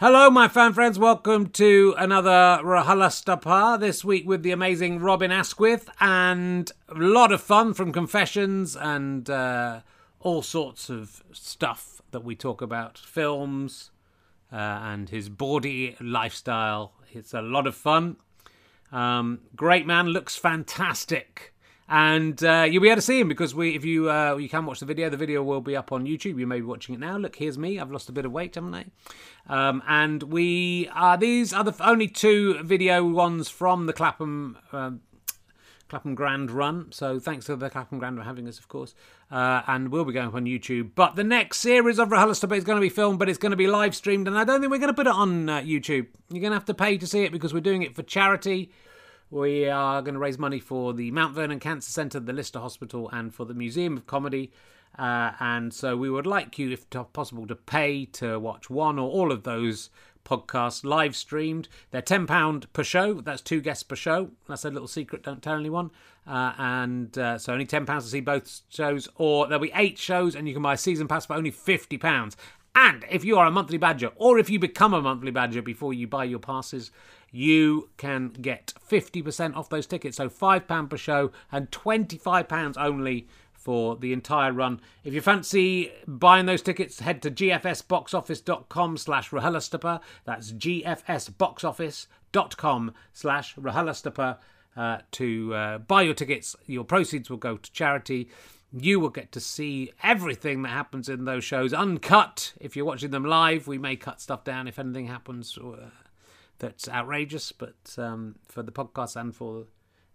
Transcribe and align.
Hello, 0.00 0.30
my 0.30 0.46
fan 0.46 0.74
friends. 0.74 0.96
Welcome 0.96 1.48
to 1.48 1.92
another 1.98 2.60
RHLSTP 2.62 3.80
this 3.80 4.04
week 4.04 4.28
with 4.28 4.44
the 4.44 4.52
amazing 4.52 5.00
Robin 5.00 5.32
Askwith 5.32 5.90
and 5.98 6.70
a 6.88 6.94
lot 6.94 7.32
of 7.32 7.40
fun 7.40 7.74
from 7.74 7.90
confessions 7.90 8.76
and 8.76 9.28
uh, 9.28 9.80
all 10.20 10.42
sorts 10.42 10.88
of 10.88 11.24
stuff 11.32 12.00
that 12.12 12.22
we 12.22 12.36
talk 12.36 12.62
about 12.62 12.96
films 12.96 13.90
uh, 14.52 14.54
and 14.56 15.08
his 15.08 15.28
bawdy 15.28 15.96
lifestyle. 16.00 16.92
It's 17.12 17.34
a 17.34 17.42
lot 17.42 17.66
of 17.66 17.74
fun. 17.74 18.18
Um, 18.92 19.40
great 19.56 19.84
man, 19.84 20.10
looks 20.10 20.36
fantastic. 20.36 21.52
And 21.88 22.42
uh, 22.44 22.66
you'll 22.68 22.82
be 22.82 22.88
able 22.88 22.96
to 22.96 23.02
see 23.02 23.18
him 23.18 23.28
because 23.28 23.54
we, 23.54 23.74
if 23.74 23.84
you 23.84 24.10
uh, 24.10 24.36
you 24.36 24.48
can 24.48 24.66
watch 24.66 24.80
the 24.80 24.86
video, 24.86 25.08
the 25.08 25.16
video 25.16 25.42
will 25.42 25.62
be 25.62 25.74
up 25.74 25.90
on 25.90 26.04
YouTube. 26.04 26.38
You 26.38 26.46
may 26.46 26.56
be 26.56 26.66
watching 26.66 26.94
it 26.94 27.00
now. 27.00 27.16
Look, 27.16 27.36
here's 27.36 27.56
me. 27.56 27.78
I've 27.78 27.90
lost 27.90 28.10
a 28.10 28.12
bit 28.12 28.26
of 28.26 28.32
weight, 28.32 28.56
haven't 28.56 28.74
I? 28.74 28.84
Um, 29.48 29.82
and 29.88 30.24
we 30.24 30.88
are 30.92 31.16
these 31.16 31.54
are 31.54 31.64
the 31.64 31.74
only 31.80 32.06
two 32.06 32.62
video 32.62 33.04
ones 33.04 33.48
from 33.48 33.86
the 33.86 33.94
Clapham 33.94 34.58
um, 34.72 35.00
Clapham 35.88 36.14
Grand 36.14 36.50
run. 36.50 36.92
So 36.92 37.18
thanks 37.18 37.46
to 37.46 37.56
the 37.56 37.70
Clapham 37.70 37.98
Grand 37.98 38.18
for 38.18 38.24
having 38.24 38.46
us, 38.46 38.58
of 38.58 38.68
course. 38.68 38.94
Uh, 39.30 39.62
and 39.66 39.90
we'll 39.90 40.04
be 40.04 40.12
going 40.12 40.28
up 40.28 40.34
on 40.34 40.44
YouTube. 40.44 40.90
But 40.94 41.16
the 41.16 41.24
next 41.24 41.60
series 41.60 41.98
of 41.98 42.10
RHLSTP 42.10 42.56
is 42.56 42.64
going 42.64 42.76
to 42.76 42.82
be 42.82 42.88
filmed, 42.88 43.18
but 43.18 43.28
it's 43.28 43.38
going 43.38 43.50
to 43.50 43.56
be 43.56 43.66
live 43.66 43.94
streamed. 43.94 44.28
And 44.28 44.38
I 44.38 44.44
don't 44.44 44.60
think 44.60 44.70
we're 44.70 44.78
going 44.78 44.88
to 44.88 44.94
put 44.94 45.06
it 45.06 45.14
on 45.14 45.48
uh, 45.48 45.60
YouTube. 45.60 46.06
You're 46.30 46.40
going 46.40 46.52
to 46.52 46.56
have 46.56 46.66
to 46.66 46.74
pay 46.74 46.98
to 46.98 47.06
see 47.06 47.24
it 47.24 47.32
because 47.32 47.54
we're 47.54 47.60
doing 47.60 47.82
it 47.82 47.94
for 47.94 48.02
charity. 48.02 48.70
We 49.30 49.68
are 49.68 50.00
going 50.00 50.14
to 50.14 50.20
raise 50.20 50.38
money 50.38 50.58
for 50.58 50.94
the 50.94 51.10
Mount 51.10 51.34
Vernon 51.34 51.60
Cancer 51.60 51.90
Centre, 51.90 52.18
the 52.18 52.32
Lister 52.32 52.60
Hospital, 52.60 53.10
and 53.12 53.34
for 53.34 53.44
the 53.44 53.52
Museum 53.52 53.98
of 53.98 54.06
Comedy. 54.06 54.50
Uh, 54.98 55.32
and 55.38 55.72
so 55.74 55.98
we 55.98 56.08
would 56.08 56.26
like 56.26 56.58
you, 56.58 56.70
if 56.70 56.88
possible, 57.12 57.46
to 57.46 57.54
pay 57.54 58.06
to 58.06 58.38
watch 58.38 58.70
one 58.70 58.98
or 58.98 59.10
all 59.10 59.30
of 59.30 59.42
those 59.42 59.90
podcasts 60.24 60.82
live 60.82 61.14
streamed. 61.14 61.68
They're 61.90 62.00
£10 62.00 62.72
per 62.72 62.82
show. 62.82 63.20
That's 63.20 63.42
two 63.42 63.60
guests 63.60 63.82
per 63.82 63.96
show. 63.96 64.30
That's 64.48 64.64
a 64.64 64.70
little 64.70 64.88
secret, 64.88 65.24
don't 65.24 65.42
tell 65.42 65.58
anyone. 65.58 65.90
Uh, 66.26 66.52
and 66.56 67.16
uh, 67.18 67.36
so 67.36 67.52
only 67.52 67.66
£10 67.66 67.86
to 67.86 68.00
see 68.00 68.20
both 68.20 68.62
shows. 68.70 69.08
Or 69.16 69.46
there'll 69.46 69.62
be 69.62 69.72
eight 69.74 69.98
shows, 69.98 70.36
and 70.36 70.48
you 70.48 70.54
can 70.54 70.62
buy 70.62 70.72
a 70.72 70.78
season 70.78 71.06
pass 71.06 71.26
for 71.26 71.34
only 71.34 71.52
£50. 71.52 72.34
And 72.74 73.04
if 73.10 73.24
you 73.24 73.38
are 73.38 73.46
a 73.46 73.50
monthly 73.50 73.78
badger, 73.78 74.12
or 74.16 74.38
if 74.38 74.48
you 74.48 74.58
become 74.58 74.94
a 74.94 75.02
monthly 75.02 75.32
badger 75.32 75.62
before 75.62 75.92
you 75.92 76.06
buy 76.06 76.24
your 76.24 76.38
passes, 76.38 76.90
you 77.30 77.90
can 77.96 78.28
get 78.28 78.72
50% 78.88 79.56
off 79.56 79.68
those 79.68 79.86
tickets. 79.86 80.16
So 80.16 80.28
£5 80.28 80.90
per 80.90 80.96
show 80.96 81.30
and 81.52 81.70
£25 81.70 82.74
only 82.78 83.28
for 83.52 83.94
the 83.96 84.12
entire 84.12 84.52
run. 84.52 84.80
If 85.04 85.12
you 85.12 85.20
fancy 85.20 85.92
buying 86.06 86.46
those 86.46 86.62
tickets, 86.62 87.00
head 87.00 87.20
to 87.22 87.30
gfsboxoffice.com 87.30 88.96
slash 88.96 89.30
RHLSTP. 89.30 90.00
That's 90.24 90.52
gfsboxoffice.com 90.52 92.94
slash 93.12 93.56
RHLSTP 93.56 94.38
uh, 94.76 94.98
to 95.10 95.54
uh, 95.54 95.78
buy 95.78 96.02
your 96.02 96.14
tickets. 96.14 96.54
Your 96.66 96.84
proceeds 96.84 97.28
will 97.28 97.36
go 97.36 97.56
to 97.56 97.72
charity. 97.72 98.28
You 98.72 99.00
will 99.00 99.10
get 99.10 99.32
to 99.32 99.40
see 99.40 99.92
everything 100.02 100.62
that 100.62 100.68
happens 100.68 101.08
in 101.08 101.24
those 101.24 101.42
shows 101.42 101.74
uncut. 101.74 102.52
If 102.60 102.76
you're 102.76 102.86
watching 102.86 103.10
them 103.10 103.24
live, 103.24 103.66
we 103.66 103.78
may 103.78 103.96
cut 103.96 104.20
stuff 104.20 104.44
down 104.44 104.68
if 104.68 104.78
anything 104.78 105.08
happens 105.08 105.58
uh, 105.58 105.88
that's 106.58 106.88
outrageous, 106.88 107.52
but 107.52 107.74
um, 107.96 108.36
for 108.46 108.62
the 108.62 108.72
podcast 108.72 109.16
and 109.16 109.34
for 109.34 109.66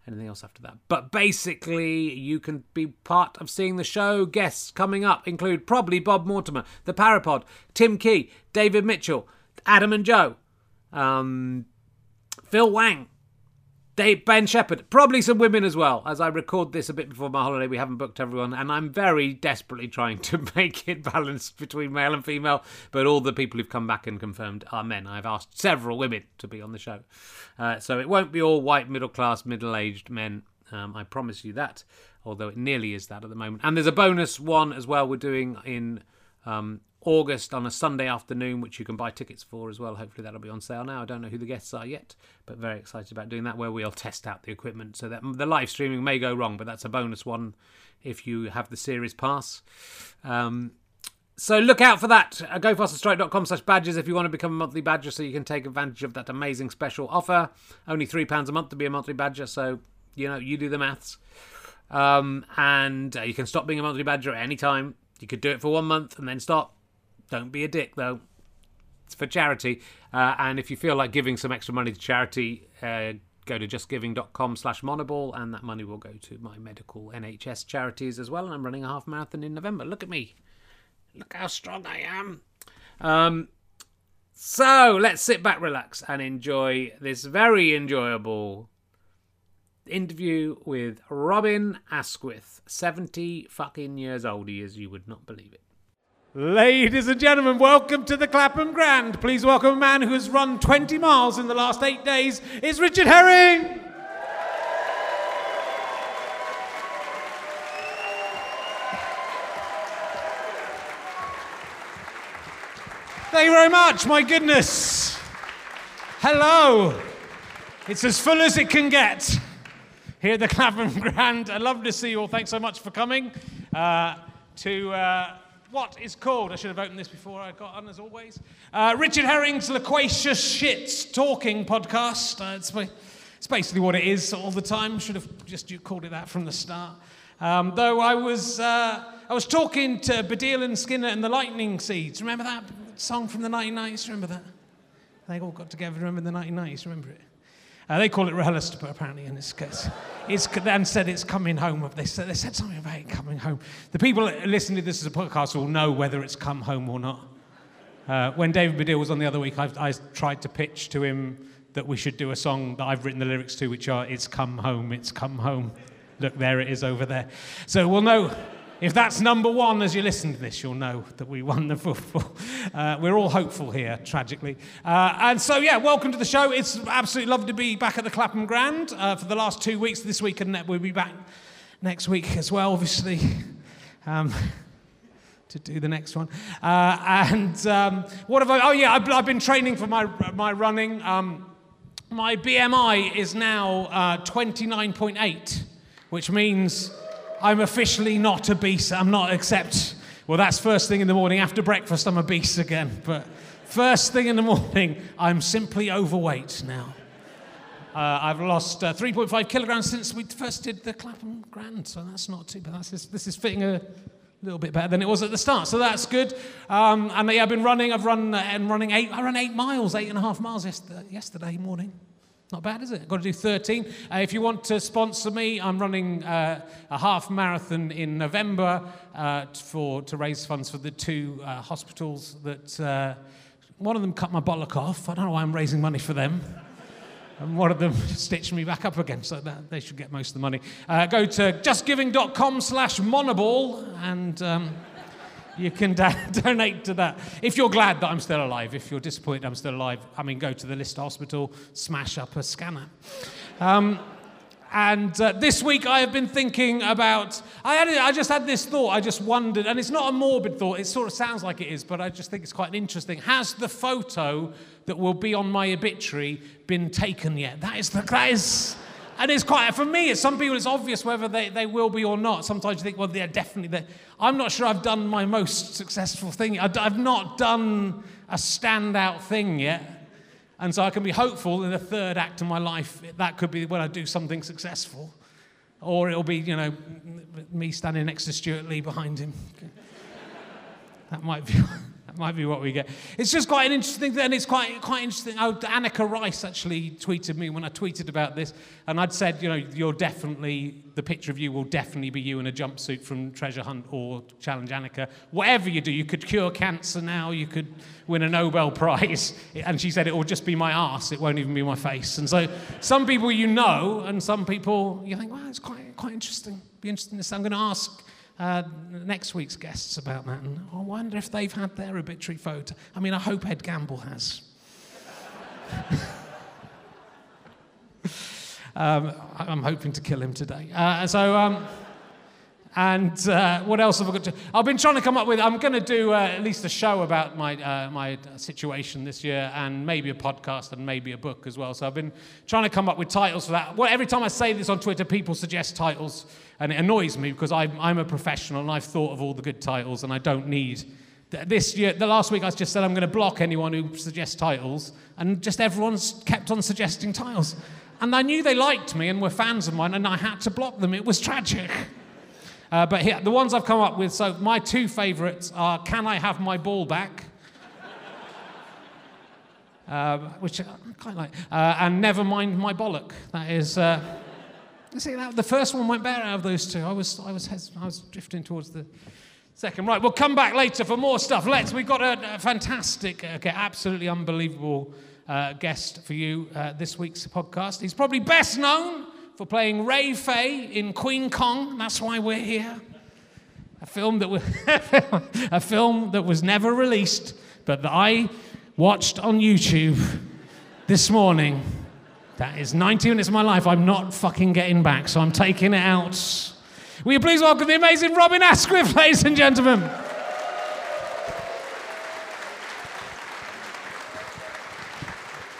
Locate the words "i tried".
159.77-160.41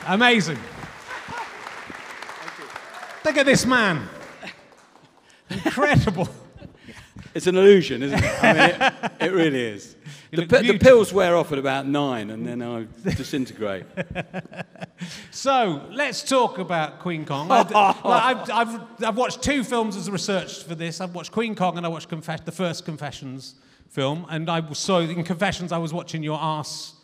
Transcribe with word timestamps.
Amazing. 0.05 0.59
Look 3.25 3.37
at 3.37 3.45
this 3.45 3.65
man. 3.65 4.07
Incredible. 5.49 6.27
It's 7.33 7.47
an 7.47 7.55
illusion, 7.55 8.03
isn't 8.03 8.23
it? 8.23 8.43
I 8.43 8.53
mean, 8.53 8.81
it, 8.81 9.11
it 9.27 9.31
really 9.33 9.61
is. 9.61 9.95
The, 10.33 10.47
the, 10.47 10.79
pills 10.79 11.13
wear 11.13 11.37
off 11.37 11.51
at 11.51 11.59
about 11.59 11.85
nine, 11.85 12.31
and 12.31 12.43
then 12.43 12.63
I 12.63 12.87
disintegrate. 13.03 13.85
so 15.29 15.87
let's 15.91 16.23
talk 16.23 16.57
about 16.57 16.97
Queen 17.01 17.23
Kong. 17.23 17.51
I've, 17.51 17.75
I've, 17.75 18.49
I've, 18.49 19.03
I've, 19.03 19.15
watched 19.15 19.43
two 19.43 19.63
films 19.63 19.95
as 19.95 20.09
research 20.09 20.63
for 20.63 20.73
this. 20.73 20.99
I've 20.99 21.13
watched 21.13 21.31
Queen 21.31 21.53
Kong 21.53 21.77
and 21.77 21.85
I 21.85 21.89
watched 21.89 22.09
Confess- 22.09 22.41
the 22.45 22.51
first 22.51 22.83
Confessions 22.83 23.53
film. 23.89 24.25
And 24.27 24.49
I 24.49 24.73
saw 24.73 25.01
in 25.01 25.23
Confessions 25.23 25.71
I 25.71 25.77
was 25.77 25.93
watching 25.93 26.23
your 26.23 26.39
ass 26.41 26.95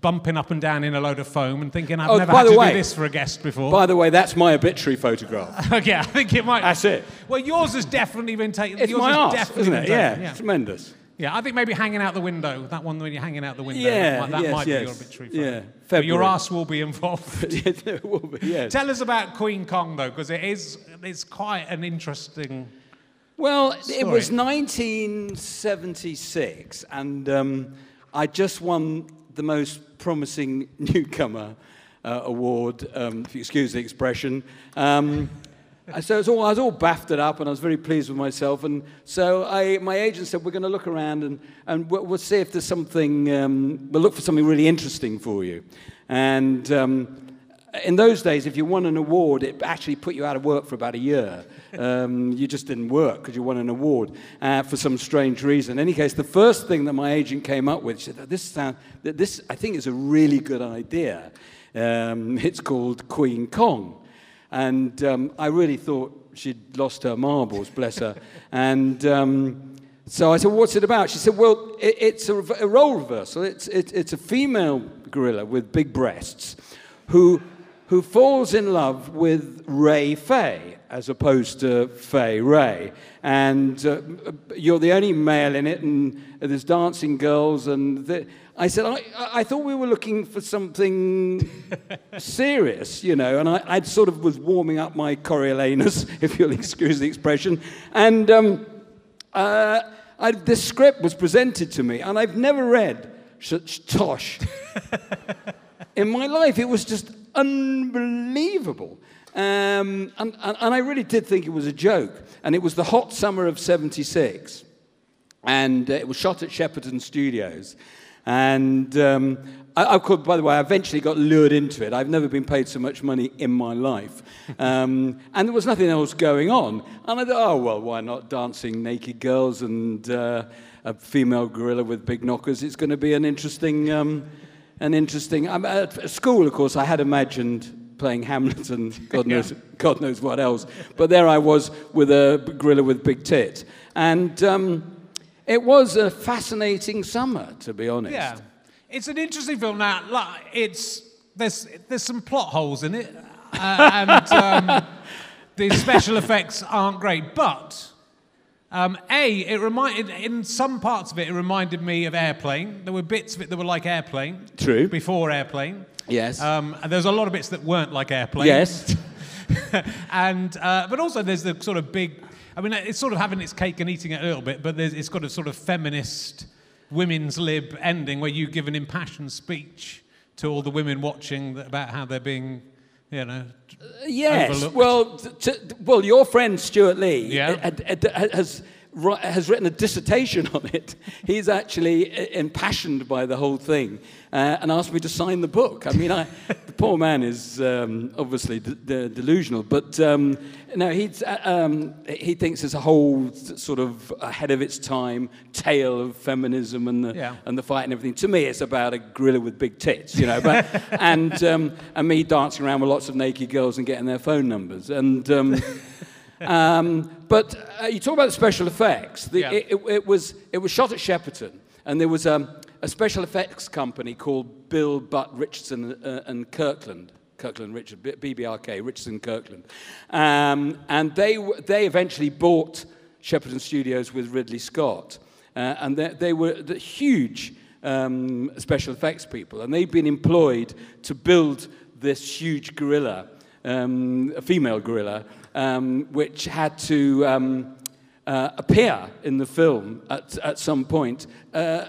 bumping 0.00 0.36
up 0.36 0.50
and 0.50 0.60
down 0.60 0.84
in 0.84 0.94
a 0.94 1.00
load 1.00 1.18
of 1.18 1.26
foam 1.26 1.62
and 1.62 1.72
thinking, 1.72 1.98
I've 2.00 2.10
oh, 2.10 2.18
never 2.18 2.32
had 2.32 2.44
to 2.44 2.56
way, 2.56 2.72
do 2.72 2.78
this 2.78 2.94
for 2.94 3.04
a 3.04 3.08
guest 3.08 3.42
before. 3.42 3.70
By 3.70 3.86
the 3.86 3.96
way, 3.96 4.10
that's 4.10 4.36
my 4.36 4.54
obituary 4.54 4.96
photograph. 4.96 5.72
okay, 5.72 5.94
I 5.94 6.02
think 6.02 6.32
it 6.32 6.44
might. 6.44 6.62
That's 6.62 6.84
it. 6.84 7.04
Well, 7.28 7.40
yours 7.40 7.74
has 7.74 7.84
definitely 7.84 8.36
been 8.36 8.52
taken. 8.52 8.78
It's 8.78 8.90
yours 8.90 9.00
my 9.00 9.12
arse, 9.12 9.50
isn't 9.56 9.72
it? 9.72 9.88
Yeah, 9.88 10.18
yeah, 10.18 10.34
tremendous. 10.34 10.94
Yeah, 11.18 11.36
I 11.36 11.40
think 11.40 11.54
maybe 11.54 11.72
hanging 11.72 12.02
out 12.02 12.14
the 12.14 12.20
window, 12.20 12.66
that 12.68 12.82
one 12.82 12.98
when 12.98 13.12
you're 13.12 13.22
hanging 13.22 13.44
out 13.44 13.56
the 13.56 13.62
window, 13.62 13.82
yeah, 13.82 14.26
that, 14.26 14.42
yes, 14.42 14.52
might 14.52 14.66
yes. 14.66 14.80
be 14.80 14.84
your 14.84 14.90
obituary 14.90 15.30
photo. 15.30 15.62
Yeah, 15.96 16.00
your 16.00 16.24
ass 16.24 16.50
will 16.50 16.64
be 16.64 16.80
involved. 16.80 17.44
it 17.54 18.04
will 18.04 18.18
be, 18.18 18.44
yes. 18.44 18.72
Tell 18.72 18.90
us 18.90 19.00
about 19.00 19.34
Queen 19.34 19.64
Kong, 19.64 19.94
though, 19.96 20.10
because 20.10 20.30
it 20.30 20.42
is 20.42 20.78
it's 21.02 21.22
quite 21.22 21.66
an 21.68 21.84
interesting 21.84 22.66
Well, 23.36 23.80
story. 23.80 24.00
it 24.00 24.06
was 24.06 24.32
1976, 24.32 26.84
and 26.90 27.28
um, 27.28 27.74
I 28.14 28.26
just 28.26 28.60
won 28.60 29.06
the 29.34 29.42
most 29.42 29.98
promising 29.98 30.68
newcomer 30.78 31.54
uh, 32.04 32.22
award, 32.24 32.86
um, 32.94 33.24
if 33.24 33.34
you 33.34 33.40
excuse 33.40 33.72
the 33.72 33.78
expression. 33.78 34.42
Um, 34.76 35.30
so 36.00 36.22
all, 36.28 36.44
I 36.44 36.50
was 36.50 36.58
all 36.58 36.70
baffed 36.70 37.10
up 37.10 37.40
and 37.40 37.48
I 37.48 37.50
was 37.50 37.60
very 37.60 37.76
pleased 37.76 38.08
with 38.08 38.18
myself. 38.18 38.64
And 38.64 38.82
so 39.04 39.44
I, 39.44 39.78
my 39.78 39.96
agent 39.96 40.26
said, 40.26 40.44
We're 40.44 40.50
going 40.50 40.62
to 40.62 40.68
look 40.68 40.86
around 40.86 41.24
and, 41.24 41.40
and 41.66 41.90
we'll, 41.90 42.04
we'll 42.06 42.18
see 42.18 42.36
if 42.36 42.52
there's 42.52 42.64
something, 42.64 43.32
um, 43.34 43.88
we'll 43.90 44.02
look 44.02 44.14
for 44.14 44.20
something 44.20 44.44
really 44.44 44.68
interesting 44.68 45.18
for 45.18 45.44
you. 45.44 45.64
And 46.08 46.70
um, 46.72 47.21
in 47.84 47.96
those 47.96 48.22
days, 48.22 48.46
if 48.46 48.56
you 48.56 48.64
won 48.64 48.86
an 48.86 48.96
award, 48.96 49.42
it 49.42 49.62
actually 49.62 49.96
put 49.96 50.14
you 50.14 50.24
out 50.24 50.36
of 50.36 50.44
work 50.44 50.66
for 50.66 50.74
about 50.74 50.94
a 50.94 50.98
year. 50.98 51.44
Um, 51.76 52.32
you 52.32 52.46
just 52.46 52.66
didn't 52.66 52.88
work 52.88 53.22
because 53.22 53.34
you 53.34 53.42
won 53.42 53.56
an 53.56 53.68
award 53.68 54.12
uh, 54.40 54.62
for 54.62 54.76
some 54.76 54.98
strange 54.98 55.42
reason. 55.42 55.72
In 55.72 55.78
any 55.78 55.94
case, 55.94 56.12
the 56.14 56.24
first 56.24 56.68
thing 56.68 56.84
that 56.84 56.92
my 56.92 57.12
agent 57.12 57.44
came 57.44 57.68
up 57.68 57.82
with, 57.82 57.98
she 57.98 58.12
said, 58.12 58.28
"This 58.28 58.42
sound, 58.42 58.76
this 59.02 59.40
I 59.48 59.54
think 59.54 59.76
is 59.76 59.86
a 59.86 59.92
really 59.92 60.38
good 60.38 60.62
idea. 60.62 61.32
Um, 61.74 62.38
it's 62.38 62.60
called 62.60 63.08
Queen 63.08 63.46
Kong." 63.46 63.98
And 64.50 65.02
um, 65.02 65.32
I 65.38 65.46
really 65.46 65.78
thought 65.78 66.22
she'd 66.34 66.76
lost 66.76 67.02
her 67.04 67.16
marbles, 67.16 67.70
bless 67.70 67.98
her. 67.98 68.14
and 68.52 69.04
um, 69.06 69.76
so 70.06 70.32
I 70.32 70.36
said, 70.36 70.50
What's 70.50 70.76
it 70.76 70.84
about? 70.84 71.10
She 71.10 71.18
said, 71.18 71.36
Well, 71.36 71.76
it, 71.80 71.96
it's 71.98 72.28
a, 72.28 72.36
a, 72.36 72.66
role 72.66 72.96
reversal. 72.96 73.42
It's, 73.42 73.68
it, 73.68 73.92
it's 73.92 74.12
a 74.12 74.16
female 74.16 74.80
gorilla 75.10 75.44
with 75.44 75.72
big 75.72 75.92
breasts 75.92 76.56
who, 77.08 77.40
who 77.92 78.00
falls 78.00 78.54
in 78.54 78.72
love 78.72 79.10
with 79.10 79.64
Ray 79.66 80.14
Fay 80.14 80.78
as 80.88 81.10
opposed 81.10 81.60
to 81.60 81.88
Fay 81.88 82.40
Wray. 82.40 82.90
And 83.22 83.84
uh, 83.84 84.00
you're 84.56 84.78
the 84.78 84.94
only 84.94 85.12
male 85.12 85.54
in 85.54 85.66
it, 85.66 85.82
and 85.82 86.18
there's 86.40 86.64
dancing 86.64 87.18
girls, 87.18 87.66
and 87.66 88.06
the, 88.06 88.26
I 88.56 88.68
said, 88.68 88.86
I, 88.86 89.02
I 89.14 89.44
thought 89.44 89.64
we 89.64 89.74
were 89.74 89.86
looking 89.86 90.24
for 90.24 90.40
something 90.40 91.46
serious, 92.16 93.04
you 93.04 93.14
know, 93.14 93.38
and 93.38 93.46
I 93.46 93.62
I'd 93.66 93.86
sort 93.86 94.08
of 94.08 94.24
was 94.24 94.38
warming 94.38 94.78
up 94.78 94.96
my 94.96 95.14
Coriolanus, 95.14 96.08
if 96.22 96.38
you'll 96.38 96.52
excuse 96.52 96.98
the 96.98 97.06
expression. 97.06 97.60
And 97.92 98.30
um, 98.30 98.66
uh, 99.34 99.80
I, 100.18 100.32
this 100.32 100.64
script 100.64 101.02
was 101.02 101.12
presented 101.12 101.70
to 101.72 101.82
me, 101.82 102.00
and 102.00 102.18
I've 102.18 102.38
never 102.38 102.64
read 102.64 103.12
such 103.38 103.84
tosh 103.84 104.38
in 105.94 106.08
my 106.08 106.26
life. 106.26 106.58
It 106.58 106.64
was 106.64 106.86
just 106.86 107.16
unbelievable. 107.34 108.98
Um, 109.34 110.12
and, 110.18 110.36
and, 110.42 110.56
and 110.60 110.74
I 110.74 110.78
really 110.78 111.04
did 111.04 111.26
think 111.26 111.46
it 111.46 111.50
was 111.50 111.66
a 111.66 111.72
joke. 111.72 112.22
And 112.42 112.54
it 112.54 112.62
was 112.62 112.74
the 112.74 112.84
hot 112.84 113.12
summer 113.12 113.46
of 113.46 113.58
76. 113.58 114.64
And 115.44 115.90
uh, 115.90 115.94
it 115.94 116.06
was 116.06 116.16
shot 116.16 116.42
at 116.42 116.50
Shepperton 116.50 117.00
Studios. 117.00 117.76
And 118.24 118.96
um, 118.98 119.38
I, 119.76 119.94
I 119.94 119.98
could, 119.98 120.22
by 120.22 120.36
the 120.36 120.42
way, 120.42 120.54
I 120.54 120.60
eventually 120.60 121.00
got 121.00 121.16
lured 121.16 121.52
into 121.52 121.84
it. 121.84 121.92
I've 121.92 122.08
never 122.08 122.28
been 122.28 122.44
paid 122.44 122.68
so 122.68 122.78
much 122.78 123.02
money 123.02 123.30
in 123.38 123.50
my 123.50 123.72
life. 123.72 124.22
Um, 124.58 125.18
and 125.34 125.48
there 125.48 125.52
was 125.52 125.66
nothing 125.66 125.88
else 125.88 126.14
going 126.14 126.50
on. 126.50 126.84
And 127.06 127.20
I 127.20 127.24
thought, 127.24 127.52
oh, 127.52 127.56
well, 127.56 127.80
why 127.80 128.00
not 128.00 128.28
dancing 128.28 128.82
naked 128.82 129.20
girls 129.20 129.62
and 129.62 130.08
uh, 130.10 130.44
a 130.84 130.94
female 130.94 131.48
gorilla 131.48 131.84
with 131.84 132.06
big 132.06 132.22
knockers? 132.22 132.62
It's 132.62 132.76
going 132.76 132.90
to 132.90 132.96
be 132.96 133.14
an 133.14 133.24
interesting, 133.24 133.90
um, 133.90 134.24
an 134.82 134.94
interesting. 134.94 135.48
Um, 135.48 135.64
at 135.64 136.10
school, 136.10 136.46
of 136.46 136.52
course, 136.52 136.74
I 136.76 136.84
had 136.84 137.00
imagined 137.00 137.94
playing 137.98 138.24
Hamlet 138.24 138.70
and 138.70 139.08
God 139.08 139.28
knows, 139.28 139.52
God 139.78 140.00
knows 140.00 140.20
what 140.20 140.40
else. 140.40 140.66
But 140.96 141.08
there 141.08 141.28
I 141.28 141.38
was 141.38 141.70
with 141.92 142.10
a 142.10 142.42
gorilla 142.58 142.82
with 142.82 143.04
big 143.04 143.22
tits. 143.22 143.64
And 143.94 144.42
um, 144.42 144.96
it 145.46 145.62
was 145.62 145.96
a 145.96 146.10
fascinating 146.10 147.04
summer, 147.04 147.54
to 147.60 147.72
be 147.72 147.88
honest. 147.88 148.12
Yeah. 148.12 148.36
It's 148.90 149.06
an 149.06 149.18
interesting 149.18 149.58
film. 149.58 149.78
Now, 149.78 150.02
like, 150.10 150.42
it's, 150.52 151.02
there's, 151.36 151.68
there's 151.88 152.02
some 152.02 152.20
plot 152.20 152.48
holes 152.48 152.82
in 152.82 152.94
it, 152.94 153.14
uh, 153.52 153.90
and 153.92 154.32
um, 154.32 154.84
the 155.56 155.70
special 155.70 156.16
effects 156.16 156.62
aren't 156.64 157.00
great. 157.00 157.34
But, 157.34 157.88
um, 158.72 158.98
A, 159.10 159.40
it 159.46 159.60
reminded, 159.60 160.08
in 160.08 160.42
some 160.42 160.80
parts 160.80 161.12
of 161.12 161.18
it, 161.18 161.28
it 161.28 161.32
reminded 161.32 161.82
me 161.82 162.06
of 162.06 162.14
Airplane. 162.14 162.80
There 162.84 162.92
were 162.92 163.02
bits 163.02 163.36
of 163.36 163.42
it 163.42 163.50
that 163.50 163.56
were 163.56 163.64
like 163.64 163.86
Airplane. 163.86 164.46
True. 164.56 164.88
Before 164.88 165.30
Airplane. 165.30 165.86
Yes. 166.08 166.40
Um, 166.40 166.76
and 166.82 166.90
there's 166.90 167.04
a 167.04 167.12
lot 167.12 167.26
of 167.26 167.32
bits 167.32 167.50
that 167.50 167.62
weren't 167.62 167.92
like 167.92 168.10
Airplane. 168.10 168.46
Yes. 168.46 168.96
and, 170.10 170.56
uh, 170.56 170.86
but 170.88 170.98
also 170.98 171.22
there's 171.22 171.42
the 171.42 171.56
sort 171.60 171.76
of 171.76 171.92
big, 171.92 172.24
I 172.56 172.62
mean, 172.62 172.72
it's 172.72 172.98
sort 172.98 173.12
of 173.12 173.18
having 173.18 173.40
its 173.40 173.52
cake 173.52 173.78
and 173.80 173.88
eating 173.90 174.12
it 174.12 174.22
a 174.22 174.24
little 174.24 174.42
bit, 174.42 174.62
but 174.62 174.80
it's 174.80 175.08
got 175.08 175.22
a 175.22 175.30
sort 175.30 175.46
of 175.46 175.54
feminist 175.54 176.46
women's 176.90 177.38
lib 177.38 177.76
ending 177.80 178.20
where 178.20 178.30
you 178.30 178.46
give 178.46 178.68
an 178.68 178.74
impassioned 178.74 179.32
speech 179.32 180.02
to 180.36 180.48
all 180.48 180.62
the 180.62 180.70
women 180.70 181.00
watching 181.00 181.58
about 181.58 181.90
how 181.90 182.04
they're 182.04 182.20
being, 182.20 182.62
you 183.12 183.24
know. 183.24 183.44
Yes. 184.06 184.50
Overlooked. 184.50 184.74
Well, 184.74 185.18
t- 185.18 185.52
well, 185.84 186.04
your 186.04 186.24
friend 186.24 186.58
Stewart 186.58 186.98
Lee 186.98 187.26
Yeah. 187.26 187.70
has 188.32 188.62
has 188.94 189.48
written 189.48 189.66
a 189.66 189.70
dissertation 189.70 190.46
on 190.48 190.68
it. 190.72 190.94
He's 191.26 191.48
actually 191.48 192.34
impassioned 192.34 193.08
by 193.08 193.24
the 193.26 193.36
whole 193.36 193.56
thing 193.56 193.98
uh, 194.32 194.58
and 194.60 194.70
asked 194.70 194.92
me 194.92 195.00
to 195.00 195.08
sign 195.08 195.40
the 195.40 195.48
book. 195.48 195.86
I 195.86 195.92
mean, 195.92 196.12
I, 196.12 196.24
the 196.66 196.72
poor 196.72 196.98
man 196.98 197.22
is 197.22 197.60
um, 197.60 198.12
obviously 198.18 198.60
delusional, 198.60 199.62
but 199.62 199.98
um, 199.98 200.36
no, 200.76 200.90
he's, 200.90 201.22
uh, 201.22 201.38
um, 201.44 201.94
he 202.06 202.34
thinks 202.34 202.62
it's 202.64 202.74
a 202.74 202.80
whole 202.80 203.32
sort 203.32 203.78
of 203.78 204.12
ahead 204.20 204.50
of 204.50 204.60
its 204.60 204.78
time 204.78 205.30
tale 205.54 205.98
of 206.00 206.16
feminism 206.16 206.86
and 206.88 207.04
the, 207.04 207.14
Yeah. 207.14 207.36
and 207.46 207.56
the 207.56 207.62
fight 207.62 207.84
and 207.84 207.92
everything. 207.94 208.14
To 208.16 208.28
me, 208.28 208.44
it's 208.44 208.60
about 208.60 208.92
a 208.92 208.98
gorilla 208.98 209.40
with 209.40 209.58
big 209.58 209.78
tits, 209.78 210.16
you 210.18 210.26
know, 210.26 210.40
but, 210.42 210.66
and, 211.00 211.42
um, 211.44 211.72
and 211.94 212.06
me 212.06 212.24
dancing 212.24 212.66
around 212.66 212.80
with 212.82 212.90
lots 212.90 213.08
of 213.08 213.14
naked 213.14 213.48
girls 213.48 213.78
and 213.78 213.86
getting 213.86 214.04
their 214.06 214.18
phone 214.18 214.48
numbers. 214.48 214.90
And, 214.90 215.30
um, 216.46 217.10
but 217.28 217.54
uh, 217.82 217.86
you 217.86 218.00
talk 218.00 218.14
about 218.14 218.26
the 218.26 218.32
special 218.32 218.66
effects. 218.66 219.26
The, 219.26 219.40
Yeah. 219.40 219.52
it, 219.52 219.66
it, 219.70 219.80
it 219.88 220.06
was, 220.06 220.34
it 220.52 220.58
was 220.58 220.70
shot 220.70 220.92
at 220.92 220.98
Shepperton, 220.98 221.58
and 221.84 222.00
there 222.00 222.08
was 222.08 222.26
um, 222.26 222.48
a 222.82 222.88
special 222.88 223.22
effects 223.24 223.68
company 223.68 224.14
called 224.14 224.68
Bill 224.68 225.00
Butt 225.00 225.36
Richardson 225.36 225.92
uh, 226.04 226.22
and 226.26 226.50
Kirkland. 226.50 227.12
Kirkland 227.38 227.74
Richard, 227.74 228.02
BBRK, 228.02 228.84
Richardson 228.84 229.18
Kirkland. 229.18 229.64
Um, 230.10 230.78
and 230.88 231.12
they, 231.16 231.36
they 231.66 231.86
eventually 231.86 232.30
bought 232.30 232.84
Shepperton 233.20 233.60
Studios 233.60 234.14
with 234.14 234.28
Ridley 234.28 234.60
Scott. 234.60 235.18
Uh, 235.56 235.74
and 235.80 235.96
they, 235.96 236.08
they 236.08 236.32
were 236.32 236.62
the 236.62 236.78
huge 236.78 237.54
um, 237.82 238.52
special 238.58 238.92
effects 238.92 239.26
people, 239.26 239.62
and 239.62 239.74
they'd 239.74 239.90
been 239.90 240.06
employed 240.06 240.72
to 241.02 241.16
build 241.16 241.66
this 241.98 242.40
huge 242.40 242.76
gorilla, 242.76 243.28
um, 243.64 244.32
a 244.36 244.42
female 244.42 244.78
gorilla, 244.78 245.24
um, 245.54 246.04
which 246.12 246.44
had 246.44 246.78
to 246.78 247.26
um, 247.26 247.76
uh, 248.26 248.50
appear 248.58 249.08
in 249.24 249.38
the 249.38 249.46
film 249.46 250.02
at, 250.10 250.36
at 250.38 250.58
some 250.58 250.84
point. 250.84 251.26
Uh, 251.52 251.86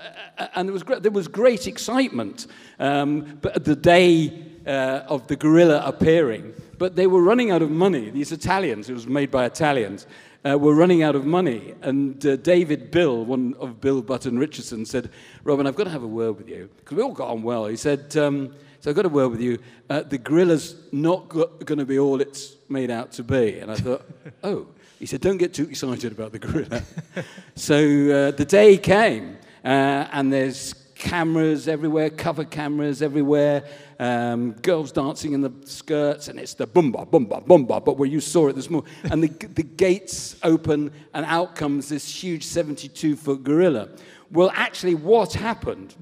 and 0.56 0.68
there 0.68 0.74
was, 0.74 0.84
there 1.02 1.12
was 1.12 1.28
great 1.28 1.68
excitement 1.68 2.48
um, 2.80 3.38
but 3.42 3.64
the 3.64 3.76
day 3.76 4.46
uh, 4.66 5.04
of 5.08 5.28
the 5.28 5.36
gorilla 5.36 5.82
appearing. 5.86 6.54
But 6.78 6.96
they 6.96 7.08
were 7.08 7.22
running 7.22 7.52
out 7.52 7.62
of 7.62 7.70
money. 7.70 8.10
These 8.10 8.32
Italians, 8.32 8.90
it 8.90 8.94
was 8.94 9.08
made 9.08 9.32
by 9.32 9.46
Italians, 9.46 10.08
uh, 10.46 10.58
were 10.58 10.76
running 10.76 11.04
out 11.04 11.16
of 11.16 11.26
money. 11.26 11.76
And 11.82 12.26
uh, 12.26 12.36
David 12.38 12.92
Bill, 12.92 13.24
one 13.24 13.56
of 13.60 13.80
Bill 13.80 14.02
Button 14.02 14.38
Richardson, 14.38 14.86
said, 14.86 15.10
Robin, 15.44 15.68
I've 15.68 15.76
got 15.76 15.86
to 15.86 15.90
have 15.90 16.04
a 16.04 16.08
word 16.08 16.38
with 16.38 16.50
you. 16.50 16.70
Because 16.78 16.98
we 16.98 17.04
all 17.04 17.14
got 17.14 17.30
on 17.30 17.44
well. 17.44 17.68
He 17.68 17.78
said, 17.78 18.16
um, 18.18 18.54
so 18.80 18.90
I've 18.90 18.96
got 18.96 19.06
a 19.06 19.10
word 19.10 19.30
with 19.30 19.42
you. 19.42 19.60
Uh, 19.90 20.02
the 20.02 20.18
gorilla's 20.18 20.76
not 20.92 21.30
going 21.30 21.78
to 21.78 21.86
be 21.86 22.00
all 22.00 22.20
it's 22.20 22.56
made 22.74 22.92
out 22.92 23.14
to 23.14 23.24
be. 23.24 23.60
And 23.60 23.72
I 23.72 23.76
thought, 23.76 24.06
oh. 24.44 24.68
He 25.00 25.06
said, 25.06 25.20
don't 25.20 25.38
get 25.38 25.54
too 25.54 25.68
excited 25.68 26.14
about 26.14 26.32
the 26.32 26.40
gorilla. 26.40 26.82
so 27.56 27.76
uh, 27.76 28.32
the 28.32 28.46
day 28.46 28.78
came, 28.78 29.38
uh, 29.66 30.08
and 30.14 30.32
there's 30.32 30.74
cameras 30.96 31.68
everywhere, 31.68 32.10
cover 32.10 32.46
cameras 32.46 33.02
everywhere, 33.02 33.66
um, 34.00 34.54
girls 34.54 34.94
dancing 34.94 35.34
in 35.34 35.42
the 35.42 35.52
skirts, 35.66 36.30
and 36.30 36.40
it's 36.40 36.54
the 36.54 36.66
boomba, 36.66 37.06
boomba, 37.06 37.46
boomba, 37.46 37.84
but 37.84 37.98
where 37.98 38.08
you 38.08 38.22
saw 38.22 38.48
it 38.48 38.56
this 38.56 38.70
morning. 38.70 38.90
And 39.12 39.22
the, 39.22 39.48
the 39.48 39.64
gates 39.64 40.38
open, 40.42 40.90
and 41.14 41.26
out 41.26 41.56
comes 41.56 41.90
this 41.90 42.24
huge 42.24 42.46
72 42.46 43.18
foot 43.18 43.44
gorilla. 43.44 43.90
Well, 44.32 44.52
actually, 44.56 44.96
what 44.96 45.34
happened 45.34 45.96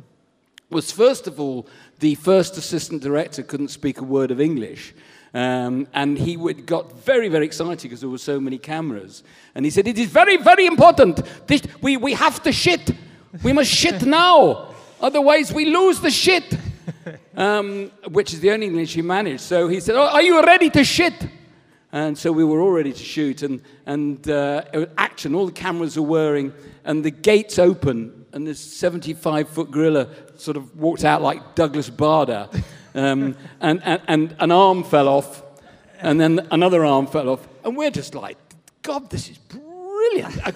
was 0.70 0.92
first 0.92 1.26
of 1.26 1.40
all, 1.40 1.68
the 2.00 2.16
first 2.16 2.56
assistant 2.56 3.02
director 3.02 3.42
couldn't 3.42 3.70
speak 3.70 4.00
a 4.00 4.04
word 4.04 4.30
of 4.30 4.40
English. 4.40 4.94
Um, 5.34 5.88
and 5.94 6.18
he 6.18 6.36
would, 6.36 6.66
got 6.66 7.00
very, 7.00 7.30
very 7.30 7.46
excited 7.46 7.84
because 7.84 8.02
there 8.02 8.10
were 8.10 8.18
so 8.18 8.40
many 8.40 8.58
cameras. 8.58 9.24
And 9.56 9.64
he 9.64 9.72
said, 9.72 9.88
It 9.88 9.98
is 9.98 10.10
very, 10.10 10.38
very 10.38 10.66
important. 10.66 11.22
This, 11.48 11.62
we, 11.82 11.98
we 11.98 12.14
have 12.14 12.44
to 12.44 12.52
shit. 12.52 12.92
We 13.44 13.54
must 13.54 13.72
shit 13.72 14.02
now. 14.06 14.74
Otherwise, 15.00 15.54
we 15.54 15.66
lose 15.66 16.00
the 16.00 16.12
shit. 16.12 16.58
Um, 17.36 17.92
which 18.10 18.34
is 18.34 18.42
the 18.42 18.52
only 18.52 18.68
English 18.68 18.94
he 18.94 19.02
managed. 19.02 19.42
So 19.42 19.68
he 19.68 19.80
said, 19.80 19.96
oh, 19.96 20.08
Are 20.08 20.22
you 20.22 20.44
ready 20.44 20.70
to 20.72 20.84
shit? 20.84 21.14
And 21.94 22.18
so 22.18 22.32
we 22.32 22.44
were 22.44 22.62
all 22.62 22.72
ready 22.72 22.94
to 22.94 23.04
shoot, 23.04 23.42
and, 23.42 23.62
and 23.86 24.30
uh, 24.30 24.64
it 24.72 24.78
was 24.78 24.88
action, 24.98 25.36
all 25.36 25.46
the 25.46 25.52
cameras 25.52 25.98
are 25.98 26.02
whirring, 26.02 26.54
and 26.86 27.04
the 27.04 27.12
gates 27.12 27.60
open, 27.60 28.26
and 28.32 28.48
this 28.48 28.62
75 28.62 29.50
foot 29.50 29.72
gorilla 29.72 30.08
sort 30.38 30.56
of 30.56 30.80
walked 30.80 31.04
out 31.04 31.22
like 31.22 31.54
Douglas 31.54 31.90
Bader, 31.90 32.48
um, 32.96 33.36
and, 33.60 33.82
and, 33.84 34.02
and 34.08 34.36
an 34.40 34.52
arm 34.52 34.84
fell 34.84 35.08
off, 35.08 35.44
and 36.00 36.20
then 36.20 36.48
another 36.52 36.86
arm 36.86 37.08
fell 37.08 37.30
off, 37.30 37.48
And 37.64 37.76
we're 37.78 37.92
just 37.92 38.16
like, 38.16 38.38
God, 38.82 39.10
this 39.10 39.30
is 39.30 39.38
brilliant. 39.38 40.48
I- 40.48 40.54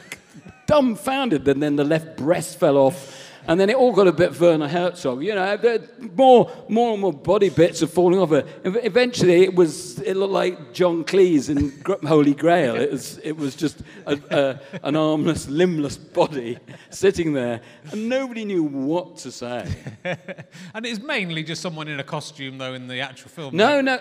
dumbfounded. 0.68 1.48
And 1.48 1.62
then 1.62 1.76
the 1.76 1.84
left 1.84 2.18
breast 2.18 2.60
fell 2.60 2.78
off. 2.78 3.25
And 3.48 3.60
then 3.60 3.70
it 3.70 3.76
all 3.76 3.92
got 3.92 4.08
a 4.08 4.12
bit 4.12 4.40
Werner 4.40 4.68
Herzog. 4.68 5.24
You 5.24 5.36
know, 5.36 5.80
more, 6.16 6.52
more 6.68 6.94
and 6.94 7.02
more 7.02 7.14
body 7.14 7.50
bits 7.50 7.84
are 7.84 7.88
falling 7.88 8.20
off. 8.20 8.32
Ev- 8.32 8.78
Eventually, 8.84 9.44
it 9.44 9.56
was 9.56 10.00
it 10.00 10.16
looked 10.16 10.34
like 10.34 10.74
John 10.74 11.04
Cleese 11.04 11.50
in 11.50 12.08
Holy 12.08 12.34
Grail. 12.34 12.76
It 12.76 12.92
was 12.92 13.18
it 13.20 13.38
was 13.38 13.56
just 13.56 13.82
a, 14.06 14.20
a, 14.30 14.60
an 14.88 14.96
armless, 14.96 15.48
limbless 15.48 15.98
body 15.98 16.58
sitting 16.90 17.34
there, 17.34 17.62
and 17.92 18.10
nobody 18.10 18.46
knew 18.46 18.64
what 18.64 19.18
to 19.18 19.32
say. 19.32 19.68
And 20.74 20.86
it's 20.86 21.00
mainly 21.02 21.44
just 21.44 21.62
someone 21.62 21.88
in 21.88 22.00
a 22.00 22.04
costume, 22.04 22.58
though, 22.58 22.74
in 22.74 22.88
the 22.88 23.00
actual 23.00 23.30
film. 23.30 23.56
No, 23.56 23.82
no. 23.82 24.00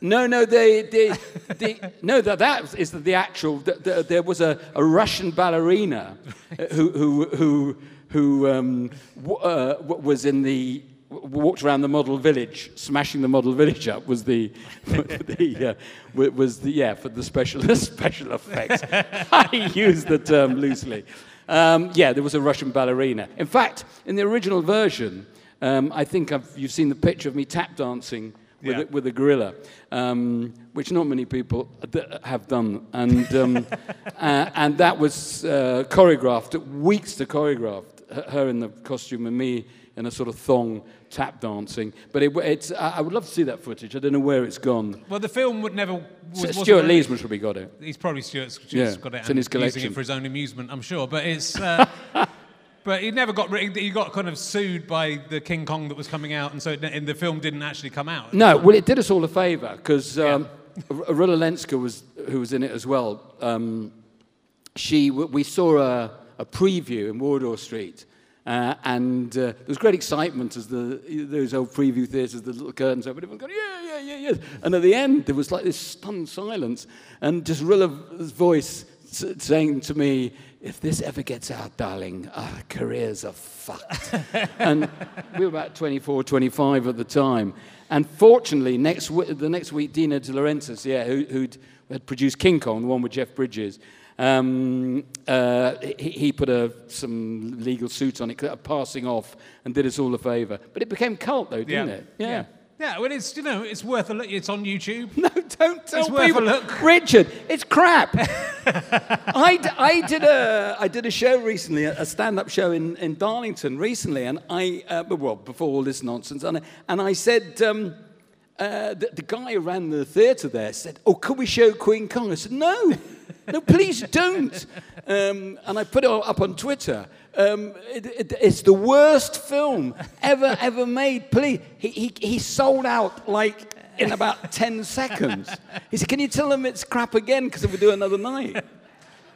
No, 0.00 0.26
no, 0.26 0.44
they, 0.44 0.82
they, 0.82 1.12
they, 1.56 1.80
no, 2.02 2.20
that, 2.20 2.38
that 2.40 2.74
is 2.78 2.90
the 2.90 3.14
actual. 3.14 3.58
The, 3.58 3.72
the, 3.72 4.02
there 4.02 4.22
was 4.22 4.40
a, 4.42 4.58
a 4.74 4.84
Russian 4.84 5.30
ballerina 5.30 6.18
who, 6.72 6.90
who, 6.90 7.24
who, 7.30 7.76
who 8.08 8.48
um, 8.48 8.90
w- 9.16 9.36
uh, 9.38 9.76
was 9.82 10.24
in 10.24 10.42
the 10.42 10.82
walked 11.08 11.62
around 11.62 11.82
the 11.82 11.88
model 11.88 12.18
village, 12.18 12.70
smashing 12.74 13.22
the 13.22 13.28
model 13.28 13.52
village 13.52 13.86
up. 13.88 14.06
Was 14.08 14.24
the, 14.24 14.52
the 14.86 15.76
uh, 16.14 16.20
was 16.32 16.60
the 16.60 16.70
yeah 16.70 16.94
for 16.94 17.08
the 17.08 17.22
special 17.22 17.62
special 17.76 18.32
effects. 18.32 18.82
I 19.32 19.70
use 19.74 20.04
the 20.04 20.18
term 20.18 20.54
loosely. 20.56 21.04
Um, 21.48 21.90
yeah, 21.94 22.12
there 22.12 22.24
was 22.24 22.34
a 22.34 22.40
Russian 22.40 22.70
ballerina. 22.72 23.28
In 23.38 23.46
fact, 23.46 23.84
in 24.04 24.16
the 24.16 24.22
original 24.22 24.62
version, 24.62 25.26
um, 25.62 25.92
I 25.94 26.04
think 26.04 26.32
I've, 26.32 26.50
you've 26.58 26.72
seen 26.72 26.88
the 26.88 26.96
picture 26.96 27.28
of 27.28 27.36
me 27.36 27.44
tap 27.44 27.76
dancing 27.76 28.32
with, 28.62 28.76
Yeah. 28.76 28.82
a, 28.82 28.86
with 28.86 29.06
a 29.06 29.12
gorilla, 29.12 29.54
um, 29.92 30.52
which 30.72 30.90
not 30.90 31.06
many 31.06 31.24
people 31.24 31.68
have 32.24 32.48
done. 32.48 32.84
And, 32.92 33.32
um, 33.36 33.66
uh, 34.18 34.50
and 34.56 34.76
that 34.78 34.98
was 34.98 35.44
uh, 35.44 35.84
choreographed, 35.88 36.56
weeks 36.80 37.14
to 37.16 37.26
choreograph, 37.26 37.84
her 38.10 38.48
in 38.48 38.60
the 38.60 38.68
costume 38.68 39.26
and 39.26 39.36
me 39.36 39.66
in 39.96 40.06
a 40.06 40.10
sort 40.10 40.28
of 40.28 40.36
thong 40.38 40.82
tap 41.10 41.40
dancing. 41.40 41.92
But 42.12 42.22
it, 42.22 42.36
it's, 42.36 42.70
I 42.72 43.00
would 43.00 43.12
love 43.12 43.24
to 43.24 43.30
see 43.30 43.42
that 43.44 43.60
footage. 43.60 43.96
I 43.96 43.98
don't 43.98 44.12
know 44.12 44.20
where 44.20 44.44
it's 44.44 44.58
gone. 44.58 45.02
Well, 45.08 45.20
the 45.20 45.28
film 45.28 45.62
would 45.62 45.74
never. 45.74 45.94
Was, 45.94 46.50
Stewart 46.50 46.68
really- 46.68 47.00
Lee's 47.00 47.06
probably 47.06 47.38
got 47.38 47.56
it. 47.56 47.72
He's 47.80 47.96
probably 47.96 48.22
Stewart's, 48.22 48.54
Stewart's 48.54 48.96
Yeah, 48.96 48.96
got 49.00 49.14
it 49.14 49.18
it's 49.18 49.30
in 49.30 49.36
his 49.36 49.46
using 49.46 49.50
collection. 49.50 49.90
it 49.90 49.94
for 49.94 50.00
his 50.00 50.10
own 50.10 50.26
amusement, 50.26 50.70
I'm 50.70 50.82
sure. 50.82 51.08
But 51.08 51.24
it's. 51.24 51.58
Uh, 51.58 51.88
but 52.84 53.02
he 53.02 53.10
never 53.10 53.32
got. 53.32 53.56
He 53.56 53.90
got 53.90 54.12
kind 54.12 54.28
of 54.28 54.36
sued 54.38 54.86
by 54.86 55.20
the 55.28 55.40
King 55.40 55.64
Kong 55.64 55.88
that 55.88 55.96
was 55.96 56.08
coming 56.08 56.34
out, 56.34 56.52
and 56.52 56.62
so 56.62 56.72
it, 56.72 56.84
and 56.84 57.06
the 57.06 57.14
film 57.14 57.40
didn't 57.40 57.62
actually 57.62 57.90
come 57.90 58.08
out. 58.08 58.34
No, 58.34 58.56
well, 58.58 58.76
it 58.76 58.84
did 58.84 58.98
us 58.98 59.10
all 59.10 59.24
a 59.24 59.28
favour 59.28 59.74
because 59.76 60.18
um, 60.18 60.48
Lenska 60.90 61.80
was 61.80 62.04
who 62.28 62.40
was 62.40 62.52
in 62.52 62.62
it 62.62 62.70
as 62.70 62.86
well. 62.86 63.34
Um, 63.40 63.92
she 64.74 65.10
we 65.10 65.42
saw 65.42 65.78
a, 65.78 66.10
a 66.38 66.44
preview 66.44 67.10
in 67.10 67.18
Wardour 67.18 67.56
Street. 67.58 68.04
Uh, 68.46 68.74
and 68.84 69.36
uh, 69.36 69.46
there 69.46 69.66
was 69.66 69.76
great 69.76 69.94
excitement 69.94 70.56
as 70.56 70.68
the 70.68 71.00
those 71.28 71.52
old 71.52 71.70
preview 71.70 72.06
theatres, 72.06 72.40
the 72.42 72.52
little 72.52 72.72
curtains 72.72 73.08
open, 73.08 73.24
everyone 73.24 73.38
going, 73.38 73.52
yeah, 73.52 73.82
yeah, 73.82 73.98
yeah, 73.98 74.30
yeah. 74.30 74.36
And 74.62 74.72
at 74.72 74.82
the 74.82 74.94
end, 74.94 75.26
there 75.26 75.34
was 75.34 75.50
like 75.50 75.64
this 75.64 75.76
stunned 75.76 76.28
silence, 76.28 76.86
and 77.20 77.44
just 77.44 77.60
Rula's 77.60 78.30
voice 78.30 78.84
saying 79.10 79.80
to 79.80 79.94
me, 79.94 80.32
if 80.60 80.80
this 80.80 81.00
ever 81.00 81.22
gets 81.22 81.50
out, 81.50 81.76
darling, 81.76 82.28
our 82.34 82.62
careers 82.68 83.24
are 83.24 83.32
fucked. 83.32 84.14
and 84.58 84.88
we 85.38 85.40
were 85.40 85.48
about 85.48 85.74
24, 85.74 86.24
25 86.24 86.88
at 86.88 86.96
the 86.96 87.04
time. 87.04 87.54
And 87.90 88.08
fortunately, 88.08 88.76
next 88.78 89.08
w- 89.08 89.32
the 89.32 89.48
next 89.48 89.72
week, 89.72 89.92
Dino 89.92 90.18
De 90.18 90.32
Laurentiis, 90.32 90.84
yeah, 90.84 91.04
who 91.04 91.24
who'd, 91.24 91.56
had 91.90 92.06
produced 92.06 92.38
King 92.38 92.58
Kong, 92.58 92.82
the 92.82 92.88
one 92.88 93.02
with 93.02 93.12
Jeff 93.12 93.34
Bridges, 93.34 93.78
um, 94.18 95.04
uh, 95.26 95.74
he, 95.98 96.10
he 96.10 96.32
put 96.32 96.48
a, 96.48 96.72
some 96.88 97.62
legal 97.62 97.88
suit 97.88 98.20
on 98.20 98.30
it, 98.30 98.42
a 98.42 98.56
passing 98.56 99.06
off, 99.06 99.36
and 99.64 99.74
did 99.74 99.86
us 99.86 99.98
all 99.98 100.14
a 100.14 100.18
favour. 100.18 100.58
But 100.72 100.82
it 100.82 100.88
became 100.88 101.16
cult, 101.16 101.50
though, 101.50 101.64
didn't 101.64 101.88
it? 101.90 102.06
yeah. 102.18 102.44
Yeah, 102.78 102.98
well, 102.98 103.10
it's 103.10 103.34
you 103.34 103.42
know 103.42 103.62
it's 103.62 103.82
worth 103.82 104.10
a 104.10 104.14
look. 104.14 104.30
It's 104.30 104.50
on 104.50 104.64
YouTube. 104.64 105.08
No, 105.16 105.30
don't 105.30 105.86
tell 105.86 106.00
It's 106.00 106.10
worth 106.10 106.36
a 106.36 106.40
look. 106.40 106.82
Richard, 106.82 107.26
it's 107.48 107.64
crap. 107.64 108.10
I, 108.14 109.58
d- 109.62 109.68
I, 109.78 110.02
did 110.06 110.22
a, 110.22 110.76
I 110.78 110.88
did 110.88 111.06
a 111.06 111.10
show 111.10 111.40
recently, 111.40 111.84
a 111.84 112.04
stand-up 112.04 112.50
show 112.50 112.72
in, 112.72 112.96
in 112.96 113.14
Darlington 113.14 113.78
recently, 113.78 114.26
and 114.26 114.40
I, 114.50 114.84
uh, 114.88 115.04
well, 115.08 115.36
before 115.36 115.68
all 115.68 115.82
this 115.82 116.02
nonsense, 116.02 116.42
and 116.42 116.58
I, 116.58 116.60
and 116.88 117.00
I 117.00 117.14
said, 117.14 117.62
um, 117.62 117.94
uh, 118.58 118.94
the, 118.94 119.08
the 119.12 119.22
guy 119.22 119.54
who 119.54 119.60
ran 119.60 119.88
the 119.88 120.04
theatre 120.04 120.48
there 120.48 120.72
said, 120.72 121.00
oh, 121.06 121.14
could 121.14 121.38
we 121.38 121.46
show 121.46 121.72
Queen 121.72 122.08
Kong? 122.08 122.30
I 122.30 122.34
said, 122.34 122.52
no, 122.52 122.92
no, 123.52 123.60
please 123.60 124.02
don't. 124.02 124.66
Um, 125.06 125.58
and 125.66 125.78
I 125.78 125.84
put 125.84 126.04
it 126.04 126.10
up 126.10 126.40
on 126.40 126.56
Twitter. 126.56 127.06
Um, 127.36 127.74
it, 127.92 128.06
it, 128.06 128.32
it's 128.40 128.62
the 128.62 128.72
worst 128.72 129.40
film 129.42 129.94
ever, 130.22 130.56
ever 130.60 130.86
made. 130.86 131.30
Please, 131.30 131.60
he, 131.78 131.88
he, 131.88 132.12
he 132.20 132.38
sold 132.38 132.86
out 132.86 133.28
like 133.28 133.74
in 133.98 134.12
about 134.12 134.52
10 134.52 134.84
seconds. 134.84 135.54
He 135.90 135.96
said, 135.96 136.08
Can 136.08 136.18
you 136.18 136.28
tell 136.28 136.48
them 136.48 136.66
it's 136.66 136.84
crap 136.84 137.14
again 137.14 137.44
because 137.44 137.62
if 137.64 137.70
we'll 137.70 137.80
do 137.80 137.90
another 137.92 138.18
night? 138.18 138.64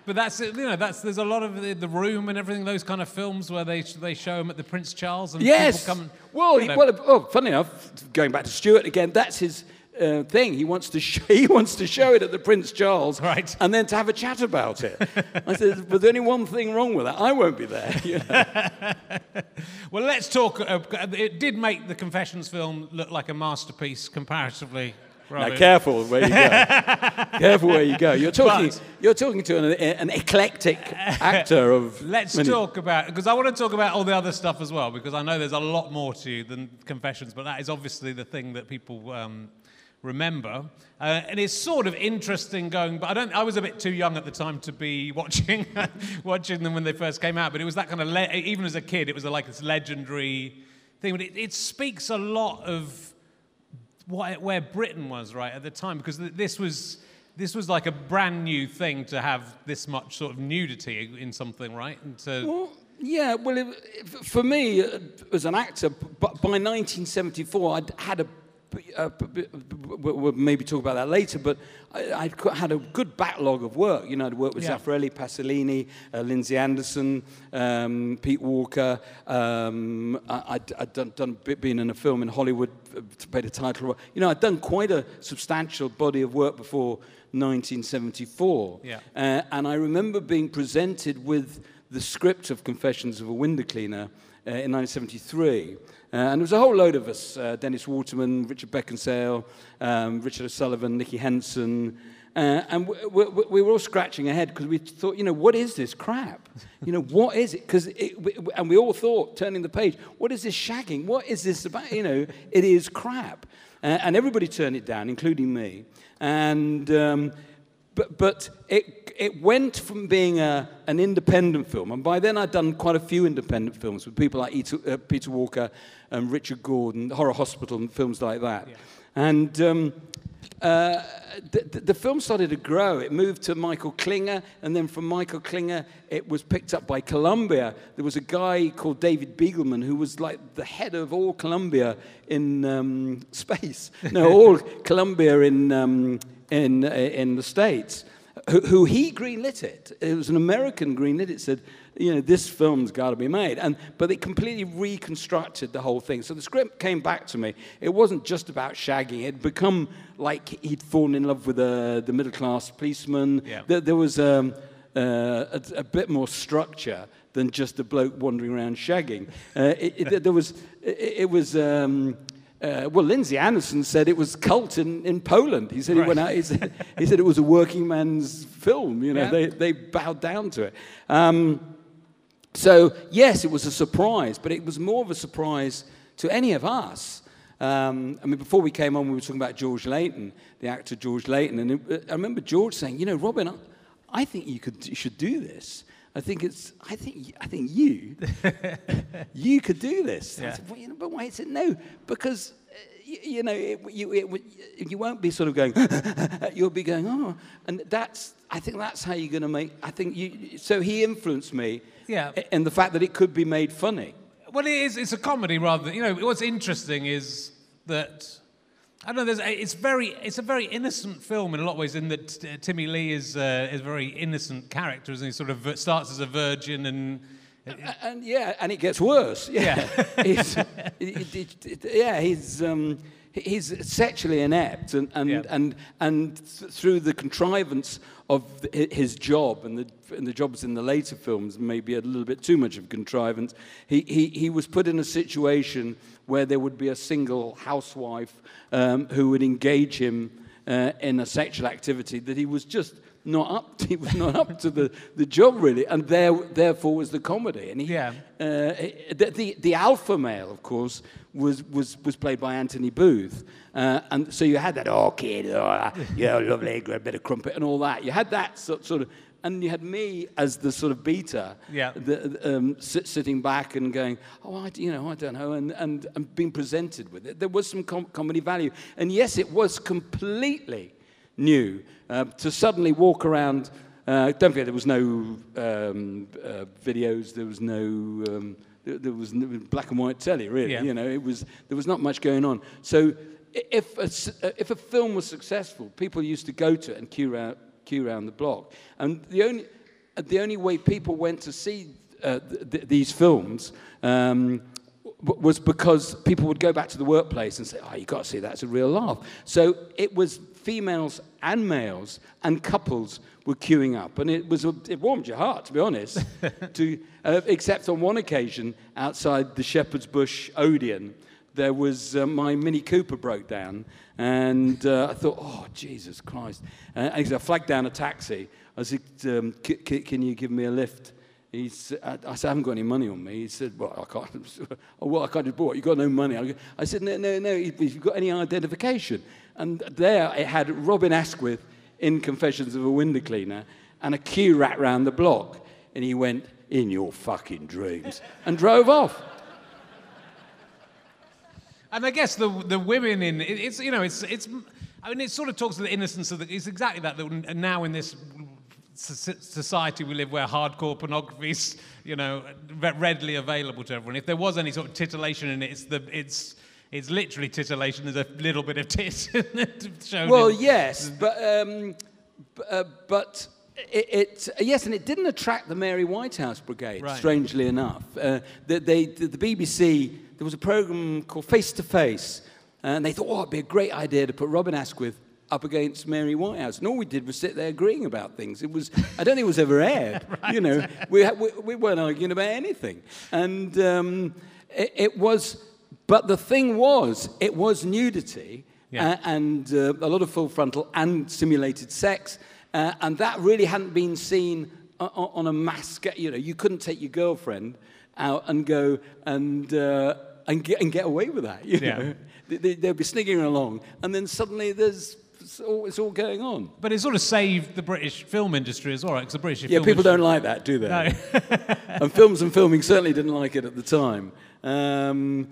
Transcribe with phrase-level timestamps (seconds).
[0.06, 2.82] But that's you know that's there's a lot of the, the room and everything those
[2.82, 5.84] kind of films where they they show them at the Prince Charles and Yes.
[5.84, 6.10] people come.
[6.32, 9.62] well, you know, well, oh, funny enough, going back to Stewart again, that's his
[10.00, 10.54] uh, thing.
[10.54, 13.54] He wants to show, he wants to show it at the Prince Charles, Right.
[13.60, 14.96] And then to have a chat about it.
[15.46, 17.20] I said, "There's only one thing wrong with that.
[17.20, 18.92] I won't be there." you know.
[19.90, 20.60] well, let's talk.
[20.60, 20.80] Uh,
[21.12, 24.94] it did make the Confessions film look like a masterpiece comparatively.
[25.30, 27.38] Now, careful where you go.
[27.38, 28.12] careful where you go.
[28.14, 28.70] You're talking.
[28.70, 29.64] But- you're talking to an,
[30.00, 32.02] an eclectic actor of.
[32.02, 34.72] Let's many- talk about because I want to talk about all the other stuff as
[34.72, 37.68] well because I know there's a lot more to you than Confessions, but that is
[37.70, 39.48] obviously the thing that people um,
[40.02, 40.64] remember,
[41.00, 42.98] uh, and it's sort of interesting going.
[42.98, 43.32] But I don't.
[43.32, 45.66] I was a bit too young at the time to be watching
[46.24, 47.52] watching them when they first came out.
[47.52, 49.62] But it was that kind of le- even as a kid, it was like this
[49.62, 50.56] legendary
[51.00, 51.12] thing.
[51.12, 53.12] But it, it speaks a lot of
[54.06, 56.98] what, where Britain was right at the time because th- this was
[57.36, 61.32] this was like a brand new thing to have this much sort of nudity in
[61.32, 61.98] something, right?
[62.04, 64.98] And to, Well, yeah, well, it, for me, uh,
[65.32, 68.26] as an actor, by 1974, I'd had a.
[68.96, 69.10] Uh,
[69.98, 71.58] we'll maybe talk about that later, but
[71.92, 74.08] I, I'd had a good backlog of work.
[74.08, 74.78] You know, I'd worked with Yeah.
[74.78, 79.00] Zeffirelli, Pasolini, uh, Lindsay Anderson, um, Pete Walker.
[79.26, 83.00] Um, I, I'd, I'd done, done a bit being in a film in Hollywood uh,
[83.18, 83.98] to play the title role.
[84.14, 86.98] You know, I'd done quite a substantial body of work before
[87.32, 88.80] 1974.
[88.82, 89.00] Yeah.
[89.14, 94.08] Uh, and I remember being presented with the script of Confessions of a Window Cleaner
[94.46, 95.76] uh, in 1973.
[96.12, 99.44] Uh, and there was a whole load of us uh, Dennis Waterman, Richard Beckinsale,
[99.80, 101.98] um, Richard O'Sullivan, Nicky Henson.
[102.34, 105.32] Uh, and we, we, we were all scratching our head because we thought, you know,
[105.32, 106.48] what is this crap?
[106.84, 107.66] You know, what is it?
[107.66, 111.06] Because and we all thought, turning the page, what is this shagging?
[111.06, 111.90] What is this about?
[111.90, 113.46] You know, it is crap.
[113.82, 115.84] Uh, and everybody turned it down, including me.
[116.20, 117.32] And um,
[117.94, 122.52] but, but it, it went from being a, an independent film, and by then I'd
[122.52, 125.70] done quite a few independent films with people like Eto, uh, Peter Walker
[126.10, 128.66] and Richard Gordon, Horror Hospital, and films like that.
[129.14, 129.92] And um,
[130.62, 131.02] uh,
[131.50, 132.98] the, the, the film started to grow.
[132.98, 137.02] It moved to Michael Klinger, and then from Michael Klinger, it was picked up by
[137.02, 137.74] Columbia.
[137.96, 141.98] There was a guy called David Begelman who was like the head of all Columbia
[142.28, 143.90] in um, space.
[144.12, 148.06] No, all Columbia in, um, in, uh, in the States
[148.50, 149.96] who, who he greenlit it.
[150.00, 151.40] It was an American greenlit it.
[151.40, 151.60] Said,
[151.96, 153.58] you know, this film's got to be made.
[153.58, 156.22] And but they completely reconstructed the whole thing.
[156.22, 157.54] So the script came back to me.
[157.80, 159.20] It wasn't just about shagging.
[159.20, 163.42] It had become like he'd fallen in love with uh, the middle class policeman.
[163.44, 163.62] Yeah.
[163.66, 164.54] There, there was um,
[164.96, 169.28] uh, a, a bit more structure than just a bloke wandering around shagging.
[169.56, 171.56] Uh, it, it, there was, it, it was.
[171.56, 172.16] Um,
[172.62, 175.70] uh, well, Lindsay Anderson said it was cult in, in Poland.
[175.70, 176.30] He said he went out.
[176.32, 179.02] He said, he said it was a working man's film.
[179.02, 179.30] You know, Yeah.
[179.30, 180.74] they, they bowed down to it.
[181.08, 181.76] Um,
[182.54, 185.84] so yes, it was a surprise, but it was more of a surprise
[186.18, 187.22] to any of us.
[187.60, 190.96] Um, I mean, before we came on, we were talking about George Layton, the actor
[190.96, 193.54] George Layton, and it, I remember George saying, "You know, Robin, I,
[194.10, 195.84] I think you could, you should do this.
[196.14, 198.16] I think it's, I think, I think you,
[199.34, 200.52] you could do this." Yeah.
[200.54, 201.24] said, well, but why?
[201.24, 202.74] He said, "No, because." uh,
[203.10, 204.26] You, you know, it, you, it,
[204.90, 205.72] you won't be sort of going,
[206.56, 207.34] you'll be going, oh,
[207.66, 211.02] and that's, I think that's how you're going to make, I think you, so he
[211.02, 212.30] influenced me Yeah.
[212.52, 214.14] in the fact that it could be made funny.
[214.52, 214.96] Well, it is.
[214.96, 216.14] It's a comedy rather than you know.
[216.26, 217.50] What's interesting is
[217.86, 218.39] that
[219.04, 219.32] I don't know.
[219.44, 220.08] It's very.
[220.22, 221.94] It's a very innocent film in a lot of ways.
[221.94, 225.48] In that uh, Timmy Lea is uh, is a very innocent character, and he sort
[225.50, 227.20] of starts as a virgin and.
[227.66, 229.48] A- And yeah, and it gets worse.
[229.48, 229.86] Yeah,
[230.22, 232.98] he's, it- it- it- yeah, he's um,
[233.32, 235.42] he's sexually inept, and and Yeah.
[235.48, 240.74] and and th- through the contrivance of his job and the and the jobs in
[240.74, 243.54] the later films, may be a little bit too much of contrivance.
[243.88, 248.32] He he he was put in a situation where there would be a single housewife
[248.70, 250.30] um, who would engage him
[250.68, 253.82] uh, in a sexual activity that he was just not up.
[253.90, 257.70] He was not up to the, the job really, and there therefore was the comedy.
[257.70, 258.10] And he, Yeah.
[258.40, 258.74] uh,
[259.14, 261.02] the, the the alpha male, of course,
[261.34, 265.46] was was was played by Anthony Booth, uh, and so you had that oh kid,
[265.46, 268.04] oh, yeah, lovely, great bit of crumpet and all that.
[268.04, 269.08] You had that sort, sort of.
[269.42, 271.92] And you had me as the sort of beta, Yeah.
[271.96, 275.70] the, um, sit, sitting back and going, oh, I, you know, I don't know, and,
[275.72, 277.38] and, and being presented with it.
[277.40, 278.70] There was some com- comedy value.
[278.98, 280.92] And yes, it was completely
[281.38, 283.70] new uh, to suddenly walk around.
[284.06, 284.98] Uh, don't forget, there was no
[285.56, 287.76] um, uh, videos, there was no.
[287.76, 290.72] Um, there there was no black and white telly, really.
[290.72, 290.82] Yeah.
[290.82, 292.60] You know, it was there was not much going on.
[292.82, 293.14] So,
[293.52, 297.10] if a, uh, if a film was successful, people used to go to it and
[297.10, 298.72] queue around, queue around the block.
[298.98, 299.66] And the only
[300.16, 304.62] uh, the only way people went to see uh, th- th- these films um,
[305.24, 308.24] w- was because people would go back to the workplace and say, "Oh, you got
[308.24, 313.20] to see that; it's a real laugh." So it was females and males and couples
[313.46, 316.24] were queuing up, and it was a, it warmed your heart, to be honest.
[316.74, 321.14] to uh, except on one occasion outside the Shepherd's Bush Odeon,
[321.54, 323.84] there was uh, my Mini Cooper broke down,
[324.18, 326.62] and uh, I thought, "Oh, Jesus Christ!"
[326.94, 328.48] Uh, and I flagged down a taxi.
[328.76, 331.12] I said, um, "Can you give me a lift?"
[331.52, 333.40] He said, I I said, I haven't got any money on me.
[333.40, 334.60] He said, well, I can't.
[335.02, 335.74] oh, well, I can't do what?
[335.74, 336.36] You've got no money.
[336.36, 337.50] I I said, no, no, no.
[337.50, 339.22] If you've got any identification.
[339.60, 341.60] And there it had Robin Askwith
[341.98, 343.64] in Confessions of a Window Cleaner
[344.00, 345.66] and a queue rat round the block.
[345.94, 349.20] And he went, in your fucking dreams, and drove off.
[351.92, 354.48] And I guess the the women in it's you know it's it's
[355.02, 357.56] I mean it sort of talks to the innocence of the it's exactly that that
[357.56, 358.14] now in this
[358.94, 362.44] society we live where hardcore pornography is you know
[362.78, 364.14] readily available to everyone.
[364.14, 366.54] If there was any sort of titillation in it, it's the it's
[366.92, 368.04] it's literally titillation.
[368.04, 369.28] There's a little bit of tit
[370.04, 370.28] shown.
[370.28, 371.92] Well, in- yes, but um,
[372.54, 377.02] b- uh, but it, it yes, and it didn't attract the Mary Whitehouse Brigade.
[377.02, 377.16] Right.
[377.16, 381.82] Strangely enough, uh, they, they, the, the BBC there was a program called Face to
[381.82, 382.42] Face,
[382.82, 386.08] and they thought, oh, it'd be a great idea to put Robin Askwith up against
[386.08, 386.78] Mary Whitehouse.
[386.78, 388.62] And all we did was sit there agreeing about things.
[388.62, 390.26] It was I don't think it was ever aired.
[390.52, 394.34] You know, we, we we weren't arguing about anything, and um,
[394.74, 395.62] it, it was.
[396.10, 399.12] But the thing was, it was nudity Yeah.
[399.24, 402.38] a- and uh, a lot of full frontal and simulated sex,
[402.74, 404.56] uh, and that really hadn't been seen
[404.98, 406.14] o- on a mass scale.
[406.16, 407.78] You know, you couldn't take your girlfriend
[408.16, 410.14] out and go and uh,
[410.48, 411.64] and get and get away with that.
[411.64, 411.98] You Yeah.
[411.98, 412.14] know,
[412.48, 416.42] they, they, they'd be sneaking along, and then suddenly there's it's all, it's all going
[416.42, 416.70] on.
[416.80, 419.84] But it sort of saved the British film industry as well, because the British Yeah,
[419.84, 420.88] people don't like that, do they?
[420.88, 421.76] No.
[422.02, 424.32] and films and filming certainly didn't like it at the time.
[424.64, 425.48] Um,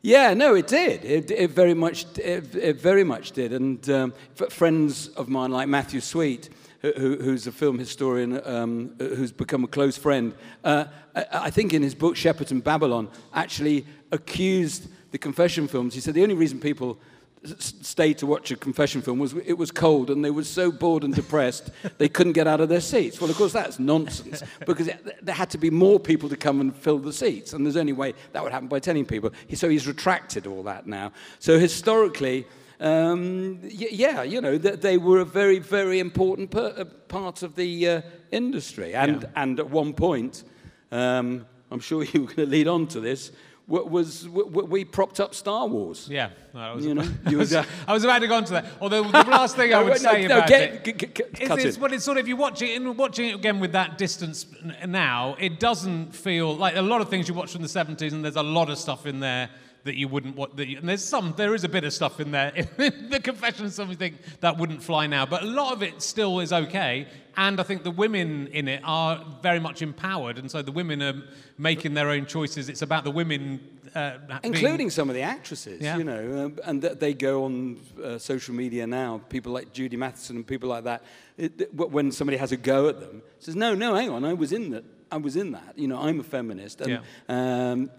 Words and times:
Yeah, 0.00 0.34
no, 0.34 0.54
it 0.54 0.68
did. 0.68 1.04
It, 1.04 1.30
it 1.30 1.50
very 1.50 1.74
much, 1.74 2.06
it, 2.18 2.54
it 2.54 2.76
very 2.80 3.04
much 3.04 3.32
did. 3.32 3.52
And 3.52 3.88
um, 3.90 4.14
friends 4.50 5.08
of 5.08 5.28
mine, 5.28 5.50
like 5.50 5.68
Matthew 5.68 6.00
Sweet, 6.00 6.50
who, 6.82 6.92
who- 6.92 7.16
who's 7.16 7.46
a 7.48 7.52
film 7.52 7.78
historian, 7.78 8.40
um, 8.46 8.94
who's 8.98 9.32
become 9.32 9.64
a 9.64 9.68
close 9.68 9.98
friend, 9.98 10.34
uh, 10.64 10.84
I, 11.16 11.24
I 11.32 11.50
think 11.50 11.74
in 11.74 11.82
his 11.82 11.94
book 11.96 12.14
Shepperton 12.14 12.62
Babylon, 12.62 13.08
actually 13.34 13.84
accused 14.12 14.88
the 15.10 15.18
confession 15.18 15.66
films. 15.66 15.94
He 15.94 16.00
said 16.00 16.14
the 16.14 16.22
only 16.22 16.36
reason 16.36 16.60
people 16.60 16.98
s- 17.44 17.74
stayed 17.82 18.18
to 18.18 18.26
watch 18.26 18.50
a 18.50 18.56
confession 18.56 19.02
film 19.02 19.18
was 19.18 19.34
it 19.46 19.54
was 19.58 19.70
cold 19.70 20.10
and 20.10 20.24
they 20.24 20.30
were 20.30 20.44
so 20.44 20.70
bored 20.72 21.04
and 21.04 21.14
depressed 21.14 21.70
they 21.98 22.08
couldn't 22.08 22.32
get 22.34 22.46
out 22.46 22.60
of 22.60 22.68
their 22.68 22.80
seats. 22.80 23.20
Well, 23.20 23.30
of 23.30 23.36
course, 23.36 23.52
that's 23.52 23.78
nonsense 23.78 24.42
because 24.66 24.88
it, 24.88 25.24
there 25.24 25.34
had 25.34 25.50
to 25.50 25.58
be 25.58 25.70
more 25.70 25.98
people 26.00 26.28
to 26.28 26.36
come 26.36 26.60
and 26.60 26.74
fill 26.74 26.98
the 26.98 27.12
seats, 27.12 27.52
and 27.52 27.64
there's 27.64 27.76
only 27.76 27.92
way 27.92 28.14
that 28.32 28.42
would 28.42 28.52
happen 28.52 28.68
by 28.68 28.78
telling 28.80 29.04
people. 29.06 29.30
So 29.54 29.68
he's 29.68 29.86
retracted 29.86 30.46
all 30.46 30.62
that 30.64 30.86
now. 30.86 31.12
So 31.38 31.58
historically, 31.58 32.46
um, 32.80 33.58
yeah, 33.62 34.22
you 34.22 34.40
know, 34.40 34.56
th- 34.58 34.80
they 34.80 34.98
were 34.98 35.18
a 35.20 35.24
very, 35.24 35.58
very 35.58 35.98
important 35.98 36.54
uh, 36.54 36.84
part 37.08 37.42
of 37.42 37.54
the 37.56 37.88
uh, 37.88 38.02
industry. 38.30 38.94
And, 38.94 39.22
Yeah. 39.22 39.28
and 39.36 39.58
at 39.58 39.68
one 39.70 39.92
point, 39.94 40.44
um, 40.92 41.44
I'm 41.70 41.80
sure 41.80 42.04
you 42.12 42.20
were 42.22 42.26
going 42.26 42.36
to 42.36 42.46
lead 42.46 42.68
on 42.68 42.86
to 42.88 43.00
this, 43.00 43.32
was 43.68 44.22
w- 44.22 44.46
w- 44.48 44.66
we 44.66 44.84
propped 44.84 45.20
up 45.20 45.34
Star 45.34 45.66
Wars. 45.66 46.08
Yeah, 46.10 46.30
no, 46.54 46.60
I 46.60 46.72
was, 46.72 46.86
You 46.86 46.94
know, 46.94 47.02
I, 47.26 47.30
you 47.30 47.36
was, 47.38 47.54
was, 47.54 47.66
I 47.86 47.92
was 47.92 48.02
about 48.02 48.20
to 48.20 48.26
go 48.26 48.34
on 48.36 48.44
to 48.46 48.52
that. 48.52 48.64
Although 48.80 49.02
the 49.04 49.10
last 49.28 49.56
thing 49.56 49.74
I 49.74 49.82
would 49.82 49.90
no, 49.90 49.96
say 49.96 50.26
no, 50.26 50.36
about 50.38 50.48
get- 50.48 50.88
it 50.88 50.98
get- 50.98 51.14
get- 51.14 51.50
is 51.66 51.76
in. 51.76 51.80
but 51.80 51.92
it's 51.92 52.04
sort 52.04 52.16
of 52.16 52.22
if 52.24 52.28
you 52.28 52.36
watch 52.36 52.62
it 52.62 52.74
and 52.76 52.96
watching 52.96 53.28
it 53.28 53.34
again 53.34 53.60
with 53.60 53.72
that 53.72 53.98
distance 53.98 54.46
now, 54.86 55.36
it 55.38 55.60
doesn't 55.60 56.14
feel 56.14 56.56
like 56.56 56.76
a 56.76 56.82
lot 56.82 57.00
of 57.02 57.08
things 57.10 57.28
you 57.28 57.34
watch 57.34 57.52
from 57.52 57.62
the 57.62 57.68
70s, 57.68 58.12
and 58.12 58.24
there's 58.24 58.36
a 58.36 58.42
lot 58.42 58.70
of 58.70 58.78
stuff 58.78 59.04
in 59.06 59.20
there 59.20 59.50
that 59.88 59.96
you 59.96 60.06
wouldn't 60.08 60.36
want. 60.36 60.56
That 60.56 60.68
you, 60.68 60.78
and 60.78 60.88
there's 60.88 61.04
some, 61.04 61.34
there 61.36 61.54
is 61.54 61.64
a 61.64 61.68
bit 61.68 61.84
of 61.84 61.92
stuff 61.92 62.20
in 62.20 62.30
there 62.30 62.52
in 62.78 63.10
the 63.10 63.20
confession 63.20 63.64
of 63.66 63.72
something 63.72 64.14
that 64.40 64.56
wouldn't 64.58 64.82
fly 64.82 65.06
now, 65.06 65.26
but 65.26 65.42
a 65.42 65.46
lot 65.46 65.72
of 65.72 65.82
it 65.82 66.00
still 66.02 66.40
is 66.40 66.52
okay. 66.52 67.06
And 67.36 67.60
I 67.60 67.62
think 67.62 67.82
the 67.84 67.90
women 67.92 68.48
in 68.48 68.66
it 68.68 68.80
are 68.84 69.24
very 69.42 69.60
much 69.60 69.80
empowered, 69.82 70.38
and 70.38 70.50
so 70.50 70.60
the 70.62 70.72
women 70.72 71.02
are 71.02 71.22
making 71.56 71.94
their 71.94 72.10
own 72.10 72.26
choices. 72.26 72.68
It's 72.68 72.82
about 72.82 73.04
the 73.04 73.10
women, 73.12 73.60
uh, 73.94 74.18
being- 74.42 74.54
Including 74.54 74.90
some 74.90 75.08
of 75.08 75.14
the 75.14 75.22
actresses, 75.22 75.80
Yeah. 75.80 75.96
you 75.98 76.04
know, 76.04 76.44
um, 76.46 76.58
and 76.64 76.82
th- 76.82 76.98
they 76.98 77.14
go 77.14 77.44
on 77.44 77.80
uh, 78.04 78.18
social 78.18 78.54
media 78.54 78.86
now. 78.86 79.20
People 79.28 79.52
like 79.52 79.72
Judy 79.72 79.96
Matheson 79.96 80.36
and 80.36 80.46
people 80.46 80.68
like 80.68 80.84
that. 80.84 81.02
It, 81.36 81.72
when 81.74 82.10
somebody 82.12 82.36
has 82.38 82.50
a 82.52 82.56
go 82.56 82.88
at 82.88 82.98
them, 83.00 83.22
says, 83.38 83.54
"No, 83.54 83.74
no, 83.74 83.94
hang 83.94 84.10
on, 84.10 84.24
I 84.24 84.32
was 84.34 84.52
in 84.52 84.70
that. 84.72 84.84
I 85.12 85.16
was 85.18 85.36
in 85.36 85.52
that. 85.52 85.72
You 85.76 85.86
know, 85.88 85.98
I'm 85.98 86.18
a 86.18 86.24
feminist." 86.24 86.80
And, 86.80 87.00
um, 87.28 87.90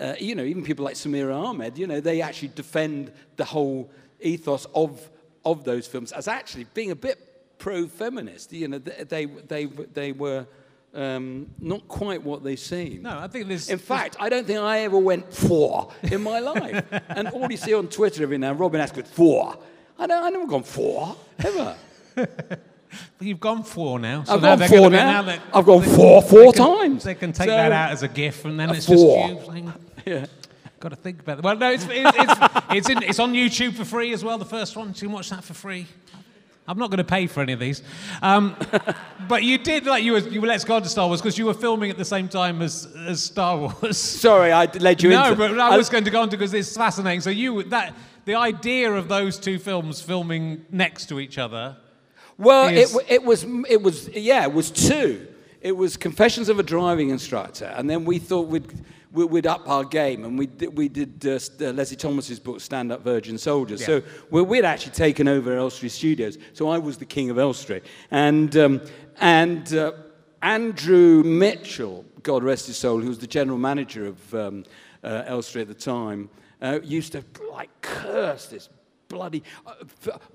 uh, 0.00 0.14
you 0.18 0.34
know, 0.34 0.44
even 0.44 0.62
people 0.62 0.84
like 0.84 0.94
Samira 0.94 1.34
Ahmed, 1.34 1.78
you 1.78 1.86
know, 1.86 2.00
they 2.00 2.20
actually 2.20 2.48
defend 2.48 3.12
the 3.36 3.44
whole 3.44 3.90
ethos 4.20 4.66
of 4.74 5.10
of 5.44 5.64
those 5.64 5.86
films 5.86 6.12
as 6.12 6.26
actually 6.26 6.64
being 6.74 6.90
a 6.90 6.96
bit 6.96 7.58
pro-feminist. 7.58 8.52
You 8.52 8.68
know, 8.68 8.78
th- 8.78 9.08
they 9.08 9.26
they 9.26 9.64
they 9.66 10.12
were. 10.12 10.46
Um, 10.94 11.48
not 11.58 11.86
quite 11.88 12.22
what 12.22 12.42
they 12.42 12.56
seem. 12.56 13.02
No, 13.02 13.18
I 13.18 13.28
think 13.28 13.48
there's. 13.48 13.68
In 13.68 13.78
fact, 13.78 14.16
I 14.18 14.30
don't 14.30 14.46
think 14.46 14.60
I 14.60 14.78
ever 14.78 14.96
went 14.96 15.30
for 15.30 15.92
in 16.04 16.22
my 16.22 16.38
life. 16.38 16.86
and 17.10 17.28
all 17.28 17.50
you 17.50 17.58
see 17.58 17.74
on 17.74 17.88
Twitter 17.88 18.22
every 18.22 18.38
now, 18.38 18.54
Robin 18.54 18.80
Askwith, 18.80 19.06
for. 19.06 19.58
I 19.98 20.06
don't, 20.06 20.22
I've 20.22 20.32
never 20.32 20.46
gone 20.46 20.62
for, 20.62 21.14
ever. 21.44 21.76
You've 23.20 23.40
gone 23.40 23.62
four 23.62 23.98
now. 23.98 24.24
So 24.24 24.34
I've 24.34 24.42
now 24.42 24.56
gone 24.56 24.68
four 24.68 24.90
now. 24.90 25.22
they- 25.22 25.40
I've 25.52 25.64
gone 25.66 25.82
they- 25.82 25.94
four 25.96 26.22
four 26.22 26.52
they 26.52 26.58
can- 26.58 26.78
times. 26.78 27.04
They 27.04 27.14
can 27.14 27.32
take 27.32 27.48
So- 27.48 27.56
that 27.56 27.72
out 27.72 27.90
as 27.92 28.02
a 28.02 28.08
gift, 28.08 28.44
and 28.44 28.58
then 28.58 28.70
it's 28.70 28.86
four. 28.86 29.28
just 29.28 29.46
you 29.46 29.52
saying, 29.52 29.72
Yeah. 30.06 30.26
"Got 30.80 30.90
to 30.90 30.96
think 30.96 31.20
about 31.20 31.38
it." 31.38 31.44
Well, 31.44 31.56
no, 31.56 31.70
it's 31.72 31.86
it's 31.88 32.10
it's, 32.18 32.40
it's, 32.70 32.88
in, 32.90 33.02
it's 33.02 33.18
on 33.18 33.32
YouTube 33.32 33.74
for 33.74 33.84
free 33.84 34.12
as 34.12 34.22
well. 34.24 34.38
The 34.38 34.44
first 34.44 34.76
one, 34.76 34.94
so 34.94 35.02
you 35.02 35.08
can 35.08 35.14
watch 35.14 35.30
that 35.30 35.42
for 35.44 35.54
free. 35.54 35.86
I'm 36.68 36.78
not 36.78 36.90
going 36.90 36.98
to 36.98 37.04
pay 37.04 37.28
for 37.28 37.42
any 37.42 37.52
of 37.52 37.60
these, 37.60 37.80
um, 38.22 38.56
but 39.28 39.44
you 39.44 39.56
did 39.56 39.86
like 39.86 40.02
you 40.02 40.12
were 40.12 40.18
you 40.18 40.40
were 40.40 40.48
Let's 40.48 40.64
Go 40.64 40.80
to 40.80 40.88
Star 40.88 41.06
Wars 41.06 41.20
because 41.22 41.38
you 41.38 41.46
were 41.46 41.54
filming 41.54 41.90
at 41.90 41.96
the 41.96 42.04
same 42.04 42.28
time 42.28 42.60
as 42.60 42.88
as 43.06 43.22
Star 43.22 43.56
Wars. 43.56 43.96
Sorry, 43.96 44.50
I 44.50 44.64
led 44.64 45.00
you 45.00 45.10
no, 45.10 45.28
into 45.28 45.36
No, 45.38 45.48
but 45.54 45.60
I 45.60 45.76
was 45.76 45.88
going 45.88 46.02
to 46.04 46.10
go 46.10 46.20
on 46.22 46.28
to 46.30 46.36
because 46.36 46.52
it's 46.54 46.76
fascinating. 46.76 47.20
So 47.20 47.30
you 47.30 47.62
that 47.64 47.94
the 48.24 48.34
idea 48.34 48.92
of 48.92 49.06
those 49.06 49.38
two 49.38 49.60
films 49.60 50.00
filming 50.00 50.64
next 50.70 51.06
to 51.10 51.20
each 51.20 51.38
other. 51.38 51.76
Well, 52.38 52.68
it, 52.68 52.74
is- 52.76 52.98
it 53.08 53.22
was, 53.24 53.44
it 53.68 53.82
was, 53.82 54.08
yeah, 54.10 54.42
it 54.44 54.52
was 54.52 54.70
two. 54.70 55.26
It 55.62 55.72
was 55.76 55.96
Confessions 55.96 56.48
of 56.48 56.58
a 56.58 56.62
Driving 56.62 57.10
Instructor, 57.10 57.72
and 57.76 57.88
then 57.88 58.04
we 58.04 58.18
thought 58.18 58.48
we'd, 58.48 58.66
we- 59.10 59.24
we'd 59.24 59.46
up 59.46 59.68
our 59.68 59.84
game, 59.84 60.24
and 60.24 60.38
we 60.38 60.46
did, 60.46 60.76
we 60.76 60.88
did 60.88 61.24
uh, 61.26 61.38
uh, 61.60 61.70
Leslie 61.72 61.96
Thomas's 61.96 62.38
book, 62.38 62.60
Stand 62.60 62.92
Up 62.92 63.02
Virgin 63.02 63.38
Soldiers. 63.38 63.84
So 63.84 64.02
we 64.30 64.42
we'd 64.42 64.64
actually 64.64 64.92
taken 64.92 65.28
over 65.28 65.56
Elstree 65.56 65.88
Studios, 65.88 66.36
so 66.52 66.68
I 66.68 66.78
was 66.78 66.98
the 66.98 67.06
king 67.06 67.30
of 67.30 67.38
Elstree. 67.38 67.80
And, 68.10 68.54
um, 68.56 68.80
and 69.18 69.72
uh, 69.74 69.92
Andrew 70.42 71.22
Mitchell, 71.24 72.04
God 72.22 72.44
rest 72.44 72.66
his 72.66 72.76
soul, 72.76 73.00
who 73.00 73.08
was 73.08 73.18
the 73.18 73.26
general 73.26 73.58
manager 73.58 74.06
of 74.06 74.34
um, 74.34 74.64
uh, 75.02 75.24
Elstree 75.26 75.62
at 75.62 75.68
the 75.68 75.74
time, 75.74 76.28
uh, 76.60 76.80
used 76.82 77.12
to 77.12 77.24
like 77.50 77.70
curse 77.80 78.46
this 78.46 78.68
bloody. 79.08 79.42
Uh, 79.66 79.74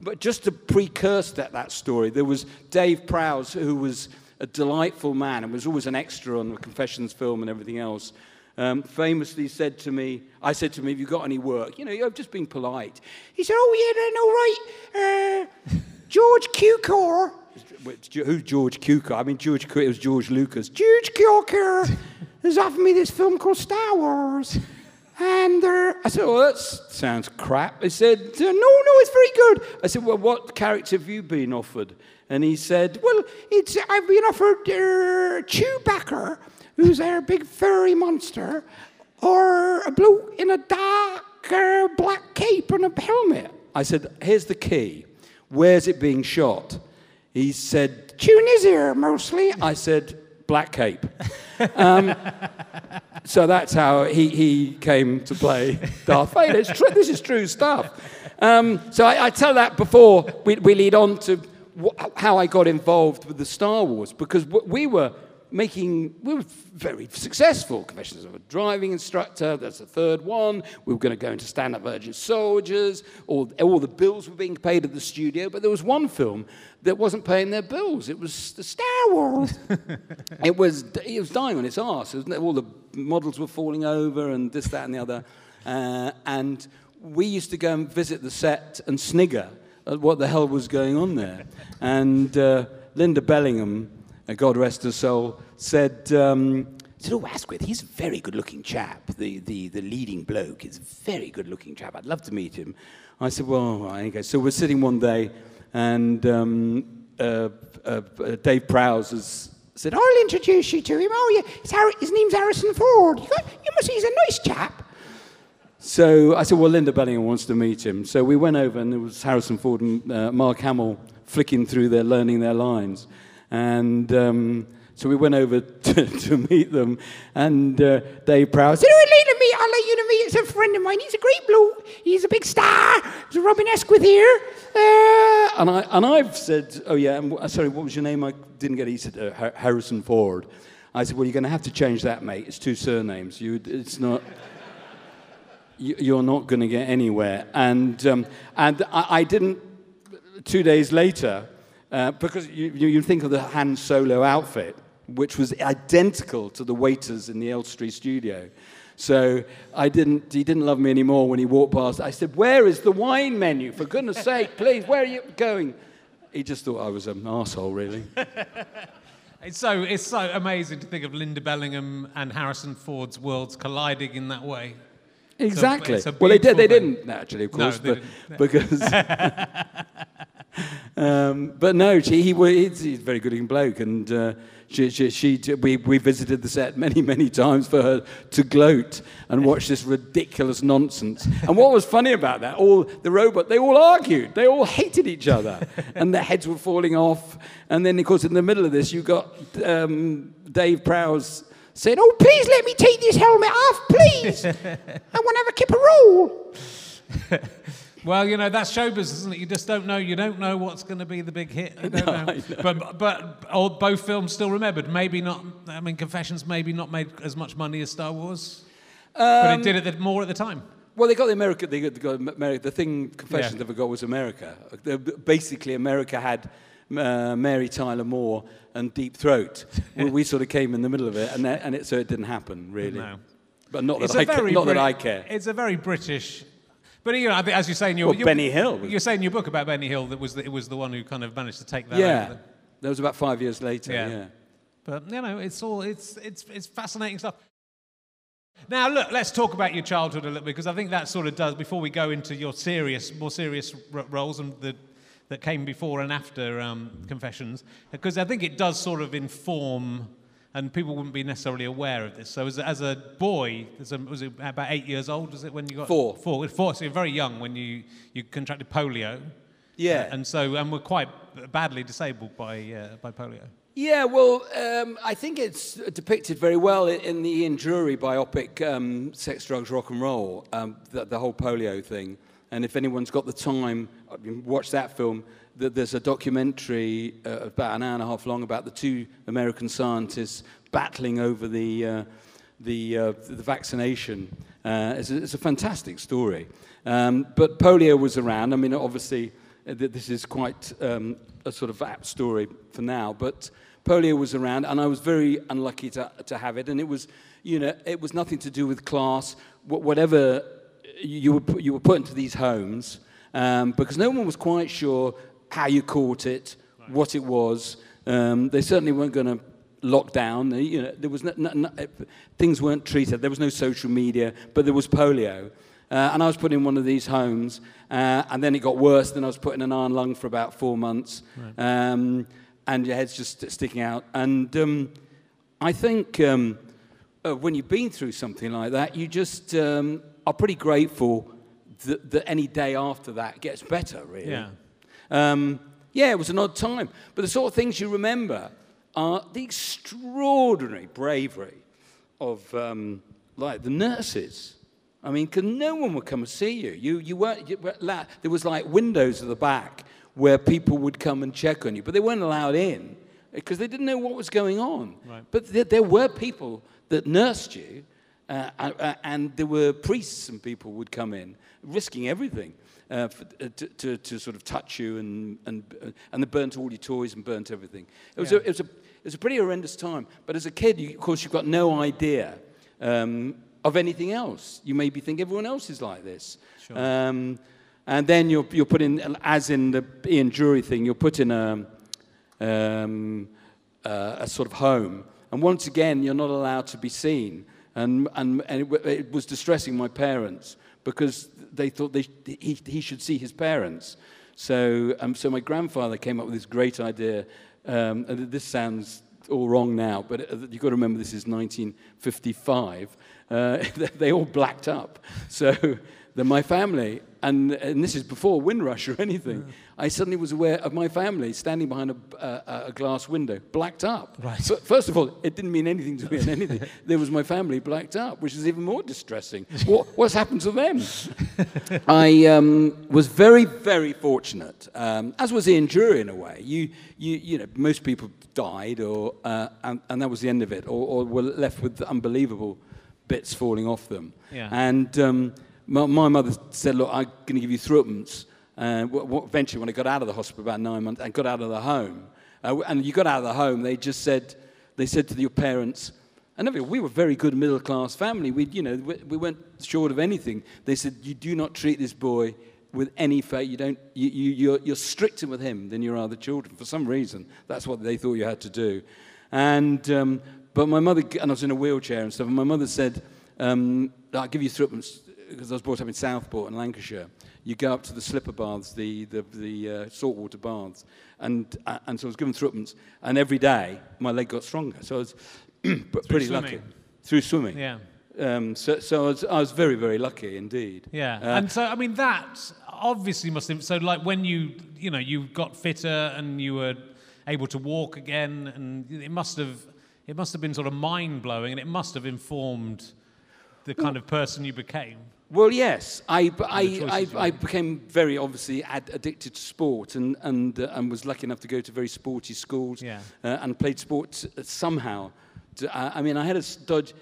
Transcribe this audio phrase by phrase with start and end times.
[0.01, 5.13] but just to precurse that, that story, there was Dave Prowse, who was a delightful
[5.13, 8.13] man and was always an extra on the Confessions film and everything else.
[8.57, 11.79] Um, famously said to me, I said to him, Have you got any work?
[11.79, 12.99] You know, I've just been polite.
[13.33, 15.77] He said, Oh, yeah, then, all right.
[15.77, 17.31] Uh, George Cukor.
[18.25, 19.17] Who's George Cukor?
[19.17, 20.69] I mean, George, it was George Lucas.
[20.69, 21.97] George Cukor
[22.43, 24.57] has offered me this film called Star Wars.
[25.21, 27.83] And uh, I said, well, that sounds crap.
[27.83, 29.79] He said, no, no, it's very good.
[29.83, 31.93] I said, well, what character have you been offered?
[32.27, 36.39] And he said, well, it's, I've been offered uh, Chewbacca,
[36.75, 38.63] who's a big furry monster,
[39.21, 43.51] or a bloke in a dark uh, black cape and a helmet.
[43.75, 45.05] I said, here's the key.
[45.49, 46.79] Where's it being shot?
[47.31, 49.53] He said, Tunisia mostly.
[49.61, 51.05] I said, black cape.
[51.75, 52.15] Um,
[53.23, 56.59] so that's how he, he came to play Darth Vader.
[56.59, 57.89] It's true, this is true stuff.
[58.39, 61.39] Um, so I, I tell that before we, we lead on to
[61.81, 65.13] wh- how I got involved with the Star Wars, because we were
[65.51, 67.83] making, we were very successful.
[67.83, 70.63] Confessions of a Driving Instructor, that's the third one.
[70.85, 73.03] We were going to go into Stand Up Virgin Soldiers.
[73.27, 76.45] All, all the bills were being paid at the studio, but there was one film
[76.83, 78.09] that wasn't paying their bills.
[78.09, 79.57] It was the Star Wars.
[80.43, 82.15] it was it was dying on its arse.
[82.15, 85.23] It all the models were falling over and this, that, and the other.
[85.65, 86.67] Uh, and
[87.01, 89.49] we used to go and visit the set and snigger
[89.87, 91.43] at what the hell was going on there.
[91.79, 93.91] And uh, Linda Bellingham,
[94.35, 96.11] God rest her soul, said.
[96.13, 96.67] Um,
[96.97, 99.01] said, oh, Askwith, he's a very good-looking chap.
[99.17, 101.95] The, the, the leading bloke is a very good-looking chap.
[101.95, 102.75] I'd love to meet him.
[103.19, 104.21] I said, well, okay.
[104.21, 105.31] So we're sitting one day,
[105.73, 107.49] and um, uh,
[107.83, 111.09] uh, uh, Dave Prowse has said, I'll introduce you to him.
[111.11, 113.19] Oh, yeah, Har- his name's Harrison Ford.
[113.19, 114.87] You, got, you must he's a nice chap.
[115.79, 118.05] So I said, well, Linda Bellingham wants to meet him.
[118.05, 121.89] So we went over, and there was Harrison Ford and uh, Mark Hamill flicking through
[121.89, 123.07] their, learning their lines.
[123.51, 125.59] And um, so we went over
[125.91, 126.97] to, to meet them,
[127.35, 130.15] and uh, Dave Prowse said, oh, Lena, me, I'll let you meet.
[130.25, 130.99] It's a friend of mine.
[130.99, 131.87] He's a great bloke.
[132.03, 132.97] He's a big star.
[132.97, 134.39] A Robin Askwith here.
[134.75, 138.23] Uh, and, I, and I've said, oh, yeah, and, sorry, what was your name?
[138.23, 138.91] I didn't get it.
[138.91, 140.45] He said, uh, Harrison Ford.
[140.93, 142.45] I said, well, you're going to have to change that, mate.
[142.47, 143.39] It's two surnames.
[143.39, 144.21] You, it's not
[145.77, 147.47] you're not going to get anywhere.
[147.53, 149.59] And, um, and I, I, didn't,
[150.45, 151.47] two days later,
[151.91, 154.77] uh, because you, you think of the Han Solo outfit,
[155.07, 158.49] which was identical to the waiters in the Elstree studio.
[158.95, 161.99] So I didn't, he didn't love me anymore when he walked past.
[161.99, 163.71] I said, Where is the wine menu?
[163.71, 165.73] For goodness sake, please, where are you going?
[166.31, 168.03] He just thought I was an asshole, really.
[169.43, 174.13] it's, so, it's so amazing to think of Linda Bellingham and Harrison Ford's worlds colliding
[174.13, 174.75] in that way.
[175.39, 175.99] Exactly.
[176.19, 176.55] well, they did.
[176.55, 177.99] They didn't actually, of course, no,
[178.29, 178.79] but, because.
[180.97, 184.33] um, but no, she, he, he's, he's a very good-looking bloke, and uh,
[184.67, 189.01] she, she, she, we, we visited the set many, many times for her to gloat
[189.29, 191.25] and watch this ridiculous nonsense.
[191.25, 194.33] And what was funny about that, all the robot, they all argued.
[194.33, 197.37] They all hated each other, and their heads were falling off.
[197.69, 199.33] And then, of course, in the middle of this, you got
[199.63, 204.45] um, Dave Prowse saying, Oh, please let me take this helmet off, please.
[204.45, 206.53] I want to have a kip of roll.
[208.03, 209.39] Well, you know, that's showbiz, isn't it?
[209.39, 209.97] You just don't know.
[209.97, 211.77] You don't know what's going to be the big hit.
[211.83, 212.33] You don't no, know.
[212.33, 212.43] know.
[212.61, 214.91] But, but all, both films still remembered.
[214.91, 218.63] Maybe not, I mean, Confessions maybe not made as much money as Star Wars.
[219.15, 220.63] Um, but it um, did it more at the time.
[220.95, 221.67] Well, they got the America.
[221.67, 222.63] They got America.
[222.63, 223.59] The thing Confessions yeah.
[223.59, 224.55] never got was America.
[225.25, 226.49] Basically, America had
[226.95, 229.65] uh, Mary Tyler Moore and Deep Throat.
[229.95, 231.97] well, we sort of came in the middle of it, and, that, and it, so
[231.97, 232.99] it didn't happen, really.
[232.99, 233.17] No.
[233.71, 235.25] But not, that I, ca- not that I care.
[235.29, 236.43] It's a very British
[237.03, 238.85] but you know, as you say in your, well, Benny Hill.
[238.85, 240.93] You're saying in your book about Benny Hill that was the, it was the one
[240.93, 241.99] who kind of managed to take that.
[241.99, 242.39] Yeah, over.
[242.81, 243.93] that was about five years later.
[243.93, 244.07] Yeah.
[244.07, 244.25] yeah.
[244.83, 247.35] but you know, it's all it's it's it's fascinating stuff.
[248.69, 251.25] Now, look, let's talk about your childhood a little bit because I think that sort
[251.25, 254.75] of does before we go into your serious, more serious roles and the
[255.31, 260.09] that came before and after um, Confessions, because I think it does sort of inform,
[260.53, 262.29] and people wouldn't be necessarily aware of this.
[262.29, 265.31] So as a, as a boy, as a, was it about eight years old?
[265.31, 266.15] Was it when you got four?
[266.15, 266.47] Four.
[266.47, 266.75] Four.
[266.75, 267.83] So you're very young when you
[268.13, 269.21] you contracted polio.
[269.77, 270.07] Yeah.
[270.09, 271.09] Uh, and so and were quite
[271.51, 273.47] badly disabled by uh, by polio.
[273.73, 279.13] Yeah, well, um, I think it's depicted very well in the Ian Dury biopic, um,
[279.13, 282.17] Sex, Drugs, Rock and Roll, um, the, the whole polio thing.
[282.51, 283.87] And if anyone's got the time,
[284.43, 285.23] watch that film.
[285.69, 289.69] There's a documentary uh, about an hour and a half long about the two American
[289.69, 292.03] scientists battling over the, uh,
[292.61, 294.35] the, uh, the vaccination.
[294.65, 296.47] Uh, it's, a, it's, a, fantastic story.
[296.83, 298.53] Um, but polio was around.
[298.53, 299.33] I mean, obviously,
[299.69, 303.51] uh, this is quite um, a sort of apt story for now, but
[303.85, 306.69] polio was around, and I was very unlucky to, to have it.
[306.69, 307.07] And it was,
[307.43, 309.35] you know, it was nothing to do with class.
[309.67, 310.43] Whatever
[311.03, 312.99] you were, you were put into these homes
[313.33, 315.13] um, because no one was quite sure
[315.51, 316.55] how you caught it,
[316.87, 317.77] what it was.
[318.07, 319.39] Um, they certainly weren't going to
[319.81, 320.51] lock down.
[320.51, 321.69] You know, there was no, no, no,
[322.37, 323.21] things weren't treated.
[323.21, 325.51] There was no social media, but there was polio.
[325.91, 327.59] Uh, and I was put in one of these homes,
[327.89, 329.11] uh, and then it got worse.
[329.11, 331.91] Then I was put in an iron lung for about four months, right.
[331.91, 332.27] um,
[332.65, 334.05] and your head's just sticking out.
[334.13, 334.93] And um,
[335.59, 336.57] I think um,
[337.25, 341.29] uh, when you've been through something like that, you just um, are pretty grateful
[341.83, 344.31] that, that, any day after that gets better, really.
[344.31, 344.51] Yeah.
[345.11, 345.59] Um,
[345.93, 346.89] yeah, it was an odd time.
[347.13, 348.49] But the sort of things you remember
[348.95, 351.57] are the extraordinary bravery
[352.19, 353.03] of, um,
[353.37, 354.55] like, the nurses.
[355.03, 356.71] I mean, because no one would come and see you.
[356.71, 360.99] You, you weren't, you were, there was like windows at the back where people would
[360.99, 362.95] come and check on you, but they weren't allowed in
[363.33, 364.95] because they didn't know what was going on.
[365.05, 365.23] Right.
[365.31, 367.83] But there, there were people that nursed you
[368.29, 372.53] uh, uh, and there were priests and people would come in, risking everything
[372.91, 376.27] uh, for, uh, to, to, to, sort of touch you, and, and, uh, and they
[376.27, 377.87] burnt all your toys and burnt everything.
[378.15, 378.39] It was, yeah.
[378.39, 380.05] a, it, was a, it was a pretty horrendous time.
[380.25, 382.37] But as a kid, you, of course, you've got no idea
[382.81, 384.61] um, of anything else.
[384.65, 386.37] You maybe think everyone else is like this.
[386.67, 386.77] Sure.
[386.77, 387.39] Um,
[387.87, 391.31] and then you're, you're put in, as in the Ian Dury thing, you're put in
[391.31, 391.65] a,
[392.39, 393.29] um,
[393.85, 395.05] uh, a sort of home.
[395.31, 397.45] And once again, you're not allowed to be seen.
[397.73, 402.81] And, and, and it, it, was distressing my parents because they thought they, he, he
[402.81, 403.97] should see his parents.
[404.35, 407.25] So, um, so my grandfather came up with this great idea.
[407.65, 411.27] Um, and this sounds all wrong now, but uh, you've got to remember this is
[411.27, 412.97] 1955.
[413.29, 413.63] Uh,
[413.97, 414.99] they all blacked up.
[415.29, 415.55] So
[416.15, 417.01] than my family.
[417.23, 419.45] And, and this is before Windrush or anything.
[419.77, 423.83] I suddenly was aware of my family standing behind a, a, a glass window, blacked
[423.83, 424.17] up.
[424.21, 424.39] Right.
[424.39, 426.67] So, first of all, it didn't mean anything to me and anything.
[426.85, 429.45] there was my family blacked up, which is even more distressing.
[429.65, 430.81] what, what's happened to them?
[431.87, 436.41] I um, was very, very fortunate, um, as was Ian Drury in a way.
[436.43, 440.41] You, you, you know, most people died, or, uh, and, and that was the end
[440.41, 442.57] of it, or, or were left with unbelievable
[443.07, 444.13] bits falling off them.
[444.31, 444.49] Yeah.
[444.51, 445.33] And um,
[445.67, 448.25] my, my mother said, Look, I'm going to give you threepence.
[448.57, 451.41] W- eventually, when I got out of the hospital about nine months and got out
[451.41, 452.07] of the home,
[452.43, 454.35] uh, and you got out of the home, they just said,
[454.75, 455.91] they said to your parents,
[456.37, 458.31] and we were a very good middle class family.
[458.31, 460.43] We, you know, we, we weren't short of anything.
[460.65, 462.33] They said, you do not treat this boy
[462.73, 463.49] with any faith.
[463.49, 466.55] You don't, you, you, you're, you're stricter with him than you are the children.
[466.55, 468.81] For some reason, that's what they thought you had to do.
[469.31, 470.21] And, um,
[470.53, 473.01] but my mother, and I was in a wheelchair and stuff, and my mother said,
[473.39, 474.99] um, I'll give you threepence,
[475.31, 477.07] because I was brought up in Southport in Lancashire.
[477.43, 480.85] You go up to the slipper baths, the, the, the uh, saltwater baths,
[481.19, 484.77] and, uh, and so I was given threepence, and every day my leg got stronger.
[484.81, 485.15] So I was
[486.09, 486.61] pretty lucky.
[487.03, 487.57] Through swimming.
[487.57, 487.79] Yeah.
[488.19, 490.87] Um, so so I, was, I was very, very lucky indeed.
[490.91, 493.63] Yeah, Uh, and so I mean that obviously must have.
[493.63, 496.75] So like when you you know you got fitter and you were
[497.27, 499.65] able to walk again, and it must have
[500.07, 502.91] it must have been sort of mind blowing, and it must have informed
[503.63, 504.97] the kind of person you became.
[505.31, 510.59] Well, yes, I, I, I, I became very obviously ad- addicted to sport and, and,
[510.59, 512.99] uh, and was lucky enough to go to very sporty schools Yeah.
[513.23, 515.11] uh, and played sport uh, somehow.
[515.73, 516.93] I mean, I had a dodge.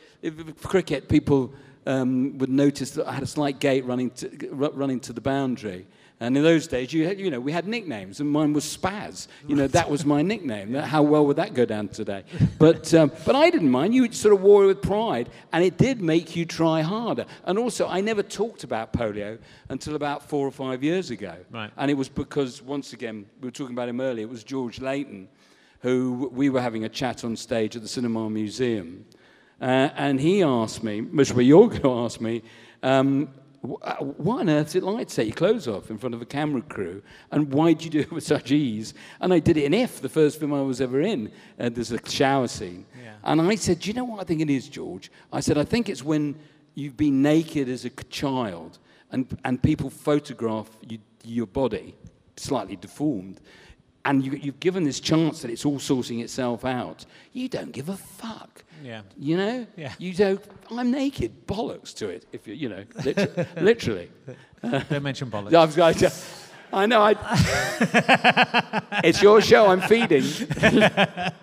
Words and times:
Cricket, 0.64 1.08
people 1.10 1.54
um, 1.86 2.38
would 2.38 2.50
notice 2.50 2.92
that 2.92 3.08
I 3.08 3.14
had 3.14 3.24
a 3.24 3.28
slight 3.28 3.60
gait 3.60 3.86
running 3.86 4.12
to, 4.12 4.28
running 4.52 5.00
to 5.02 5.14
the 5.14 5.22
boundary. 5.22 5.88
And 6.22 6.36
in 6.36 6.44
those 6.44 6.68
days, 6.68 6.92
you, 6.92 7.08
had, 7.08 7.18
you 7.18 7.32
know, 7.32 7.40
we 7.40 7.54
had 7.54 7.66
nicknames, 7.66 8.20
and 8.20 8.30
mine 8.30 8.52
was 8.52 8.66
Spaz. 8.66 9.28
You 9.48 9.56
know, 9.56 9.68
that 9.68 9.90
was 9.90 10.04
my 10.06 10.22
nickname. 10.22 10.74
How 10.74 11.02
well 11.02 11.26
would 11.26 11.38
that 11.38 11.54
go 11.54 11.64
down 11.64 11.88
today? 11.88 12.26
But, 12.58 12.94
um, 12.94 13.10
but 13.26 13.38
I 13.38 13.50
didn't 13.50 13.72
mind. 13.72 13.94
You 13.94 14.12
sort 14.12 14.34
of 14.34 14.42
wore 14.42 14.66
it 14.66 14.68
with 14.68 14.82
pride, 14.82 15.30
and 15.54 15.64
it 15.64 15.78
did 15.78 16.02
make 16.02 16.36
you 16.36 16.46
try 16.46 16.82
harder. 16.82 17.26
And 17.46 17.58
also, 17.58 17.88
I 17.88 18.02
never 18.02 18.22
talked 18.22 18.66
about 18.66 18.92
polio 18.92 19.40
until 19.70 19.96
about 19.96 20.28
four 20.28 20.46
or 20.46 20.52
five 20.52 20.84
years 20.84 21.10
ago. 21.10 21.36
Right. 21.52 21.72
And 21.78 21.90
it 21.90 21.94
was 21.94 22.10
because, 22.10 22.62
once 22.62 22.92
again, 22.92 23.26
we 23.40 23.48
were 23.48 23.52
talking 23.52 23.76
about 23.76 23.88
him 23.88 24.02
earlier, 24.02 24.26
it 24.26 24.30
was 24.30 24.44
George 24.44 24.82
Layton, 24.82 25.30
who 25.80 26.30
we 26.34 26.50
were 26.50 26.62
having 26.62 26.84
a 26.84 26.90
chat 26.90 27.24
on 27.24 27.38
stage 27.38 27.78
at 27.78 27.82
the 27.82 27.88
Cinema 27.88 28.30
Museum. 28.30 29.06
Uh, 29.62 29.90
and 29.96 30.20
he 30.20 30.44
asked 30.44 30.84
me, 30.84 31.00
which 31.00 31.32
way 31.32 31.44
you're 31.44 31.70
going 31.70 31.82
to 31.82 32.00
ask 32.00 32.20
me, 32.20 32.42
um, 32.84 33.30
Uh, 33.62 33.96
what 33.96 34.40
on 34.40 34.50
earth 34.50 34.70
is 34.70 34.76
it 34.76 34.84
like 34.84 35.08
to 35.10 35.16
take 35.16 35.28
your 35.28 35.36
clothes 35.36 35.68
off 35.68 35.90
in 35.90 35.98
front 35.98 36.16
of 36.16 36.22
a 36.22 36.26
camera 36.26 36.62
crew? 36.62 37.02
And 37.32 37.52
why 37.52 37.74
do 37.74 37.86
you 37.86 37.90
do 37.90 38.00
it 38.00 38.12
with 38.12 38.24
such 38.24 38.52
ease? 38.52 38.94
And 39.20 39.34
I 39.34 39.40
did 39.40 39.58
it 39.58 39.66
in 39.66 39.74
If, 39.74 40.02
the 40.02 40.10
first 40.10 40.40
film 40.40 40.54
I 40.54 40.62
was 40.62 40.80
ever 40.80 41.02
in. 41.02 41.32
And 41.58 41.76
there's 41.76 41.92
a 41.92 42.00
shower 42.10 42.48
scene. 42.48 42.86
Yeah. 43.02 43.16
And 43.24 43.42
I 43.42 43.56
said, 43.56 43.82
Do 43.82 43.90
you 43.90 43.94
know 43.94 44.06
what 44.06 44.22
I 44.22 44.24
think 44.24 44.42
it 44.42 44.50
is, 44.50 44.70
George? 44.70 45.12
I 45.34 45.42
said, 45.42 45.58
I 45.58 45.66
think 45.66 45.90
it's 45.90 46.04
when 46.04 46.36
you've 46.76 46.98
been 46.98 47.22
naked 47.22 47.68
as 47.68 47.84
a 47.84 47.90
child 47.90 48.80
and, 49.12 49.38
and 49.44 49.62
people 49.62 49.90
photograph 49.90 50.70
you, 50.88 51.00
your 51.24 51.48
body 51.48 51.96
slightly 52.38 52.76
deformed. 52.76 53.42
And 54.06 54.26
you, 54.26 54.32
you've 54.32 54.60
given 54.60 54.84
this 54.86 55.00
chance 55.00 55.42
that 55.42 55.52
it's 55.52 55.66
all 55.66 55.80
sorting 55.80 56.22
itself 56.22 56.64
out. 56.64 57.06
You 57.34 57.50
don't 57.50 57.72
give 57.72 57.90
a 57.90 57.98
fuck. 57.98 58.64
Yeah. 58.84 59.02
You 59.18 59.38
know? 59.38 59.68
Yeah. 59.76 59.94
You 59.98 60.14
don't, 60.14 60.42
I'm 60.72 60.92
naked. 60.92 61.48
Bollocks 61.48 61.94
to 61.96 62.10
it, 62.10 62.26
if 62.32 62.48
you, 62.48 62.54
you 62.54 62.70
know, 62.70 62.84
liter- 63.04 63.48
literally. 63.62 64.10
Don't 64.62 65.04
mention 65.04 65.30
bollocks. 65.32 65.54
I've 65.54 65.76
got 65.76 65.96
to, 65.96 66.12
I 66.72 66.86
know, 66.86 67.02
I, 67.02 67.16
it's 69.04 69.22
your 69.22 69.42
show, 69.42 69.68
I'm 69.68 69.82
feeding. 69.82 70.24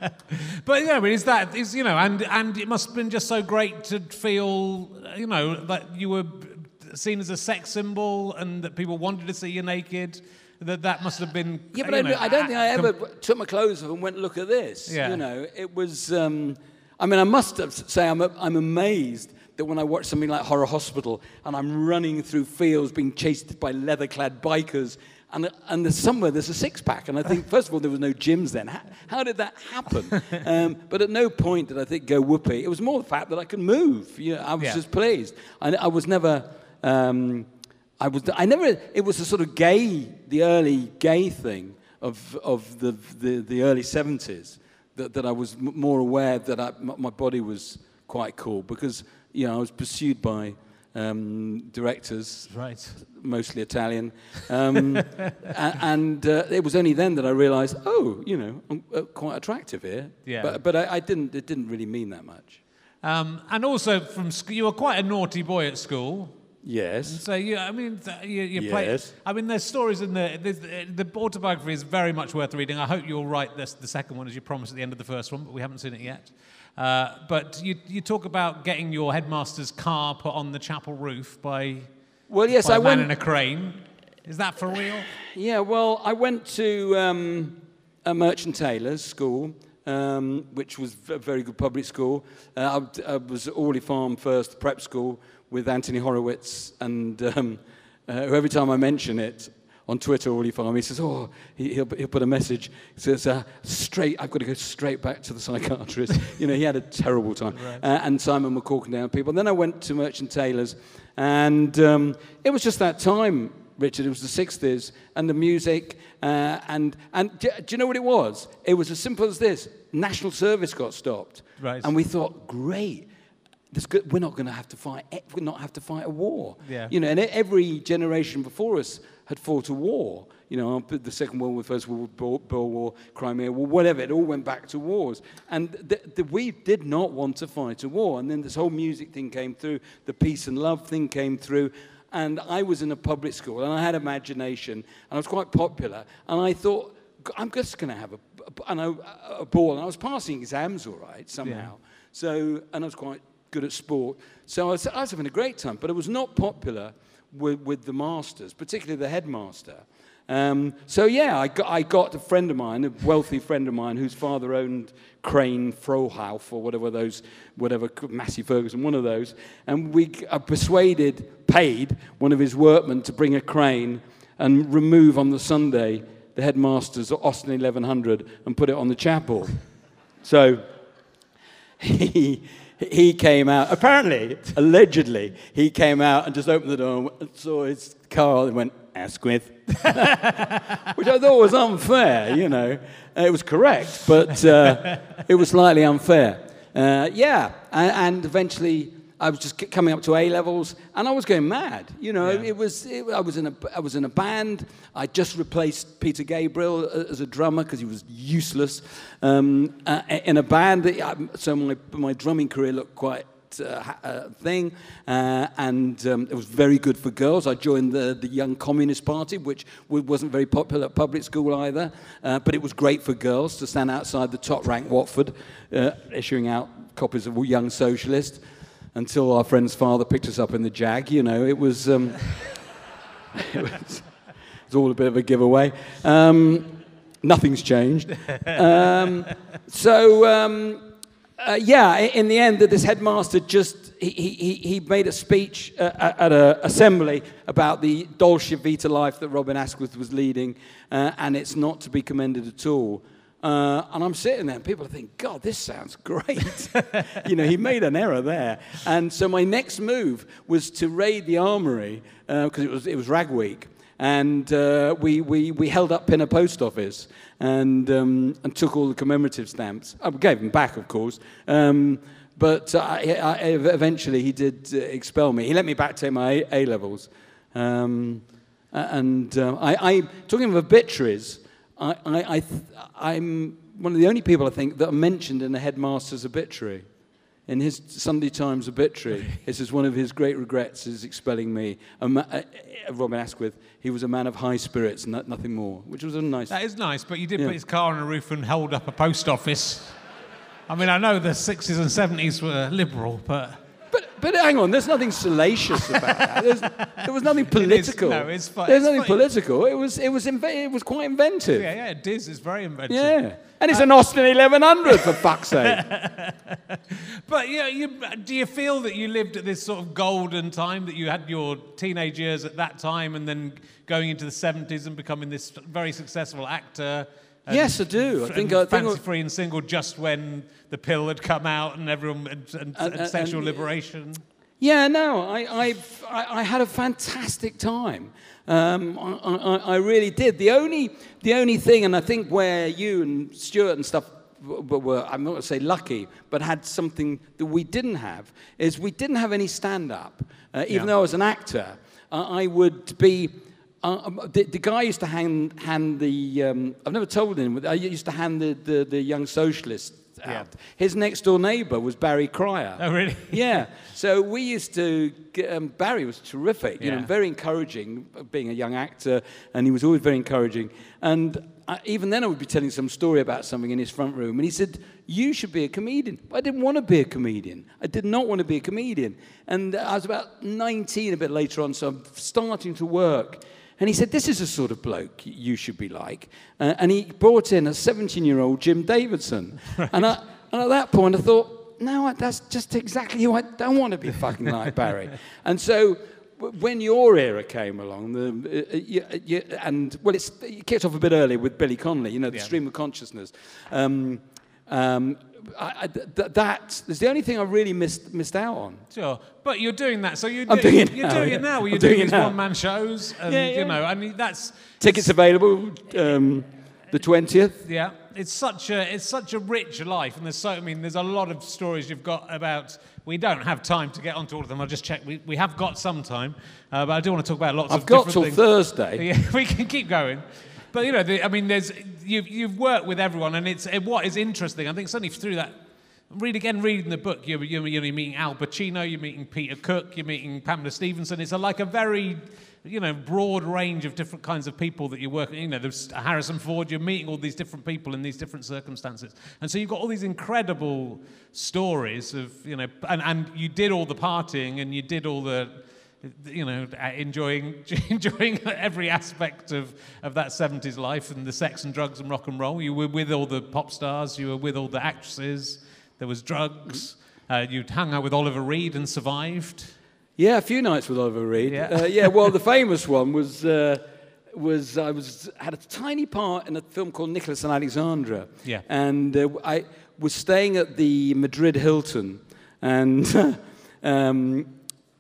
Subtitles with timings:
[0.64, 3.08] But yeah, I mean, is that is you know, and and it must have been
[3.08, 6.24] just so great to feel you know that you were
[6.94, 10.20] seen as a sex symbol and that people wanted to see you naked.
[10.60, 11.60] That that must have been.
[11.72, 14.18] Yeah, but I, know, I don't think I ever took my clothes off and went,
[14.18, 14.92] look at this.
[14.92, 15.10] Yeah.
[15.10, 16.56] You know, it was, um,
[16.98, 20.66] I mean, I must say I'm, I'm amazed that when I watch something like Horror
[20.66, 24.96] Hospital and I'm running through fields being chased by leather-clad bikers
[25.32, 27.08] and, and there's somewhere there's a six-pack.
[27.08, 28.68] And I think, first of all, there was no gyms then.
[28.68, 30.22] How, how did that happen?
[30.46, 32.62] um, but at no point did I think go whoopee.
[32.62, 34.18] It was more the fact that I could move.
[34.18, 34.74] You know, I was Yeah.
[34.74, 35.34] just pleased.
[35.60, 36.48] I, I was never...
[36.82, 37.46] Um,
[37.98, 42.36] I was, I never, it was a sort of gay, the early gay thing of,
[42.44, 44.58] of the, the, the early 70s
[44.96, 47.78] that, that I was m- more aware that I, m- my body was
[48.08, 50.54] quite cool because, you know, I was pursued by
[50.94, 52.80] um, directors, Right.
[53.22, 54.12] mostly Italian.
[54.48, 54.96] Um,
[55.44, 59.02] a- and uh, it was only then that I realized, oh, you know, I'm uh,
[59.02, 60.10] quite attractive here.
[60.24, 60.42] Yeah.
[60.42, 62.62] But, but I, I didn't, it didn't really mean that much.
[63.02, 66.30] Um, and also from school, you were quite a naughty boy at school.
[66.68, 67.22] Yes.
[67.22, 68.98] So you, I mean, th- you, you play.
[69.24, 70.36] I mean, there's stories in the,
[70.92, 72.76] the autobiography is very much worth reading.
[72.76, 74.98] I hope you'll write this, the second one as you promised at the end of
[74.98, 76.32] the first one, but we haven't seen it yet.
[76.76, 81.40] Uh, but you, you talk about getting your headmaster's car put on the chapel roof
[81.40, 81.76] by,
[82.28, 83.00] Well, yes, by I a man went.
[83.02, 83.72] in a crane.
[84.24, 84.96] Is that for real?
[85.36, 87.62] Yeah, well, I went to um,
[88.04, 89.54] a merchant tailor's school,
[89.86, 92.24] um, which was a very good public school.
[92.56, 95.20] Uh, I, I was at Orley Farm first, prep school,
[95.50, 97.58] with Anthony Horowitz, and um,
[98.08, 99.48] uh, every time I mention it
[99.88, 102.70] on Twitter, Orley Farm, he says, "Oh, he, he'll, he'll put a message.
[102.94, 104.16] He says, uh, straight.
[104.18, 106.18] I've got to go straight back to the psychiatrist.
[106.38, 107.56] you know, he had a terrible time.
[107.82, 109.30] Uh, and Simon MacCorkindale people.
[109.30, 110.74] And Then I went to Merchant Taylor's,
[111.16, 113.52] and um, it was just that time.
[113.78, 114.06] Richard.
[114.06, 117.96] It was the 60s, and the music, uh, and and do, do you know what
[117.96, 118.48] it was?
[118.64, 121.84] It was as simple as this: national service got stopped, Right.
[121.84, 123.06] and we thought, great.
[123.72, 125.04] There's go- we're not going to have to fight.
[125.34, 126.56] We're not have to fight a war.
[126.68, 126.88] Yeah.
[126.90, 130.26] You know, and every generation before us had fought a war.
[130.48, 134.00] You know, the Second World War, First World War, Boer War, Crimea War, whatever.
[134.00, 135.98] It all went back to wars, and
[136.30, 138.20] we did not want to fight a war.
[138.20, 141.72] And then this whole music thing came through, the peace and love thing came through.
[142.12, 145.50] And I was in a public school, and I had imagination, and I was quite
[145.50, 146.04] popular.
[146.28, 146.96] And I thought,
[147.36, 149.72] I'm just going to have a, a, and a, a ball.
[149.72, 151.78] And I was passing exams all right somehow.
[152.12, 153.20] So, and I was quite
[153.50, 154.16] good at sport.
[154.46, 156.92] So I was, I was having a great time, but I was not popular
[157.32, 159.76] with, with the masters, particularly the headmaster.
[160.28, 163.74] Um, so yeah, I got, I got a friend of mine, a wealthy friend of
[163.74, 164.92] mine, whose father owned
[165.22, 167.22] Crane Fruehauf or whatever those,
[167.54, 169.34] whatever Massey Ferguson, one of those,
[169.68, 174.02] and we I persuaded, paid one of his workmen to bring a crane
[174.38, 176.02] and remove on the Sunday
[176.34, 179.48] the headmaster's Austin 1100 and put it on the chapel.
[180.22, 180.62] So
[181.78, 182.42] he,
[182.78, 187.64] he came out, apparently, allegedly, he came out and just opened the door and saw
[187.64, 189.50] his car and went, Askwith.
[189.66, 192.78] Which I thought was unfair, you know.
[193.16, 194.98] It was correct, but uh,
[195.28, 196.48] it was slightly unfair.
[196.74, 201.10] Uh, yeah, and, and eventually I was just coming up to A levels, and I
[201.12, 201.86] was going mad.
[202.00, 202.48] You know, Yeah.
[202.50, 202.84] it was.
[202.84, 203.52] It, I was in a.
[203.74, 204.66] I was in a band.
[204.94, 208.82] I just replaced Peter Gabriel as a drummer because he was useless.
[209.22, 213.24] Um, uh, in a band, that, um, so my my drumming career looked quite.
[213.58, 214.70] Uh, uh, thing,
[215.08, 217.46] uh, and um, it was very good for girls.
[217.46, 221.90] I joined the, the Young Communist Party, which wasn't very popular at public school either,
[222.22, 225.32] uh, but it was great for girls to stand outside the top rank Watford,
[225.72, 228.40] uh, issuing out copies of Young Socialist
[228.96, 231.10] until our friend's father picked us up in the Jag.
[231.10, 232.14] You know, it was, um,
[233.52, 234.34] it was, it
[234.66, 235.70] was all a bit of a giveaway.
[236.02, 236.82] Um,
[237.22, 238.16] nothing's changed.
[238.46, 239.26] Um,
[239.66, 240.94] so, um,
[241.38, 246.14] uh, yeah, in the end, this headmaster just he, he, he made a speech uh,
[246.18, 250.56] at an assembly about the Dolce Vita life that Robin Askwith was leading,
[250.90, 253.02] uh, and it's not to be commended at all.
[253.42, 256.68] Uh, and I'm sitting there, and people thinking, God, this sounds great.
[257.28, 258.58] you know, he made an error there.
[258.86, 263.08] And so my next move was to raid the armory, because it, was, it was
[263.08, 263.68] Rag Week.
[263.98, 267.08] And uh, we, we, we held up Pinner Post Office
[267.40, 269.96] and, um, and took all the commemorative stamps.
[270.02, 271.18] I gave them back, of course.
[271.48, 271.98] Um,
[272.38, 275.46] but uh, I, I, eventually he did uh, expel me.
[275.46, 277.08] He let me back take my A, A levels.
[277.54, 278.22] Um,
[278.72, 281.40] and uh, I, I, talking of obituaries,
[281.78, 282.42] I, I, I
[283.12, 286.84] I'm one of the only people I think that are mentioned in the headmaster's obituary.
[287.48, 291.78] In his Sunday Times obituary, this is one of his great regrets is expelling me.
[292.00, 292.42] Ma- uh,
[292.90, 296.22] Robin Askwith, he was a man of high spirits, no, nothing more, which was a
[296.22, 296.48] nice.
[296.48, 297.46] That is nice, but you did Yeah.
[297.46, 299.88] put his car on a roof and held up a post office.
[300.68, 301.86] I mean, I know the 60s and
[302.18, 303.52] 70s were liberal, but
[303.90, 306.44] But, but hang on, there's nothing salacious about that.
[306.44, 308.10] There's, there was nothing political.
[308.10, 309.64] no, it's fu- There's it's nothing fu- political.
[309.66, 311.62] It was, it was, inve- it was quite inventive.
[311.62, 312.28] yeah, yeah, it is.
[312.28, 312.96] It's very inventive.
[312.96, 313.36] Yeah.
[313.60, 315.84] And it's an Austin 1100, for fuck's sake.
[317.28, 320.86] But yeah, you, do you feel that you lived at this sort of golden time,
[320.86, 323.52] that you had your teenage years at that time and then
[323.86, 327.06] going into the 70s and becoming this very successful actor?
[327.50, 328.24] Yes, I do.
[328.24, 331.78] I think- I think- fancy free and single just when the pill had come out
[331.78, 334.14] and everyone and, and, And- and sexual liberation.
[334.58, 335.74] Yeah, no, I, I,
[336.40, 338.10] I had a fantastic time.
[338.48, 340.38] Um, I, I, I really did.
[340.38, 340.90] The only,
[341.22, 344.10] the only thing, and I think where you and Stewart and stuff
[344.42, 347.96] w- w- were, I'm not going to say lucky, but had something that we didn't
[347.96, 350.22] have, is we didn't have any stand up.
[350.54, 350.86] Uh, even Yeah.
[350.86, 351.76] though I was an actor,
[352.10, 353.28] I, I would be.
[353.86, 356.42] Uh, um, the, the guy used to hand, hand the.
[356.42, 357.64] Um, I've never told him.
[357.64, 360.48] I used to hand the, the, the young socialist out.
[360.50, 360.60] Yeah.
[360.76, 362.76] His next door neighbour was Barry Cryer.
[362.80, 363.16] Oh, really?
[363.30, 363.66] Yeah.
[363.94, 365.10] So we used to.
[365.32, 366.82] Get, um, Barry was terrific.
[366.82, 368.06] You know, very encouraging.
[368.18, 369.22] uh, Being a young actor,
[369.54, 370.70] and he was always very encouraging.
[371.00, 374.16] And I, even then, I would be telling some story about something in his front
[374.16, 377.04] room, and he said, "You should be a comedian." I didn't want to be a
[377.04, 377.66] comedian.
[377.80, 379.16] I did not want to be a comedian.
[379.46, 383.44] And I was about 19, a bit later on, so I'm starting to work.
[383.80, 386.28] And he said, This is the sort of bloke you should be like.
[386.60, 389.58] Uh, and he brought in a 17 year old Jim Davidson.
[389.92, 390.22] And, I,
[390.52, 393.98] and at that point, I thought, No, that's just exactly who I don't want to
[393.98, 395.10] be fucking like Barry.
[395.44, 395.96] and so
[396.60, 398.26] when your era came along, the,
[398.70, 401.76] uh, uh, you, you, and well, it's, it kicked off a bit earlier with Billy
[401.76, 402.42] Connolly, you know, the Yeah.
[402.42, 403.32] stream of consciousness.
[403.70, 404.20] Um,
[404.68, 405.16] um,
[405.58, 408.76] I, I, th- that is the only thing I really missed, missed out on.
[408.92, 410.18] Sure, but you're doing that.
[410.18, 411.34] So you're, I'm doing, doing it you're now, doing yeah.
[411.36, 411.60] it now.
[411.60, 413.58] Where I'm you're doing doing it these one-man shows, and Yeah, yeah.
[413.58, 416.44] you know, I mean, that's Tickets available um,
[416.90, 417.68] the 20th.
[417.68, 417.90] yeah.
[418.16, 421.02] it's such a it's such a rich life, and there's so I mean there's a
[421.02, 422.76] lot of stories you've got about.
[423.04, 424.60] We don't have time to get onto all of them.
[424.60, 425.00] I'll just check.
[425.06, 426.34] We, we have got some time,
[426.72, 428.36] uh, but I do want to talk about lots I've of got different till things.
[428.36, 429.06] Thursday.
[429.08, 430.22] Yeah, we can keep going.
[430.72, 431.70] But you know, the, I mean, there's
[432.06, 434.68] you've you've worked with everyone, and it's it, what is interesting.
[434.68, 435.52] I think suddenly through that.
[436.08, 437.26] Read again, reading the book.
[437.26, 441.20] You're, you're, you're meeting Al Pacino, you're meeting Peter Cook, you're meeting Pamela Stephenson.
[441.20, 442.16] It's a, like a very,
[442.62, 445.40] you know, broad range of different kinds of people that you're working.
[445.40, 446.70] You know, there's Harrison Ford.
[446.70, 449.88] You're meeting all these different people in these different circumstances, and so you've got all
[449.88, 451.00] these incredible
[451.32, 455.24] stories of, you know, and, and you did all the partying and you did all
[455.24, 455.50] the
[456.24, 461.72] you know, enjoying enjoying every aspect of, of that 70s life and the sex and
[461.72, 462.60] drugs and rock and roll.
[462.60, 465.64] You were with all the pop stars, you were with all the actresses,
[465.98, 466.96] there was drugs.
[467.28, 469.64] Uh, you'd hung out with Oliver Reed and survived.
[470.16, 471.52] Yeah, a few nights with Oliver Reed.
[471.52, 471.66] Yeah.
[471.66, 473.78] Uh, yeah well, the famous one was, uh,
[474.34, 478.28] was I was, had a tiny part in a film called Nicholas and Alexandra.
[478.44, 478.62] Yeah.
[478.68, 479.64] And uh, I
[479.98, 482.20] was staying at the Madrid Hilton.
[482.62, 483.38] And,
[483.82, 484.46] um,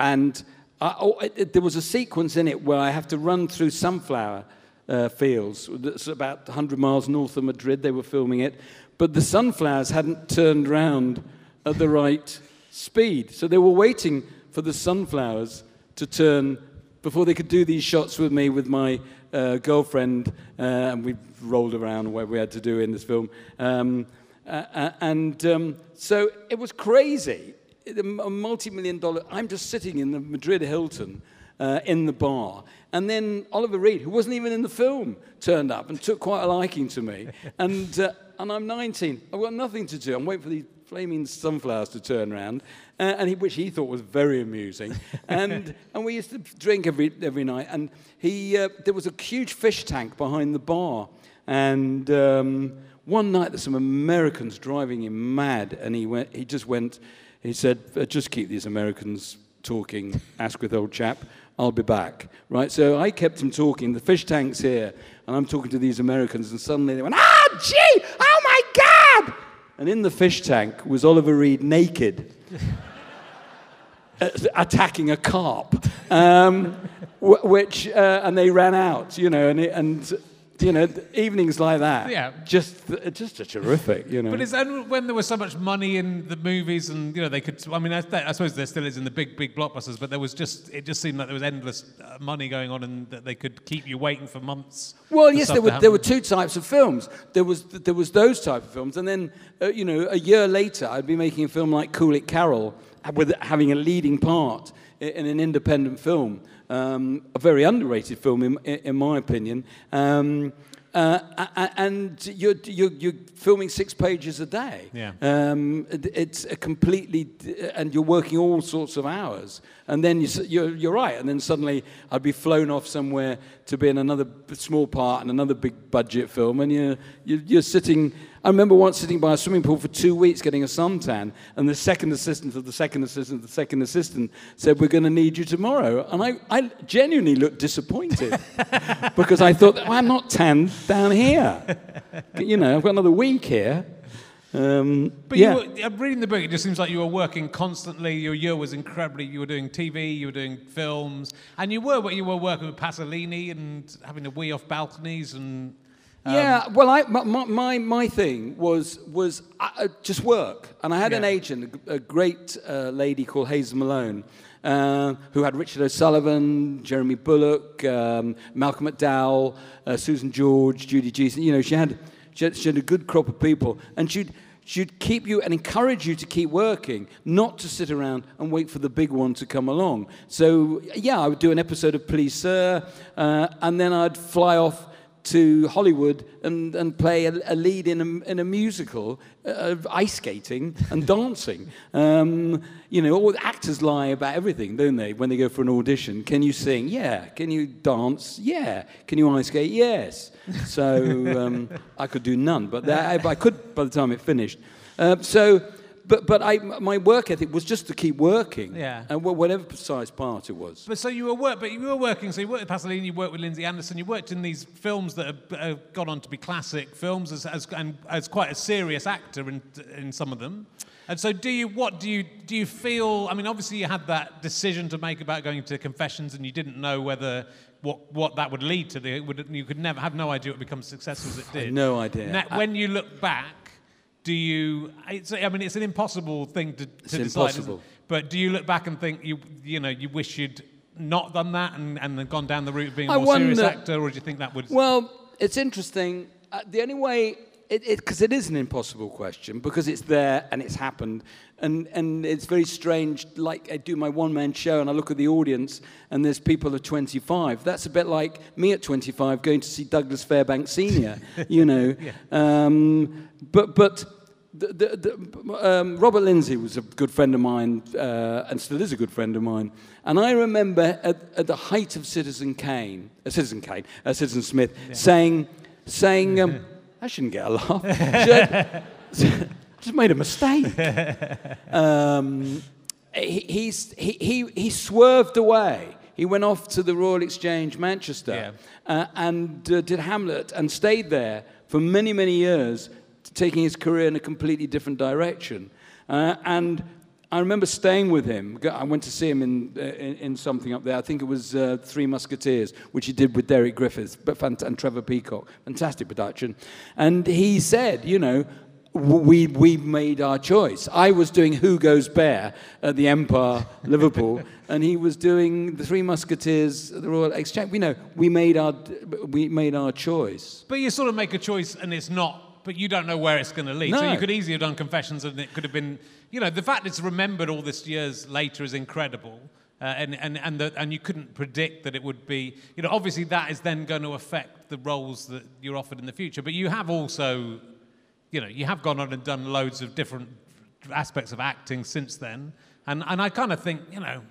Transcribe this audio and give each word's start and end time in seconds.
and 0.00 0.44
I, 0.80 0.94
oh, 1.00 1.18
it, 1.20 1.32
it- 1.36 1.52
there 1.52 1.62
was 1.62 1.76
a 1.76 1.82
sequence 1.82 2.36
in 2.36 2.48
it 2.48 2.62
where 2.62 2.78
I 2.78 2.90
have 2.90 3.08
to 3.08 3.18
run 3.18 3.48
through 3.48 3.70
sunflower 3.70 4.44
uh, 4.88 5.08
fields. 5.08 5.68
That's 5.72 6.06
about 6.06 6.46
100 6.48 6.78
miles 6.78 7.08
north 7.08 7.36
of 7.36 7.44
Madrid. 7.44 7.82
They 7.82 7.90
were 7.90 8.02
filming 8.02 8.40
it. 8.40 8.54
But 8.98 9.14
the 9.14 9.20
sunflowers 9.20 9.90
hadn't 9.90 10.28
turned 10.28 10.68
round 10.68 11.22
at 11.64 11.78
the 11.78 11.88
right 11.88 12.38
speed. 12.70 13.30
So 13.30 13.48
they 13.48 13.58
were 13.58 13.70
waiting 13.70 14.22
for 14.52 14.62
the 14.62 14.72
sunflowers 14.72 15.64
to 15.96 16.06
turn 16.06 16.58
before 17.02 17.24
they 17.24 17.34
could 17.34 17.48
do 17.48 17.64
these 17.64 17.84
shots 17.84 18.18
with 18.18 18.32
me 18.32 18.48
with 18.48 18.66
my 18.68 19.00
uh, 19.32 19.56
girlfriend. 19.56 20.28
Uh, 20.58 20.62
and 20.62 21.04
we 21.04 21.16
rolled 21.42 21.74
around 21.74 22.12
what 22.12 22.28
we 22.28 22.38
had 22.38 22.50
to 22.52 22.60
do 22.60 22.80
in 22.80 22.92
this 22.92 23.04
film. 23.04 23.28
Um, 23.58 24.06
uh, 24.46 24.64
uh, 24.74 24.90
and 25.00 25.44
um, 25.46 25.76
so 25.94 26.30
it 26.48 26.58
was 26.58 26.70
crazy. 26.72 27.54
A 27.88 28.02
multi-million 28.02 28.98
dollar. 28.98 29.22
I'm 29.30 29.46
just 29.46 29.70
sitting 29.70 29.98
in 29.98 30.10
the 30.10 30.18
Madrid 30.18 30.60
Hilton 30.60 31.22
uh, 31.60 31.78
in 31.84 32.04
the 32.04 32.12
bar, 32.12 32.64
and 32.92 33.08
then 33.08 33.46
Oliver 33.52 33.78
Reed, 33.78 34.02
who 34.02 34.10
wasn't 34.10 34.34
even 34.34 34.52
in 34.52 34.62
the 34.62 34.68
film, 34.68 35.16
turned 35.40 35.70
up 35.70 35.88
and 35.88 36.02
took 36.02 36.18
quite 36.18 36.42
a 36.42 36.46
liking 36.48 36.88
to 36.88 37.02
me. 37.02 37.28
and 37.60 38.00
uh, 38.00 38.12
and 38.40 38.50
I'm 38.50 38.66
19. 38.66 39.22
I've 39.32 39.40
got 39.40 39.52
nothing 39.52 39.86
to 39.86 39.98
do. 39.98 40.16
I'm 40.16 40.24
waiting 40.24 40.42
for 40.42 40.48
these 40.48 40.64
flaming 40.86 41.26
sunflowers 41.26 41.88
to 41.90 42.00
turn 42.00 42.32
around, 42.32 42.64
uh, 42.98 43.14
and 43.18 43.28
he, 43.28 43.36
which 43.36 43.54
he 43.54 43.70
thought 43.70 43.88
was 43.88 44.00
very 44.00 44.40
amusing. 44.40 44.92
and 45.28 45.72
and 45.94 46.04
we 46.04 46.14
used 46.16 46.30
to 46.30 46.38
drink 46.38 46.88
every 46.88 47.12
every 47.22 47.44
night. 47.44 47.68
And 47.70 47.88
he 48.18 48.58
uh, 48.58 48.68
there 48.84 48.94
was 48.94 49.06
a 49.06 49.22
huge 49.22 49.52
fish 49.52 49.84
tank 49.84 50.16
behind 50.16 50.56
the 50.56 50.60
bar, 50.60 51.08
and. 51.46 52.10
Um, 52.10 52.78
one 53.06 53.30
night, 53.30 53.52
there's 53.52 53.62
some 53.62 53.76
Americans 53.76 54.58
driving 54.58 55.04
him 55.04 55.36
mad, 55.36 55.78
and 55.80 55.94
he 55.94 56.06
went. 56.06 56.34
He 56.34 56.44
just 56.44 56.66
went. 56.66 56.98
He 57.46 57.52
said, 57.52 57.78
"Uh, 57.94 58.04
"Just 58.04 58.32
keep 58.32 58.48
these 58.48 58.66
Americans 58.66 59.36
talking, 59.62 60.20
Askwith, 60.40 60.74
old 60.74 60.90
chap. 60.90 61.18
I'll 61.56 61.70
be 61.70 61.82
back." 61.82 62.28
Right. 62.50 62.72
So 62.72 62.98
I 62.98 63.12
kept 63.12 63.40
him 63.40 63.52
talking. 63.52 63.92
The 63.92 64.00
fish 64.00 64.24
tank's 64.24 64.58
here, 64.58 64.92
and 65.28 65.36
I'm 65.36 65.46
talking 65.46 65.70
to 65.70 65.78
these 65.78 66.00
Americans, 66.00 66.50
and 66.50 66.60
suddenly 66.60 66.96
they 66.96 67.02
went, 67.02 67.14
"Ah, 67.16 67.48
gee! 67.62 68.02
Oh 68.18 68.40
my 68.44 68.60
God!" 68.74 69.34
And 69.78 69.88
in 69.88 70.02
the 70.02 70.10
fish 70.10 70.42
tank 70.42 70.84
was 70.84 71.04
Oliver 71.04 71.36
Reed 71.36 71.62
naked 71.62 72.34
uh, 74.20 74.28
attacking 74.56 75.12
a 75.12 75.16
carp, 75.16 75.86
um, 76.10 76.72
which 77.20 77.86
uh, 77.86 78.22
and 78.24 78.36
they 78.36 78.50
ran 78.50 78.74
out, 78.74 79.18
you 79.18 79.30
know, 79.30 79.50
and 79.50 79.60
it, 79.60 79.70
and 79.72 80.18
you 80.58 80.72
know 80.72 80.88
evenings 81.14 81.60
like 81.60 81.80
that, 81.80 82.10
Yeah. 82.10 82.32
just 82.44 82.74
just 83.12 83.40
a 83.40 83.44
terrific, 83.44 84.10
you 84.10 84.22
know. 84.22 84.30
But 84.30 84.40
it's 84.40 84.54
only 84.54 84.82
when 84.88 85.06
there 85.06 85.14
was 85.14 85.26
so 85.26 85.36
much 85.36 85.56
money 85.56 85.96
in 85.96 86.26
the 86.28 86.36
movies, 86.36 86.88
and 86.90 87.14
you 87.14 87.22
know 87.22 87.28
they 87.28 87.40
could. 87.40 87.62
I 87.72 87.78
mean, 87.78 87.92
I, 87.92 88.02
I 88.12 88.32
suppose 88.32 88.54
there 88.54 88.66
still 88.66 88.86
is 88.86 88.96
in 88.96 89.04
the 89.04 89.10
big, 89.10 89.36
big 89.36 89.54
blockbusters, 89.54 89.98
but 90.00 90.10
there 90.10 90.18
was 90.18 90.34
just 90.34 90.72
it 90.72 90.84
just 90.84 91.00
seemed 91.00 91.18
like 91.18 91.26
there 91.28 91.34
was 91.34 91.42
endless 91.42 91.84
uh, 92.02 92.18
money 92.20 92.48
going 92.48 92.70
on, 92.70 92.84
and 92.84 93.10
that 93.10 93.24
they 93.24 93.34
could 93.34 93.64
keep 93.66 93.86
you 93.86 93.98
waiting 93.98 94.26
for 94.26 94.40
months. 94.40 94.94
Well, 95.10 95.28
for 95.30 95.34
yes, 95.34 95.48
there 95.48 95.62
were, 95.62 95.78
there 95.80 95.90
were 95.90 95.98
two 95.98 96.20
types 96.20 96.56
of 96.56 96.66
films. 96.66 97.08
There 97.32 97.44
was, 97.44 97.64
there 97.64 97.94
was 97.94 98.10
those 98.10 98.40
type 98.40 98.62
of 98.64 98.70
films, 98.70 98.96
and 98.96 99.06
then, 99.06 99.30
uh, 99.62 99.66
you 99.68 99.84
know, 99.84 100.08
a 100.10 100.18
year 100.18 100.48
later, 100.48 100.88
I'd 100.88 101.06
be 101.06 101.16
making 101.16 101.44
a 101.44 101.48
film 101.48 101.70
like 101.70 101.92
Cool 101.92 102.14
It 102.14 102.26
Carol, 102.26 102.74
with 103.14 103.32
having 103.40 103.72
a 103.72 103.76
leading 103.76 104.18
part 104.18 104.72
in 105.00 105.26
an 105.26 105.38
independent 105.38 106.00
film, 106.00 106.40
um, 106.68 107.26
a 107.34 107.38
very 107.38 107.64
underrated 107.64 108.18
film, 108.18 108.42
in, 108.42 108.58
in 108.64 108.96
my 108.96 109.18
opinion. 109.18 109.64
Um, 109.92 110.52
uh, 110.96 111.18
and 111.76 112.26
you're, 112.26 112.54
you're, 112.64 112.90
you're 112.92 113.12
filming 113.34 113.68
six 113.68 113.92
pages 113.92 114.40
a 114.40 114.46
day. 114.46 114.88
Yeah. 114.94 115.12
Um, 115.20 115.86
it's 115.90 116.46
a 116.46 116.56
completely, 116.56 117.28
and 117.74 117.92
you're 117.92 118.02
working 118.02 118.38
all 118.38 118.62
sorts 118.62 118.96
of 118.96 119.04
hours. 119.04 119.60
And 119.88 120.02
then 120.02 120.22
you, 120.22 120.28
you're, 120.44 120.74
you're 120.74 120.94
right. 120.94 121.18
And 121.18 121.28
then 121.28 121.38
suddenly 121.38 121.84
I'd 122.10 122.22
be 122.22 122.32
flown 122.32 122.70
off 122.70 122.86
somewhere 122.86 123.36
to 123.66 123.76
be 123.76 123.88
in 123.88 123.98
another 123.98 124.26
small 124.54 124.86
part 124.86 125.22
in 125.22 125.28
another 125.28 125.52
big 125.52 125.90
budget 125.90 126.30
film. 126.30 126.60
And 126.60 126.72
you're, 126.72 126.96
you're, 127.26 127.40
you're 127.40 127.62
sitting, 127.62 128.14
I 128.46 128.48
remember 128.48 128.76
once 128.76 128.98
sitting 128.98 129.18
by 129.18 129.32
a 129.32 129.36
swimming 129.36 129.64
pool 129.64 129.76
for 129.76 129.88
two 129.88 130.14
weeks 130.14 130.40
getting 130.40 130.62
a 130.62 130.66
suntan. 130.66 131.32
And 131.56 131.68
the 131.68 131.74
second 131.74 132.12
assistant 132.12 132.54
of 132.54 132.64
the 132.64 132.70
second 132.70 133.02
assistant 133.02 133.40
of 133.40 133.42
the 133.42 133.52
second 133.52 133.82
assistant 133.82 134.30
said, 134.54 134.78
We're 134.78 134.86
going 134.86 135.02
to 135.02 135.10
need 135.10 135.36
you 135.36 135.44
tomorrow. 135.44 136.06
And 136.08 136.22
I, 136.22 136.34
I 136.48 136.70
genuinely 136.86 137.34
looked 137.34 137.58
disappointed 137.58 138.38
because 139.16 139.40
I 139.40 139.52
thought, 139.52 139.74
well, 139.74 139.90
I'm 139.90 140.06
not 140.06 140.30
tanned 140.30 140.70
down 140.86 141.10
here. 141.10 141.76
you 142.38 142.56
know, 142.56 142.76
I've 142.76 142.84
got 142.84 142.90
another 142.90 143.10
week 143.10 143.44
here. 143.44 143.84
Um, 144.54 145.10
But 145.28 145.38
yeah. 145.38 145.58
you 145.58 145.82
were, 145.82 145.96
reading 145.96 146.20
the 146.20 146.28
book, 146.28 146.40
it 146.40 146.52
just 146.52 146.62
seems 146.62 146.78
like 146.78 146.88
you 146.88 147.00
were 147.00 147.06
working 147.06 147.48
constantly. 147.48 148.14
Your 148.14 148.34
year 148.34 148.54
was 148.54 148.72
incredibly. 148.72 149.24
You 149.24 149.40
were 149.40 149.46
doing 149.46 149.68
TV, 149.68 150.16
you 150.16 150.26
were 150.26 150.32
doing 150.32 150.56
films, 150.56 151.32
and 151.58 151.72
you 151.72 151.80
were 151.80 152.12
you 152.12 152.24
were 152.24 152.36
working 152.36 152.66
with 152.68 152.76
Pasolini 152.76 153.50
and 153.50 153.96
having 154.04 154.22
to 154.22 154.30
wee 154.30 154.52
off 154.52 154.68
balconies 154.68 155.34
and. 155.34 155.74
Um, 156.26 156.34
yeah, 156.34 156.66
well, 156.68 156.90
I, 156.90 157.02
my, 157.02 157.22
my- 157.44 157.78
my, 157.78 158.08
thing 158.08 158.56
was, 158.56 158.98
was 159.12 159.42
uh, 159.60 159.68
uh, 159.78 159.88
just 160.02 160.22
work. 160.24 160.68
And 160.82 160.92
I 160.92 160.98
had 160.98 161.12
an 161.12 161.22
agent, 161.22 161.80
a, 161.86 161.94
a 161.94 161.98
great 162.00 162.56
uh, 162.68 162.90
lady 162.90 163.24
called 163.24 163.48
Hazel 163.48 163.78
Malone, 163.78 164.24
uh, 164.64 165.14
who 165.32 165.44
had 165.44 165.54
Richard 165.54 165.82
O'Sullivan, 165.82 166.82
Jeremy 166.82 167.14
Bulloch, 167.14 167.84
um, 167.84 168.34
Malcolm 168.54 168.88
McDowell, 168.88 169.56
uh, 169.86 169.96
Susan 169.96 170.32
George, 170.32 170.88
Judy 170.88 171.12
Geeson. 171.12 171.42
You 171.44 171.52
know, 171.52 171.62
she 171.62 171.76
had, 171.76 171.96
she, 172.34 172.44
had, 172.44 172.56
she 172.56 172.68
had 172.68 172.76
a 172.76 172.82
good 172.82 173.06
crop 173.06 173.28
of 173.28 173.38
people. 173.38 173.78
And 173.96 174.10
she'd, 174.10 174.32
she'd 174.64 174.98
keep 174.98 175.28
you 175.28 175.40
and 175.42 175.54
encourage 175.54 176.08
you 176.08 176.16
to 176.16 176.26
keep 176.26 176.50
working, 176.50 177.06
not 177.24 177.58
to 177.58 177.68
sit 177.68 177.92
around 177.92 178.24
and 178.40 178.50
wait 178.50 178.68
for 178.68 178.80
the 178.80 178.90
big 178.90 179.12
one 179.12 179.32
to 179.34 179.46
come 179.46 179.68
along. 179.68 180.08
So, 180.26 180.82
yeah, 180.96 181.20
I 181.20 181.28
would 181.28 181.38
do 181.38 181.52
an 181.52 181.58
episode 181.60 181.94
of 181.94 182.08
Please 182.08 182.34
Sir, 182.34 182.84
uh, 183.16 183.46
and 183.62 183.78
then 183.78 183.92
I'd 183.92 184.18
fly 184.18 184.56
off 184.56 184.88
to 185.26 185.68
Hollywood 185.68 186.24
and, 186.42 186.74
and 186.74 186.96
play 186.96 187.26
a, 187.26 187.32
a 187.46 187.54
lead 187.54 187.88
in 187.88 188.00
a, 188.00 188.30
in 188.30 188.38
a 188.38 188.44
musical 188.44 189.20
uh, 189.44 189.50
of 189.50 189.86
ice 189.90 190.14
skating 190.14 190.76
and 190.90 191.06
dancing. 191.16 191.70
Um, 191.92 192.62
you 192.88 193.02
know, 193.02 193.14
all 193.14 193.34
actors 193.38 193.82
lie 193.82 194.06
about 194.06 194.34
everything, 194.34 194.76
don't 194.76 194.96
they, 194.96 195.12
when 195.12 195.28
they 195.28 195.36
go 195.36 195.48
for 195.48 195.62
an 195.62 195.68
audition? 195.68 196.24
Can 196.24 196.42
you 196.42 196.52
sing? 196.52 196.88
Yeah. 196.88 197.26
Can 197.26 197.50
you 197.50 197.66
dance? 197.66 198.38
Yeah. 198.38 198.84
Can 199.06 199.18
you 199.18 199.28
ice 199.36 199.48
skate? 199.48 199.70
Yes. 199.70 200.30
So 200.66 201.04
um, 201.36 201.68
I 201.98 202.06
could 202.06 202.22
do 202.22 202.36
none, 202.36 202.68
but 202.68 202.84
that, 202.84 203.24
I, 203.24 203.28
I 203.28 203.34
could 203.34 203.74
by 203.74 203.84
the 203.84 203.90
time 203.90 204.12
it 204.12 204.20
finished. 204.20 204.58
Uh, 204.98 205.16
so, 205.20 205.60
but, 206.06 206.26
but 206.26 206.42
I, 206.42 206.58
my 206.58 206.98
work 206.98 207.30
ethic 207.30 207.52
was 207.52 207.64
just 207.64 207.86
to 207.88 207.94
keep 207.94 208.16
working. 208.16 208.74
Yeah. 208.74 209.04
And 209.08 209.22
whatever 209.22 209.64
precise 209.64 210.10
part 210.10 210.50
it 210.50 210.54
was. 210.54 210.84
But 210.86 210.98
so 210.98 211.08
you 211.08 211.26
were 211.26 211.34
work, 211.34 211.60
but 211.60 211.72
you 211.72 211.80
were 211.80 211.96
working. 211.96 212.32
So 212.32 212.40
you 212.40 212.48
worked 212.48 212.68
with 212.68 212.70
Pasolini, 212.70 213.06
you 213.06 213.12
worked 213.12 213.32
with 213.32 213.40
Lindsay 213.40 213.64
Anderson, 213.64 213.98
you 213.98 214.04
worked 214.04 214.32
in 214.32 214.42
these 214.42 214.64
films 214.64 215.14
that 215.14 215.26
have, 215.26 215.60
have 215.60 215.92
gone 215.92 216.08
on 216.08 216.20
to 216.20 216.28
be 216.28 216.36
classic 216.36 216.94
films 216.94 217.32
as, 217.32 217.46
as 217.46 217.66
and 217.76 217.96
as 218.08 218.28
quite 218.28 218.50
a 218.50 218.54
serious 218.54 219.06
actor 219.06 219.48
in 219.48 219.62
in 219.96 220.12
some 220.12 220.32
of 220.32 220.38
them. 220.38 220.66
And 221.08 221.20
so, 221.20 221.32
do 221.32 221.50
you? 221.50 221.68
What 221.68 222.00
do 222.00 222.10
you 222.10 222.24
do? 222.46 222.56
You 222.56 222.66
feel? 222.66 223.28
I 223.30 223.34
mean, 223.34 223.46
obviously, 223.46 223.78
you 223.78 223.86
had 223.86 224.06
that 224.08 224.42
decision 224.42 224.88
to 224.88 224.98
make 224.98 225.20
about 225.20 225.44
going 225.44 225.62
to 225.62 225.78
confessions, 225.78 226.34
and 226.34 226.44
you 226.44 226.50
didn't 226.50 226.76
know 226.76 227.00
whether 227.00 227.46
what 227.82 228.12
what 228.12 228.36
that 228.36 228.50
would 228.50 228.62
lead 228.62 228.90
to. 228.90 229.00
The, 229.00 229.20
would, 229.20 229.46
you 229.50 229.64
could 229.64 229.78
never 229.78 230.00
have 230.00 230.16
no 230.16 230.30
idea 230.30 230.50
it 230.50 230.54
would 230.54 230.66
become 230.66 230.82
successful 230.82 231.30
as 231.30 231.38
it 231.38 231.52
did. 231.52 231.72
no 231.72 232.00
idea. 232.00 232.32
Now, 232.32 232.44
when 232.56 232.74
you 232.74 232.88
look 232.88 233.20
back, 233.20 233.65
do 234.26 234.32
you? 234.34 234.92
It's, 235.08 235.32
I 235.32 235.48
mean, 235.48 235.62
it's 235.62 235.76
an 235.76 235.84
impossible 235.84 236.46
thing 236.46 236.72
to, 236.74 236.84
to 236.86 236.92
decide. 237.02 237.20
isn't 237.20 237.40
impossible. 237.40 237.80
But 238.08 238.28
do 238.28 238.38
you 238.38 238.50
look 238.50 238.66
back 238.66 238.88
and 238.88 239.00
think 239.00 239.24
you 239.24 239.38
you 239.62 239.78
know 239.80 239.88
you 239.88 240.08
wish 240.08 240.36
you'd 240.36 240.62
not 240.98 241.32
done 241.32 241.52
that 241.52 241.74
and, 241.74 241.98
and 242.00 242.18
then 242.18 242.26
gone 242.26 242.46
down 242.48 242.64
the 242.64 242.72
route 242.72 242.88
of 242.88 242.96
being 242.96 243.08
a 243.08 243.18
more 243.18 243.36
serious 243.36 243.60
actor, 243.60 244.00
or 244.00 244.10
do 244.10 244.16
you 244.16 244.20
think 244.20 244.40
that 244.40 244.52
would? 244.54 244.66
Well, 244.68 245.10
it's 245.38 245.56
interesting. 245.56 246.26
Uh, 246.50 246.60
the 246.68 246.82
only 246.82 246.94
way, 246.94 247.36
because 247.68 247.88
it, 247.88 248.04
'cause 248.04 248.20
it 248.22 248.32
is 248.32 248.48
an 248.48 248.56
impossible 248.56 249.10
question, 249.10 249.60
because 249.60 249.86
it's 249.88 250.02
there 250.02 250.46
and 250.50 250.60
it's 250.62 250.74
happened, 250.76 251.22
and, 251.58 251.86
and 251.88 252.24
it's 252.26 252.46
very 252.46 252.64
strange. 252.64 253.26
Like 253.36 253.70
I 253.72 253.76
do 253.76 253.94
my 253.96 254.08
one 254.08 254.32
man 254.32 254.52
show 254.52 254.80
and 254.80 254.88
I 254.90 254.92
look 254.92 255.10
at 255.10 255.16
the 255.16 255.28
audience, 255.28 255.80
and 256.10 256.24
there's 256.24 256.38
people 256.40 256.74
of 256.74 256.82
25. 256.82 257.62
That's 257.64 257.86
a 257.86 257.90
bit 257.90 258.06
like 258.06 258.40
me 258.56 258.72
at 258.72 258.82
25 258.82 259.42
going 259.42 259.60
to 259.60 259.68
see 259.68 259.84
Douglas 259.84 260.22
Fairbanks 260.24 260.70
Sr., 260.72 261.18
you 261.48 261.64
know. 261.64 261.94
um, 262.32 263.28
but, 263.52 263.74
but 263.74 264.04
the, 264.58 264.66
the, 264.68 264.96
the, 264.96 265.68
um, 265.68 265.96
Robert 265.98 266.20
Lindsay 266.22 266.56
was 266.56 266.76
a 266.76 266.80
good 266.80 267.10
friend 267.10 267.34
of 267.34 267.40
mine 267.40 267.82
uh, 267.94 268.44
and 268.48 268.60
still 268.60 268.80
is 268.80 268.92
a 268.92 268.96
good 268.96 269.10
friend 269.10 269.36
of 269.36 269.42
mine. 269.42 269.72
And 270.04 270.18
I 270.18 270.32
remember 270.32 270.98
at, 271.02 271.16
at 271.36 271.46
the 271.46 271.56
height 271.56 271.96
of 271.96 272.06
Citizen 272.06 272.54
Kane, 272.54 273.10
uh, 273.24 273.30
Citizen 273.30 273.60
Kane, 273.60 273.84
uh, 274.04 274.12
Citizen 274.12 274.42
Smith, 274.42 274.74
saying, 274.92 275.48
saying, 275.84 276.40
um, 276.40 276.64
I 277.02 277.06
shouldn't 277.08 277.32
get 277.32 277.46
a 277.46 277.50
laugh. 277.50 277.84
I 277.84 278.82
just 279.12 279.94
made 279.94 280.10
a 280.10 280.14
mistake. 280.14 280.66
um, 281.72 282.62
he, 283.14 283.70
he, 283.96 284.12
he, 284.12 284.46
he 284.54 284.70
swerved 284.70 285.36
away. 285.36 285.96
He 286.14 286.24
went 286.24 286.44
off 286.44 286.68
to 286.68 286.82
the 286.82 286.94
Royal 286.94 287.22
Exchange, 287.22 287.76
Manchester, 287.76 288.34
Yeah. 288.34 288.50
uh, 288.86 289.06
and 289.14 289.70
uh, 289.70 289.82
did 289.82 289.98
Hamlet 289.98 290.52
and 290.52 290.70
stayed 290.70 291.10
there 291.10 291.44
for 291.66 291.78
many, 291.78 292.12
many 292.14 292.32
years, 292.36 292.88
taking 293.30 293.62
his 293.62 293.76
career 293.76 294.08
in 294.08 294.16
a 294.16 294.20
completely 294.20 294.66
different 294.66 294.98
direction. 294.98 295.70
Uh, 296.08 296.36
and 296.44 296.82
I 297.32 297.40
remember 297.40 297.66
staying 297.66 298.10
with 298.10 298.24
him. 298.24 298.58
I 298.70 298.84
went 298.84 299.02
to 299.02 299.10
see 299.10 299.28
him 299.28 299.42
in, 299.42 299.72
uh, 299.76 299.80
in, 299.80 300.16
in 300.16 300.36
something 300.36 300.72
up 300.72 300.84
there. 300.84 300.96
I 300.96 301.02
think 301.02 301.22
it 301.22 301.24
was 301.24 301.56
uh, 301.56 301.76
Three 301.82 302.06
Musketeers, 302.06 302.72
which 302.92 303.06
he 303.06 303.12
did 303.12 303.34
with 303.34 303.48
Derek 303.48 303.74
Griffiths 303.74 304.14
but 304.16 304.38
fant- 304.38 304.62
and 304.62 304.78
Trevor 304.78 305.02
Peacock. 305.02 305.48
Fantastic 305.64 306.06
production. 306.06 306.54
And 306.96 307.26
he 307.26 307.58
said, 307.58 308.04
you 308.04 308.20
know, 308.20 308.44
we, 308.92 309.48
we 309.48 309.76
made 309.76 310.20
our 310.20 310.38
choice. 310.38 310.88
I 310.92 311.10
was 311.10 311.30
doing 311.30 311.52
Who 311.52 311.78
Goes 311.78 312.08
Bare 312.08 312.54
at 312.82 312.96
the 312.96 313.08
Empire, 313.08 313.66
Liverpool, 313.84 314.42
and 314.68 314.82
he 314.82 314.96
was 314.96 315.16
doing 315.16 315.76
the 315.76 315.84
Three 315.84 316.02
Musketeers 316.02 316.92
at 316.92 317.02
the 317.02 317.08
Royal 317.08 317.32
Exchange. 317.32 317.70
We 317.70 317.78
know 317.78 317.94
we 318.14 318.28
made 318.28 318.56
our, 318.56 318.72
we 319.28 319.48
made 319.48 319.74
our 319.74 319.92
choice. 319.92 320.64
But 320.68 320.76
you 320.76 320.90
sort 320.90 321.08
of 321.08 321.14
make 321.14 321.34
a 321.34 321.38
choice 321.38 321.74
and 321.74 321.92
it's 321.92 322.08
not, 322.08 322.45
but 322.66 322.76
you 322.76 322.88
don't 322.88 323.06
know 323.06 323.16
where 323.16 323.38
it's 323.38 323.52
going 323.52 323.66
to 323.66 323.72
lead. 323.72 323.94
So 323.94 324.10
you 324.10 324.18
could 324.18 324.30
easily 324.30 324.52
have 324.52 324.60
done 324.60 324.74
Confessions 324.74 325.24
and 325.24 325.38
it 325.38 325.54
could 325.54 325.62
have 325.62 325.72
been, 325.72 325.98
you 326.30 326.40
know, 326.40 326.50
the 326.50 326.62
fact 326.62 326.84
it's 326.86 327.00
remembered 327.00 327.48
all 327.48 327.62
this 327.62 327.86
years 327.86 328.28
later 328.28 328.64
is 328.64 328.74
incredible. 328.74 329.40
Uh, 329.80 329.84
and 329.84 330.16
and 330.16 330.38
and, 330.38 330.58
the, 330.58 330.72
and 330.76 330.92
you 330.92 330.98
couldn't 330.98 331.32
predict 331.34 331.84
that 331.84 331.94
it 331.94 332.02
would 332.02 332.26
be, 332.26 332.56
you 332.76 332.82
know, 332.82 332.88
obviously 332.90 333.24
that 333.24 333.50
is 333.50 333.60
then 333.60 333.84
going 333.84 334.02
to 334.02 334.14
affect 334.14 334.68
the 334.68 334.78
roles 334.78 335.26
that 335.28 335.44
you're 335.62 335.76
offered 335.76 335.98
in 335.98 336.06
the 336.06 336.12
future. 336.12 336.42
But 336.42 336.54
you 336.54 336.68
have 336.68 336.90
also, 336.90 337.60
you 338.30 338.40
know, 338.40 338.48
you 338.48 338.64
have 338.66 338.82
gone 338.82 338.98
on 338.98 339.12
and 339.12 339.22
done 339.22 339.52
loads 339.52 339.80
of 339.82 339.94
different 339.94 340.28
aspects 340.92 341.30
of 341.32 341.40
acting 341.40 341.84
since 341.84 342.16
then. 342.16 342.52
And 342.86 343.04
and 343.06 343.22
I 343.22 343.28
kind 343.28 343.52
of 343.52 343.62
think, 343.62 343.82
you 343.92 344.00
know, 344.00 344.22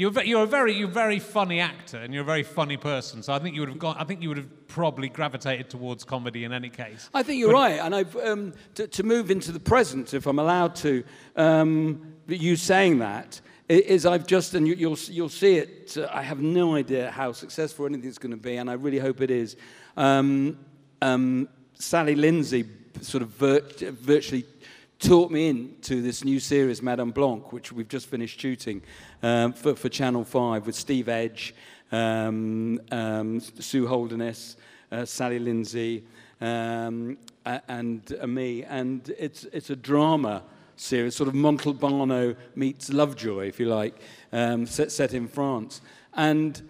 you're, 0.00 0.22
you're 0.22 0.44
a 0.44 0.46
very 0.46 0.72
you're 0.72 0.88
a 0.88 0.92
very 0.92 1.18
funny 1.18 1.60
actor 1.60 1.98
and 1.98 2.14
you're 2.14 2.22
a 2.22 2.26
very 2.26 2.42
funny 2.42 2.78
person. 2.78 3.22
So 3.22 3.34
I 3.34 3.38
think 3.38 3.54
you 3.54 3.60
would 3.60 3.68
have 3.68 3.78
gone. 3.78 3.96
I 3.98 4.04
think 4.04 4.22
you 4.22 4.28
would 4.28 4.38
have 4.38 4.66
probably 4.66 5.10
gravitated 5.10 5.68
towards 5.68 6.04
comedy 6.04 6.44
in 6.44 6.54
any 6.54 6.70
case. 6.70 7.10
I 7.12 7.22
think 7.22 7.38
you're 7.38 7.52
right, 7.52 7.78
and 7.78 7.94
I've 7.94 8.16
um, 8.16 8.54
to, 8.76 8.88
to 8.88 9.02
move 9.02 9.30
into 9.30 9.52
the 9.52 9.60
present, 9.60 10.14
if 10.14 10.26
I'm 10.26 10.38
allowed 10.38 10.74
to. 10.76 11.04
Um, 11.36 12.14
you 12.26 12.56
saying 12.56 13.00
that 13.00 13.42
is 13.68 14.06
I've 14.06 14.26
just, 14.26 14.54
and 14.54 14.66
you, 14.66 14.74
you'll 14.74 14.98
you'll 15.10 15.28
see 15.28 15.56
it. 15.56 15.94
Uh, 15.98 16.08
I 16.10 16.22
have 16.22 16.40
no 16.40 16.76
idea 16.76 17.10
how 17.10 17.32
successful 17.32 17.84
anything's 17.84 18.16
going 18.16 18.30
to 18.30 18.38
be, 18.38 18.56
and 18.56 18.70
I 18.70 18.74
really 18.74 19.00
hope 19.00 19.20
it 19.20 19.30
is. 19.30 19.56
Um, 19.98 20.58
um, 21.02 21.46
Sally 21.74 22.14
Lindsay 22.14 22.64
sort 23.02 23.22
of 23.22 23.38
virt- 23.38 23.90
virtually 23.90 24.46
taught 25.00 25.30
me 25.30 25.48
into 25.48 26.02
this 26.02 26.24
new 26.24 26.38
series, 26.38 26.82
Madame 26.82 27.10
Blanc, 27.10 27.52
which 27.52 27.72
we've 27.72 27.88
just 27.88 28.06
finished 28.06 28.38
shooting 28.38 28.82
um, 29.22 29.52
for, 29.52 29.74
for 29.74 29.88
Channel 29.88 30.24
5 30.24 30.66
with 30.66 30.74
Steve 30.74 31.08
Edge, 31.08 31.54
um, 31.90 32.80
um, 32.92 33.40
Sue 33.40 33.86
Holderness, 33.86 34.56
uh, 34.92 35.04
Sally 35.06 35.38
Lindsay, 35.38 36.04
um, 36.40 37.16
and 37.46 38.14
uh, 38.20 38.26
me. 38.26 38.62
And 38.64 39.12
it's, 39.18 39.44
it's 39.52 39.70
a 39.70 39.76
drama 39.76 40.42
series, 40.76 41.16
sort 41.16 41.28
of 41.28 41.34
Montalbano 41.34 42.36
meets 42.54 42.92
Lovejoy, 42.92 43.48
if 43.48 43.58
you 43.58 43.66
like, 43.66 43.98
um, 44.32 44.66
set, 44.66 44.92
set 44.92 45.14
in 45.14 45.28
France. 45.28 45.80
And 46.12 46.60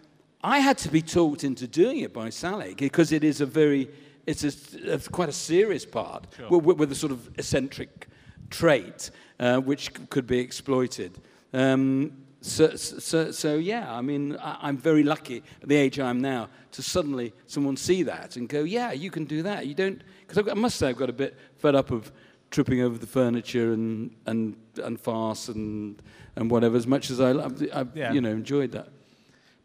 I 0.45 0.61
had 0.61 0.79
to 0.79 0.89
be 0.89 1.03
talked 1.03 1.43
into 1.43 1.67
doing 1.67 1.99
it 1.99 2.15
by 2.15 2.31
Sally 2.31 2.75
because 2.79 3.11
it 3.11 3.25
is 3.25 3.41
a 3.41 3.47
very, 3.47 3.91
it's 4.25 4.45
a, 4.45 4.93
it's 4.93 5.09
quite 5.09 5.29
a 5.29 5.33
serious 5.33 5.85
part 5.85 6.29
with, 6.49 6.65
with- 6.65 6.79
with 6.79 6.93
a 6.93 6.95
sort 6.95 7.11
of 7.11 7.29
eccentric 7.37 8.07
trait 8.51 9.11
uh, 9.39 9.59
which 9.59 9.93
could 10.11 10.27
be 10.27 10.39
exploited. 10.39 11.19
Um, 11.53 12.13
so, 12.43 12.75
so, 12.77 13.33
so, 13.33 13.57
yeah, 13.57 13.93
I 13.93 14.01
mean, 14.01 14.37
I, 14.41 14.59
I'm 14.63 14.77
very 14.79 15.03
lucky 15.03 15.43
at 15.63 15.69
the 15.69 15.77
age 15.77 15.99
I 15.99 16.09
am 16.09 16.21
now 16.21 16.49
to 16.73 16.83
suddenly 16.83 17.33
someone 17.47 17.77
see 17.77 18.03
that 18.05 18.37
and 18.37 18.49
go, 18.49 18.63
yeah, 18.63 18.93
you 18.93 19.11
can 19.11 19.25
do 19.25 19.43
that. 19.43 19.67
You 19.67 19.75
don't, 19.75 20.03
because 20.27 20.49
I 20.49 20.55
must 20.55 20.77
say 20.77 20.89
I've 20.89 20.97
got 20.97 21.11
a 21.11 21.15
bit 21.15 21.37
fed 21.59 21.75
up 21.75 21.91
of 21.91 22.11
tripping 22.51 22.81
over 22.81 22.99
the 22.99 23.07
furniture 23.07 23.73
and, 23.73 24.11
and, 24.27 24.57
and 24.83 24.99
farce 24.99 25.49
and, 25.49 26.01
and 26.37 26.51
whatever, 26.51 26.77
as 26.77 26.87
much 26.87 27.11
as 27.11 27.21
I, 27.21 27.33
it, 27.33 27.71
I've 27.75 27.97
Yeah. 27.97 28.13
you 28.13 28.21
know, 28.21 28.31
enjoyed 28.31 28.73
that. 28.73 28.89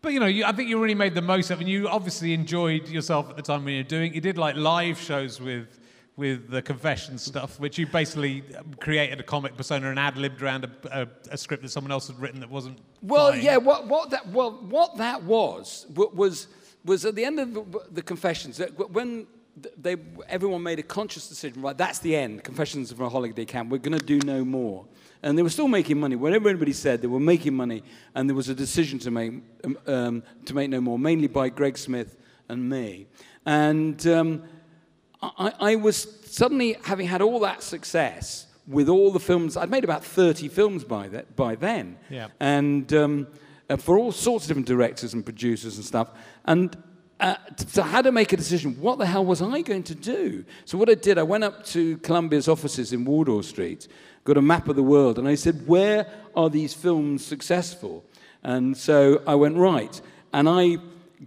But 0.01 0.13
you 0.13 0.19
know, 0.19 0.27
you, 0.27 0.45
I 0.45 0.51
think 0.51 0.69
you 0.69 0.79
really 0.79 0.95
made 0.95 1.15
the 1.15 1.21
most 1.21 1.49
of 1.49 1.59
it. 1.59 1.63
And 1.63 1.69
you 1.69 1.87
obviously 1.87 2.33
enjoyed 2.33 2.87
yourself 2.89 3.29
at 3.29 3.37
the 3.37 3.41
time 3.41 3.65
when 3.65 3.73
you 3.73 3.79
were 3.79 3.89
doing. 3.89 4.13
You 4.13 4.21
did 4.21 4.37
like 4.37 4.55
live 4.55 4.99
shows 4.99 5.41
with 5.41 5.79
with 6.17 6.49
the 6.49 6.61
confession 6.61 7.17
stuff, 7.17 7.59
which 7.59 7.77
you 7.77 7.85
basically 7.85 8.43
um, 8.57 8.73
created 8.79 9.19
a 9.19 9.23
comic 9.23 9.57
persona 9.57 9.89
and 9.89 9.99
ad 9.99 10.17
libbed 10.17 10.41
around 10.41 10.63
a, 10.63 10.71
a, 11.01 11.07
a 11.31 11.37
script 11.37 11.63
that 11.63 11.69
someone 11.69 11.91
else 11.91 12.07
had 12.07 12.19
written 12.19 12.39
that 12.39 12.49
wasn't. 12.49 12.79
Well, 13.01 13.35
yeah. 13.35 13.57
What, 13.57 13.87
what 13.87 14.09
that 14.11 14.27
well, 14.29 14.51
what 14.51 14.97
that 14.97 15.23
was 15.23 15.85
was 15.89 16.47
was 16.85 17.05
at 17.05 17.15
the 17.15 17.25
end 17.25 17.39
of 17.39 17.53
the, 17.53 17.65
the 17.91 18.01
confessions 18.01 18.61
when 18.91 19.27
they 19.77 19.95
everyone 20.27 20.63
made 20.63 20.79
a 20.79 20.83
conscious 20.83 21.27
decision. 21.27 21.61
Right, 21.61 21.77
that's 21.77 21.99
the 21.99 22.15
end. 22.15 22.43
Confessions 22.43 22.91
of 22.91 23.01
a 23.01 23.09
holiday 23.09 23.45
camp. 23.45 23.69
We're 23.69 23.77
going 23.79 23.97
to 23.97 24.05
do 24.05 24.19
no 24.19 24.45
more. 24.45 24.85
And 25.23 25.37
they 25.37 25.43
were 25.43 25.49
still 25.49 25.67
making 25.67 25.99
money. 25.99 26.15
Whatever 26.15 26.49
anybody 26.49 26.73
said, 26.73 27.01
they 27.01 27.07
were 27.07 27.19
making 27.19 27.55
money, 27.55 27.83
and 28.13 28.29
there 28.29 28.35
was 28.35 28.47
a 28.47 28.53
decision 28.53 28.99
to 28.99 29.11
make 29.11 29.33
um, 29.63 29.77
um, 29.87 30.23
to 30.45 30.53
make 30.53 30.69
no 30.69 30.79
more, 30.79 30.99
mainly 30.99 31.27
by 31.27 31.49
Greg 31.49 31.77
Smith 31.77 32.17
and 32.47 32.69
me. 32.69 33.07
And 33.45 34.05
um, 34.07 34.43
I, 35.37 35.53
I 35.59 35.75
was 35.75 36.07
suddenly 36.25 36.77
having 36.83 37.07
had 37.07 37.21
all 37.21 37.39
that 37.41 37.63
success 37.63 38.47
with 38.67 38.89
all 38.89 39.11
the 39.11 39.19
films. 39.19 39.57
I'd 39.57 39.69
made 39.69 39.83
about 39.83 40.03
30 40.03 40.47
films 40.47 40.83
by, 40.83 41.07
that, 41.09 41.35
by 41.35 41.55
then. 41.55 41.97
Yeah. 42.09 42.27
And 42.39 42.91
um, 42.93 43.27
uh, 43.69 43.77
for 43.77 43.97
all 43.97 44.11
sorts 44.11 44.45
of 44.45 44.49
different 44.49 44.67
directors 44.67 45.13
and 45.13 45.23
producers 45.23 45.77
and 45.77 45.85
stuff. 45.85 46.09
And 46.45 46.75
uh, 47.19 47.35
so 47.67 47.81
I 47.81 47.87
had 47.87 48.03
to 48.03 48.11
make 48.11 48.33
a 48.33 48.37
decision. 48.37 48.79
What 48.79 48.97
the 48.97 49.05
hell 49.05 49.25
was 49.25 49.41
I 49.41 49.61
going 49.61 49.83
to 49.83 49.95
do? 49.95 50.45
So 50.65 50.77
what 50.77 50.89
I 50.89 50.95
did, 50.95 51.17
I 51.17 51.23
went 51.23 51.43
up 51.43 51.65
to 51.67 51.97
Columbia's 51.99 52.47
offices 52.47 52.91
in 52.91 53.05
Wardour 53.05 53.43
Street, 53.43 53.87
got 54.25 54.37
a 54.37 54.41
map 54.41 54.67
of 54.67 54.75
the 54.75 54.83
world, 54.83 55.17
and 55.17 55.27
I 55.27 55.35
said, 55.35 55.67
where 55.67 56.07
are 56.35 56.49
these 56.49 56.73
films 56.73 57.25
successful? 57.25 58.03
And 58.43 58.75
so 58.75 59.21
I 59.25 59.35
went, 59.35 59.55
right. 59.55 59.99
And 60.33 60.49
I 60.49 60.77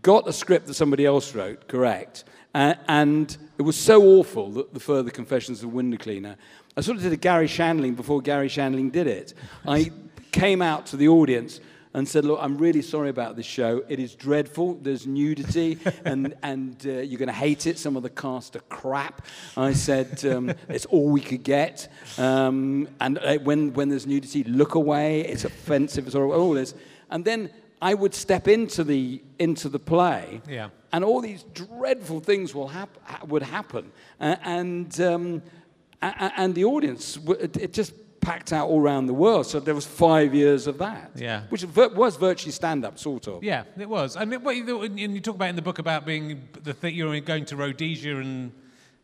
got 0.02 0.28
a 0.28 0.32
script 0.32 0.66
that 0.66 0.74
somebody 0.74 1.06
else 1.06 1.34
wrote, 1.34 1.68
correct. 1.68 2.24
Uh, 2.54 2.74
and 2.86 3.36
it 3.58 3.62
was 3.62 3.76
so 3.76 4.02
awful 4.02 4.50
that 4.52 4.72
the 4.72 4.80
further 4.80 5.10
confessions 5.10 5.62
of 5.64 5.72
window 5.72 5.96
cleaner. 5.96 6.36
I 6.76 6.80
sort 6.80 6.96
of 6.96 7.02
did 7.02 7.12
a 7.12 7.16
Garry 7.16 7.48
Shandling 7.48 7.96
before 7.96 8.20
Garry 8.20 8.48
Shandling 8.48 8.92
did 8.92 9.08
it. 9.08 9.34
I 9.66 9.90
came 10.30 10.62
out 10.62 10.86
to 10.86 10.96
the 10.96 11.08
audience 11.08 11.60
and 11.92 12.08
said, 12.08 12.24
Look, 12.24 12.38
I'm 12.40 12.56
really 12.56 12.82
sorry 12.82 13.08
about 13.08 13.34
this 13.34 13.46
show. 13.46 13.82
It 13.88 13.98
is 13.98 14.14
dreadful. 14.14 14.74
There's 14.74 15.06
nudity, 15.08 15.78
and, 16.04 16.34
and 16.42 16.76
uh, 16.86 17.00
you're 17.00 17.18
going 17.18 17.26
to 17.26 17.32
hate 17.32 17.66
it. 17.66 17.78
Some 17.78 17.96
of 17.96 18.04
the 18.04 18.10
cast 18.10 18.54
are 18.54 18.60
crap. 18.68 19.26
I 19.56 19.72
said, 19.72 20.24
um, 20.24 20.52
It's 20.68 20.86
all 20.86 21.08
we 21.08 21.20
could 21.20 21.42
get. 21.42 21.88
Um, 22.16 22.88
and 23.00 23.18
uh, 23.18 23.38
when, 23.38 23.72
when 23.72 23.88
there's 23.88 24.06
nudity, 24.06 24.44
look 24.44 24.76
away. 24.76 25.22
It's 25.22 25.44
offensive. 25.44 26.06
It's 26.06 26.14
all, 26.14 26.32
all 26.32 26.52
this. 26.52 26.74
And 27.10 27.24
then 27.24 27.50
I 27.80 27.94
would 27.94 28.14
step 28.14 28.48
into 28.48 28.82
the, 28.84 29.22
into 29.38 29.68
the 29.68 29.78
play, 29.78 30.40
Yeah. 30.48 30.70
and 30.92 31.04
all 31.04 31.20
these 31.20 31.44
dreadful 31.54 32.20
things 32.20 32.54
will 32.54 32.68
hap- 32.68 33.28
would 33.28 33.42
happen. 33.42 33.92
Uh, 34.20 34.36
and, 34.42 35.00
um, 35.00 35.42
a- 36.02 36.32
and 36.36 36.54
the 36.54 36.64
audience, 36.64 37.14
w- 37.14 37.40
it, 37.40 37.56
it 37.56 37.72
just 37.72 37.92
packed 38.20 38.52
out 38.52 38.68
all 38.68 38.80
around 38.80 39.06
the 39.06 39.14
world. 39.14 39.46
So 39.46 39.60
there 39.60 39.74
was 39.76 39.86
five 39.86 40.34
years 40.34 40.66
of 40.66 40.78
that, 40.78 41.12
Yeah. 41.14 41.42
which 41.50 41.64
was 41.64 42.16
virtually 42.16 42.52
stand-up, 42.52 42.98
sort 42.98 43.28
of. 43.28 43.44
Yeah, 43.44 43.62
it 43.78 43.88
was. 43.88 44.16
And 44.16 44.32
it, 44.32 44.42
what 44.42 44.56
you, 44.56 44.82
and 44.82 44.98
you 44.98 45.20
talk 45.20 45.36
about 45.36 45.48
in 45.50 45.56
the 45.56 45.62
book 45.62 45.78
about 45.78 46.04
being 46.04 46.48
the 46.64 46.74
th- 46.74 46.94
you're 46.94 47.20
going 47.20 47.44
to 47.46 47.56
Rhodesia 47.56 48.16
and 48.16 48.52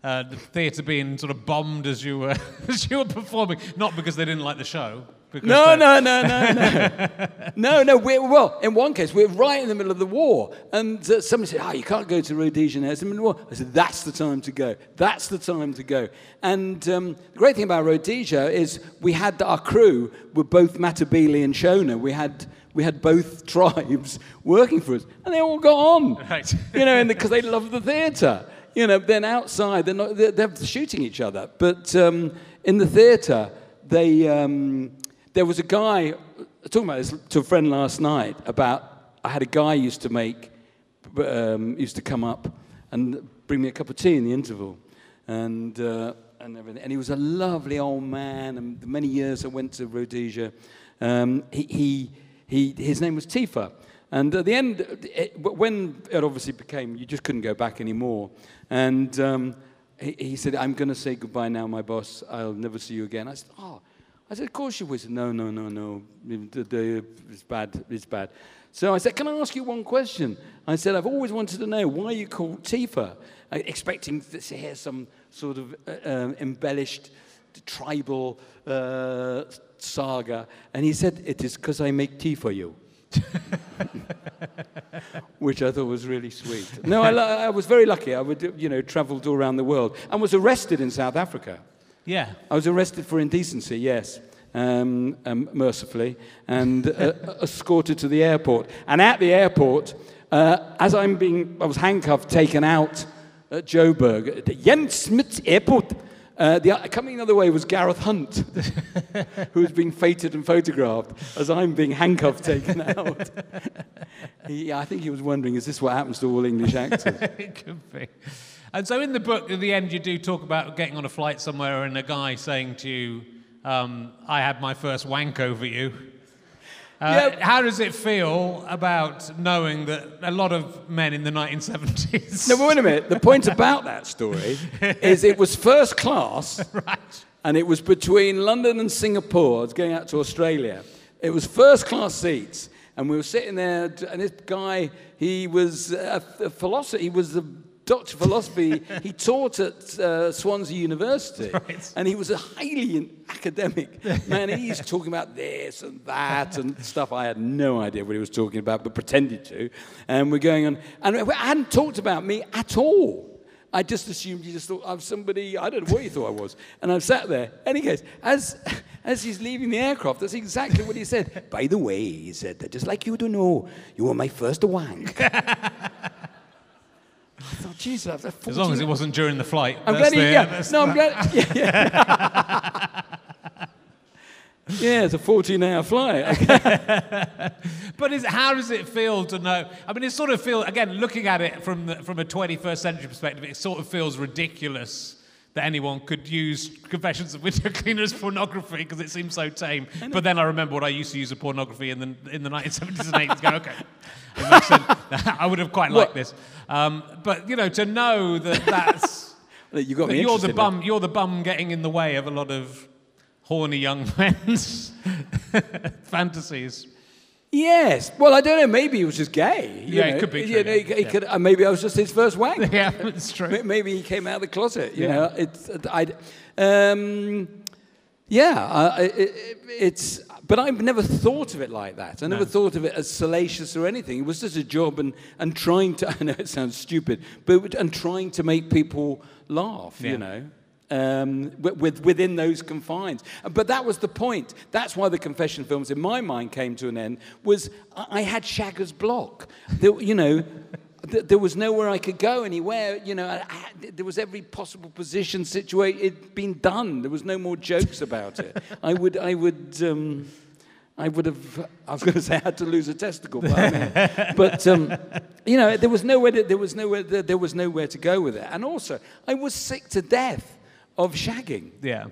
uh, 0.02 0.24
the 0.24 0.36
theatre 0.36 0.82
being 0.82 1.16
sort 1.16 1.30
of 1.30 1.46
bombed 1.46 1.86
as 1.86 2.04
you 2.04 2.18
were 2.18 2.36
as 2.68 2.90
you 2.90 2.98
were 2.98 3.04
performing, 3.06 3.58
not 3.76 3.94
because 3.96 4.16
they 4.16 4.24
didn't 4.24 4.42
like 4.44 4.58
the 4.58 4.64
show. 4.64 5.04
Because 5.34 5.48
No, 5.48 5.74
no, 5.74 5.98
no, 5.98 6.22
no, 6.22 6.52
no. 6.52 7.08
no, 7.56 7.82
no. 7.82 7.96
We're, 7.96 8.22
well, 8.22 8.56
in 8.62 8.72
one 8.72 8.94
case, 8.94 9.12
we're 9.12 9.26
right 9.26 9.60
in 9.60 9.68
the 9.68 9.74
middle 9.74 9.90
of 9.90 9.98
the 9.98 10.06
war. 10.06 10.54
And 10.72 10.98
uh, 11.10 11.20
somebody 11.20 11.50
said, 11.50 11.60
oh, 11.60 11.72
you 11.72 11.82
can't 11.82 12.06
go 12.06 12.20
to 12.20 12.34
Rhodesia 12.36 12.78
now. 12.78 12.90
It's 12.90 13.02
in 13.02 13.08
the 13.08 13.16
middle 13.16 13.30
of 13.30 13.36
the 13.36 13.42
war. 13.42 13.48
I 13.50 13.54
said, 13.56 13.74
that's 13.74 14.04
the 14.04 14.12
time 14.12 14.40
to 14.42 14.52
go. 14.52 14.76
That's 14.94 15.26
the 15.26 15.38
time 15.38 15.74
to 15.74 15.82
go. 15.82 16.08
And 16.40 16.88
um, 16.88 17.16
the 17.32 17.38
great 17.38 17.56
thing 17.56 17.64
about 17.64 17.84
Rhodesia 17.84 18.48
is 18.48 18.78
we 19.00 19.10
had 19.10 19.42
our 19.42 19.58
crew 19.58 20.12
were 20.34 20.44
both 20.44 20.78
Matabele 20.78 21.42
and 21.42 21.52
Shona. 21.52 21.98
We 21.98 22.12
had, 22.12 22.46
we 22.72 22.84
had 22.84 23.02
both 23.02 23.44
tribes 23.54 24.20
working 24.44 24.80
for 24.80 24.94
us. 24.94 25.04
And 25.24 25.34
they 25.34 25.40
all 25.40 25.58
got 25.58 25.74
on. 25.74 26.14
Right. 26.30 26.54
You 26.72 26.84
know, 26.84 27.04
because 27.04 27.30
they 27.30 27.42
love 27.42 27.72
the 27.72 27.80
theatre. 27.80 28.46
You 28.76 28.86
know, 28.86 29.00
then 29.00 29.24
outside, 29.24 29.86
they're, 29.86 29.94
not, 29.94 30.16
they're, 30.16 30.30
they're 30.30 30.54
shooting 30.64 31.02
each 31.02 31.20
other. 31.20 31.50
But 31.58 31.94
um, 31.96 32.36
in 32.62 32.78
the 32.78 32.86
theatre, 32.86 33.50
they, 33.84 34.28
um, 34.28 34.92
there 35.34 35.44
was 35.44 35.58
a 35.58 35.64
guy, 35.64 36.14
talking 36.70 36.84
about 36.84 36.98
this 36.98 37.12
to 37.30 37.40
a 37.40 37.42
friend 37.42 37.68
last 37.68 38.00
night, 38.00 38.36
about, 38.46 39.14
I 39.24 39.30
had 39.30 39.42
a 39.42 39.46
guy 39.46 39.74
used 39.74 40.00
to 40.02 40.08
make, 40.08 40.52
um, 41.18 41.76
used 41.76 41.96
to 41.96 42.02
come 42.02 42.22
up 42.22 42.56
and 42.92 43.28
bring 43.48 43.60
me 43.60 43.68
a 43.68 43.72
cup 43.72 43.90
of 43.90 43.96
tea 43.96 44.16
in 44.16 44.24
the 44.24 44.32
interval. 44.32 44.78
And, 45.26 45.78
uh, 45.80 46.14
and, 46.38 46.56
everything. 46.56 46.82
and 46.82 46.92
he 46.92 46.96
was 46.96 47.10
a 47.10 47.16
lovely 47.16 47.80
old 47.80 48.04
man, 48.04 48.58
and 48.58 48.80
the 48.80 48.86
many 48.86 49.08
years 49.08 49.44
I 49.44 49.48
went 49.48 49.72
to 49.72 49.88
Rhodesia, 49.88 50.52
um, 51.00 51.42
he, 51.50 51.62
he, 51.64 52.10
he, 52.46 52.74
his 52.78 53.00
name 53.00 53.16
was 53.16 53.26
Tifa. 53.26 53.72
And 54.12 54.32
at 54.36 54.44
the 54.44 54.54
end, 54.54 54.82
it, 55.02 55.36
when 55.40 56.00
it 56.12 56.22
obviously 56.22 56.52
became, 56.52 56.94
you 56.94 57.06
just 57.06 57.24
couldn't 57.24 57.40
go 57.40 57.54
back 57.54 57.80
anymore. 57.80 58.30
And 58.70 59.18
um, 59.18 59.56
he, 59.98 60.14
he 60.16 60.36
said, 60.36 60.54
I'm 60.54 60.74
going 60.74 60.90
to 60.90 60.94
say 60.94 61.16
goodbye 61.16 61.48
now, 61.48 61.66
my 61.66 61.82
boss. 61.82 62.22
I'll 62.30 62.52
never 62.52 62.78
see 62.78 62.94
you 62.94 63.02
again. 63.02 63.26
I 63.26 63.34
said, 63.34 63.50
oh. 63.58 63.80
I 64.34 64.36
said, 64.36 64.46
of 64.46 64.52
course 64.52 64.80
you 64.80 64.98
said, 64.98 65.12
no, 65.12 65.30
no, 65.30 65.52
no, 65.52 65.68
no. 65.68 66.02
It's 66.28 67.44
bad. 67.44 67.84
It's 67.88 68.04
bad. 68.04 68.30
So 68.72 68.92
I 68.92 68.98
said, 68.98 69.14
can 69.14 69.28
I 69.28 69.38
ask 69.38 69.54
you 69.54 69.62
one 69.62 69.84
question? 69.84 70.36
I 70.66 70.74
said, 70.74 70.96
I've 70.96 71.06
always 71.06 71.30
wanted 71.30 71.60
to 71.60 71.68
know 71.68 71.86
why 71.86 72.10
you 72.10 72.26
call 72.26 72.56
Tifa, 72.56 73.12
uh, 73.12 73.14
expecting 73.52 74.20
to 74.22 74.40
hear 74.56 74.74
some 74.74 75.06
sort 75.30 75.58
of 75.58 75.76
uh, 75.86 75.92
um, 76.04 76.34
embellished 76.40 77.12
tribal 77.64 78.40
uh, 78.66 79.44
saga. 79.78 80.48
And 80.74 80.84
he 80.84 80.92
said, 80.92 81.22
it 81.24 81.44
is 81.44 81.54
because 81.54 81.80
I 81.80 81.92
make 81.92 82.18
tea 82.18 82.34
for 82.34 82.50
you. 82.50 82.74
which 85.38 85.62
I 85.62 85.70
thought 85.70 85.84
was 85.84 86.08
really 86.08 86.30
sweet. 86.30 86.84
No, 86.84 87.02
I, 87.02 87.12
I 87.12 87.50
was 87.50 87.66
very 87.66 87.86
lucky. 87.86 88.16
I 88.16 88.20
would, 88.20 88.54
you 88.56 88.68
know, 88.68 88.82
travelled 88.82 89.28
all 89.28 89.36
around 89.36 89.58
the 89.58 89.64
world 89.64 89.96
and 90.10 90.20
was 90.20 90.34
arrested 90.34 90.80
in 90.80 90.90
South 90.90 91.14
Africa. 91.14 91.60
Yeah. 92.04 92.30
I 92.50 92.54
was 92.54 92.66
arrested 92.66 93.06
for 93.06 93.18
indecency, 93.18 93.78
yes, 93.78 94.20
um, 94.54 95.16
um, 95.24 95.48
mercifully, 95.52 96.16
and 96.46 96.86
uh, 96.86 97.12
escorted 97.42 97.98
to 97.98 98.08
the 98.08 98.22
airport. 98.22 98.68
And 98.86 99.00
at 99.00 99.20
the 99.20 99.32
airport, 99.32 99.94
uh, 100.30 100.74
as 100.78 100.94
I'm 100.94 101.16
being, 101.16 101.56
I 101.60 101.66
was 101.66 101.76
handcuffed, 101.76 102.28
taken 102.28 102.64
out 102.64 103.06
at 103.50 103.64
Joburg, 103.66 104.38
at 104.38 104.46
the 104.46 104.54
Jan 104.54 104.88
Smuts 104.90 105.40
Airport. 105.46 105.92
Uh, 106.36 106.58
the, 106.58 106.72
coming 106.90 107.16
the 107.16 107.22
other 107.22 107.34
way 107.34 107.48
was 107.48 107.64
Gareth 107.64 107.98
Hunt, 108.00 108.38
who 109.52 109.60
was 109.60 109.70
being 109.70 109.92
feted 109.92 110.34
and 110.34 110.44
photographed 110.44 111.38
as 111.38 111.48
I'm 111.48 111.74
being 111.74 111.92
handcuffed, 111.92 112.42
taken 112.42 112.80
out. 112.98 113.30
he, 114.48 114.72
I 114.72 114.84
think 114.84 115.02
he 115.02 115.10
was 115.10 115.22
wondering, 115.22 115.54
is 115.54 115.64
this 115.64 115.80
what 115.80 115.92
happens 115.92 116.18
to 116.20 116.26
all 116.26 116.44
English 116.44 116.74
actors? 116.74 117.06
it 117.06 117.64
could 117.64 117.92
be. 117.92 118.08
And 118.74 118.88
so 118.88 119.00
in 119.00 119.12
the 119.12 119.20
book, 119.20 119.52
at 119.52 119.60
the 119.60 119.72
end, 119.72 119.92
you 119.92 120.00
do 120.00 120.18
talk 120.18 120.42
about 120.42 120.76
getting 120.76 120.96
on 120.96 121.04
a 121.04 121.08
flight 121.08 121.40
somewhere 121.40 121.84
and 121.84 121.96
a 121.96 122.02
guy 122.02 122.34
saying 122.34 122.74
to 122.78 122.88
you, 122.88 123.22
um, 123.64 124.10
I 124.26 124.40
had 124.40 124.60
my 124.60 124.74
first 124.74 125.06
wank 125.06 125.38
over 125.38 125.64
you. 125.64 125.92
Uh, 127.00 127.30
Yeah. 127.30 127.44
How 127.44 127.62
does 127.62 127.78
it 127.78 127.94
feel 127.94 128.64
about 128.68 129.38
knowing 129.38 129.86
that 129.86 130.18
a 130.22 130.32
lot 130.32 130.52
of 130.52 130.90
men 130.90 131.14
in 131.14 131.22
the 131.22 131.30
1970s. 131.30 132.48
No, 132.48 132.56
but 132.56 132.66
wait 132.66 132.78
a 132.78 132.82
minute. 132.82 133.08
The 133.08 133.20
point 133.20 133.46
about 133.46 133.84
that 133.84 134.08
story 134.08 134.58
is 134.80 135.22
it 135.22 135.38
was 135.38 135.54
first 135.54 135.96
class, 135.96 136.60
right. 136.74 137.24
and 137.44 137.56
it 137.56 137.68
was 137.68 137.80
between 137.80 138.38
London 138.38 138.80
and 138.80 138.90
Singapore. 138.90 139.60
I 139.60 139.62
was 139.62 139.72
going 139.72 139.92
out 139.92 140.08
to 140.08 140.18
Australia. 140.18 140.82
It 141.20 141.30
was 141.30 141.46
first 141.46 141.86
class 141.86 142.12
seats, 142.12 142.70
and 142.96 143.08
we 143.08 143.16
were 143.16 143.22
sitting 143.22 143.54
there, 143.54 143.84
and 144.10 144.20
this 144.20 144.32
guy, 144.46 144.90
he 145.16 145.46
was 145.46 145.92
a, 145.92 146.20
a 146.40 146.50
philosopher. 146.50 146.98
He 147.00 147.10
was 147.10 147.36
a 147.36 147.44
doctor 147.84 148.14
of 148.16 148.20
philosophy. 148.22 148.82
he 149.02 149.12
taught 149.12 149.60
at 149.60 149.98
uh, 149.98 150.32
Swansea 150.32 150.76
University, 150.76 151.50
Right. 151.52 151.92
and 151.96 152.08
he 152.08 152.14
was 152.14 152.30
a 152.30 152.36
highly 152.36 153.10
academic 153.28 154.02
man. 154.28 154.48
He's 154.48 154.80
talking 154.80 155.08
about 155.08 155.34
this 155.36 155.82
and 155.82 156.00
that 156.04 156.56
and 156.58 156.82
stuff. 156.84 157.12
I 157.12 157.24
had 157.24 157.38
no 157.38 157.80
idea 157.80 158.04
what 158.04 158.12
he 158.14 158.18
was 158.20 158.30
talking 158.30 158.58
about, 158.60 158.84
but 158.84 158.94
pretended 158.94 159.44
to. 159.46 159.70
And 160.08 160.30
we're 160.32 160.38
going 160.38 160.66
on, 160.66 160.78
and 161.02 161.16
I 161.30 161.34
hadn't 161.34 161.70
talked 161.70 161.98
about 161.98 162.24
me 162.24 162.42
at 162.52 162.76
all. 162.76 163.30
I 163.72 163.82
just 163.82 164.08
assumed 164.08 164.44
you 164.44 164.52
just 164.52 164.68
thought 164.68 164.84
I'm 164.86 165.00
somebody, 165.00 165.58
I 165.58 165.68
don't 165.68 165.88
know 165.88 165.92
what 165.94 166.04
you 166.04 166.10
thought 166.10 166.28
I 166.28 166.30
was. 166.30 166.54
And 166.80 166.92
I'm 166.92 167.00
sat 167.00 167.28
there. 167.28 167.50
Any 167.66 167.80
case, 167.80 168.04
as, 168.22 168.56
as 169.02 169.24
he's 169.24 169.40
leaving 169.42 169.68
the 169.70 169.78
aircraft, 169.78 170.20
that's 170.20 170.32
exactly 170.34 170.84
what 170.84 170.94
he 170.94 171.04
said. 171.04 171.50
By 171.50 171.66
the 171.66 171.76
way, 171.76 172.00
he 172.04 172.32
said, 172.32 172.58
I'd 172.62 172.70
just 172.70 172.86
like 172.86 173.04
you 173.04 173.16
to 173.16 173.28
know, 173.28 173.68
you 173.96 174.04
were 174.04 174.14
my 174.14 174.28
first 174.28 174.62
wank. 174.62 175.20
I 177.50 177.54
thought, 177.56 177.78
Jesus, 177.78 178.24
after 178.24 178.50
As 178.50 178.56
long 178.56 178.72
as 178.72 178.80
it 178.80 178.88
wasn't 178.88 179.14
during 179.14 179.38
the 179.38 179.44
flight. 179.44 179.78
I'm 179.86 179.96
glad 179.96 180.12
he, 180.12 180.20
the- 180.20 180.30
yeah. 180.32 180.62
No, 180.72 180.82
I'm 180.82 180.94
glad. 180.94 181.34
Yeah, 181.34 181.52
yeah. 181.54 183.02
yeah, 184.80 185.02
it's 185.04 185.14
a 185.14 185.18
14 185.18 185.62
hour 185.62 185.82
flight. 185.82 186.38
But 187.96 188.12
is, 188.12 188.24
how 188.24 188.54
does 188.54 188.70
it 188.72 188.88
feel 188.88 189.24
to 189.26 189.38
know? 189.38 189.70
I 189.86 189.92
mean, 189.92 190.02
it 190.02 190.10
sort 190.10 190.30
of 190.30 190.40
feels, 190.42 190.66
again, 190.66 190.94
looking 190.94 191.28
at 191.28 191.40
it 191.40 191.62
from, 191.62 191.86
the, 191.86 191.96
from 191.96 192.18
a 192.18 192.24
21st 192.24 192.78
century 192.78 193.06
perspective, 193.06 193.44
it 193.44 193.56
sort 193.56 193.78
of 193.78 193.86
feels 193.86 194.16
ridiculous 194.16 195.22
that 195.54 195.64
anyone 195.64 196.00
could 196.00 196.28
use 196.28 196.68
Confessions 196.88 197.34
of 197.34 197.42
Window 197.44 197.70
Cleaners 197.74 198.12
pornography 198.12 198.78
because 198.78 199.00
it 199.00 199.08
seems 199.10 199.34
so 199.34 199.48
tame. 199.48 199.86
But 200.10 200.24
then 200.24 200.36
I 200.38 200.42
remember 200.42 200.74
what 200.74 200.82
I 200.84 200.88
used 200.88 201.12
to 201.12 201.18
use 201.18 201.30
of 201.30 201.38
pornography 201.38 201.90
in 201.90 202.00
the, 202.00 202.14
in 202.32 202.42
the 202.42 202.50
1970s 202.50 203.12
and 203.14 203.30
80s. 203.30 203.40
Go, 203.40 203.48
okay, 203.58 203.72
it 204.36 204.50
makes 204.50 204.66
sense. 204.66 204.82
I 205.38 205.46
would 205.46 205.60
have 205.60 205.70
quite 205.72 205.92
liked 205.92 206.08
What? 206.10 206.14
this. 206.14 206.34
Um, 206.68 207.02
but, 207.22 207.48
you 207.48 207.54
know, 207.56 207.68
to 207.68 207.84
know 207.86 208.38
that 208.40 208.64
that's. 208.66 209.34
you 209.72 209.94
got 209.94 210.08
that 210.08 210.16
you're 210.16 210.38
the 210.38 210.46
in 210.46 210.50
it. 210.50 210.56
bum. 210.56 210.82
You're 210.82 211.00
the 211.00 211.08
bum 211.08 211.42
getting 211.44 211.70
in 211.70 211.82
the 211.82 211.90
way 211.90 212.16
of 212.16 212.26
a 212.26 212.30
lot 212.32 212.50
of 212.50 212.88
horny 213.42 213.76
young 213.76 214.10
men's 214.18 214.90
fantasies. 216.02 216.88
Yes. 217.54 218.10
Well, 218.18 218.34
I 218.34 218.40
don't 218.40 218.58
know. 218.60 218.66
Maybe 218.66 218.98
he 218.98 219.04
was 219.04 219.16
just 219.16 219.32
gay. 219.32 219.84
you 219.86 219.98
Yeah, 219.98 220.06
it 220.06 220.20
could 220.20 220.30
be 220.30 220.42
You 220.42 220.64
know, 220.64 220.72
yeah. 220.72 220.94
he 220.96 221.02
Yeah. 221.02 221.10
could, 221.10 221.24
uh, 221.24 221.38
maybe 221.38 221.64
I 221.64 221.70
was 221.70 221.80
just 221.80 221.96
his 221.96 222.10
first 222.10 222.36
wank. 222.36 222.72
Yeah, 222.72 222.90
it's 223.00 223.32
true. 223.32 223.62
Maybe 223.62 223.94
he 223.96 224.02
came 224.02 224.26
out 224.26 224.36
of 224.36 224.40
the 224.42 224.48
closet. 224.48 224.94
You 224.94 225.04
Yeah. 225.04 225.14
know, 225.14 225.32
it's 225.36 225.70
I. 225.90 226.06
Um, 226.58 227.48
yeah, 228.28 228.96
it, 228.98 229.58
it's. 229.68 230.20
But 230.46 230.58
I've 230.58 230.80
never 230.82 231.02
thought 231.02 231.54
of 231.54 231.62
it 231.62 231.70
like 231.70 231.96
that. 231.96 232.22
I 232.22 232.26
never 232.26 232.44
No. 232.44 232.50
thought 232.50 232.76
of 232.76 232.84
it 232.84 232.92
as 232.94 233.08
salacious 233.10 233.76
or 233.76 233.86
anything. 233.86 234.18
It 234.18 234.24
was 234.26 234.40
just 234.40 234.56
a 234.56 234.64
job 234.64 234.98
and, 234.98 235.12
and 235.38 235.54
trying 235.56 235.94
to. 235.96 236.08
I 236.20 236.24
know 236.24 236.34
it 236.38 236.48
sounds 236.48 236.76
stupid, 236.76 237.22
but 237.46 237.74
and 237.74 237.92
trying 237.92 238.30
to 238.32 238.42
make 238.42 238.68
people 238.70 239.22
laugh. 239.48 240.00
You 240.00 240.18
know. 240.18 240.44
Um, 240.90 241.50
with, 241.58 241.78
with, 241.78 242.04
within 242.04 242.36
those 242.36 242.60
confines, 242.60 243.24
but 243.50 243.68
that 243.68 243.86
was 243.86 243.98
the 243.98 244.06
point. 244.06 244.52
That's 244.70 244.94
why 244.94 245.08
the 245.08 245.18
confession 245.18 245.64
films, 245.64 245.90
in 245.90 245.98
my 245.98 246.20
mind, 246.20 246.52
came 246.52 246.76
to 246.76 246.88
an 246.88 246.98
end. 246.98 247.18
Was 247.42 247.70
I, 247.96 248.20
had 248.20 248.44
Shagger's 248.44 248.92
block. 248.92 249.48
There, 249.80 249.98
you 250.00 250.14
know, 250.14 250.44
th- 251.10 251.26
there 251.26 251.38
was 251.38 251.56
nowhere 251.56 251.88
I 251.88 251.98
could 251.98 252.18
go 252.18 252.44
anywhere. 252.44 253.00
You 253.02 253.14
know, 253.14 253.26
I, 253.26 253.42
I, 253.48 253.54
had- 253.54 253.96
there 253.96 254.04
was 254.04 254.18
every 254.18 254.42
possible 254.42 254.90
position 254.90 255.44
situated. 255.46 256.02
It'd 256.02 256.34
been 256.34 256.58
done. 256.60 257.00
There 257.02 257.10
was 257.10 257.24
no 257.24 257.38
more 257.38 257.56
jokes 257.56 258.02
about 258.02 258.38
it. 258.38 258.56
I 258.82 258.92
would, 258.92 259.16
I 259.16 259.34
would, 259.34 259.76
um, 259.82 260.28
I 260.96 261.08
would 261.08 261.26
have, 261.26 261.66
I 261.88 261.92
was 261.92 262.02
going 262.02 262.14
to 262.14 262.22
say 262.22 262.36
I 262.36 262.40
had 262.40 262.58
to 262.58 262.64
lose 262.66 262.88
a 262.88 262.94
testicle, 262.94 263.40
but, 263.40 263.58
I 263.58 263.70
mean, 263.70 264.34
but 264.36 264.66
um, 264.66 264.94
you 265.46 265.56
know, 265.56 265.76
there 265.76 265.88
was 265.88 266.04
nowhere, 266.04 266.32
to, 266.32 266.42
there 266.42 266.58
was 266.58 266.74
nowhere, 266.74 267.02
there 267.02 267.38
was 267.38 267.54
nowhere 267.54 267.86
to 267.88 267.98
go 267.98 268.20
with 268.20 268.36
it. 268.36 268.46
And 268.50 268.64
also, 268.64 269.00
I 269.26 269.34
was 269.34 269.54
sick 269.54 269.88
to 269.88 270.02
death 270.02 270.58
of 270.96 271.14
shagging. 271.14 271.70
Yeah. 271.82 272.06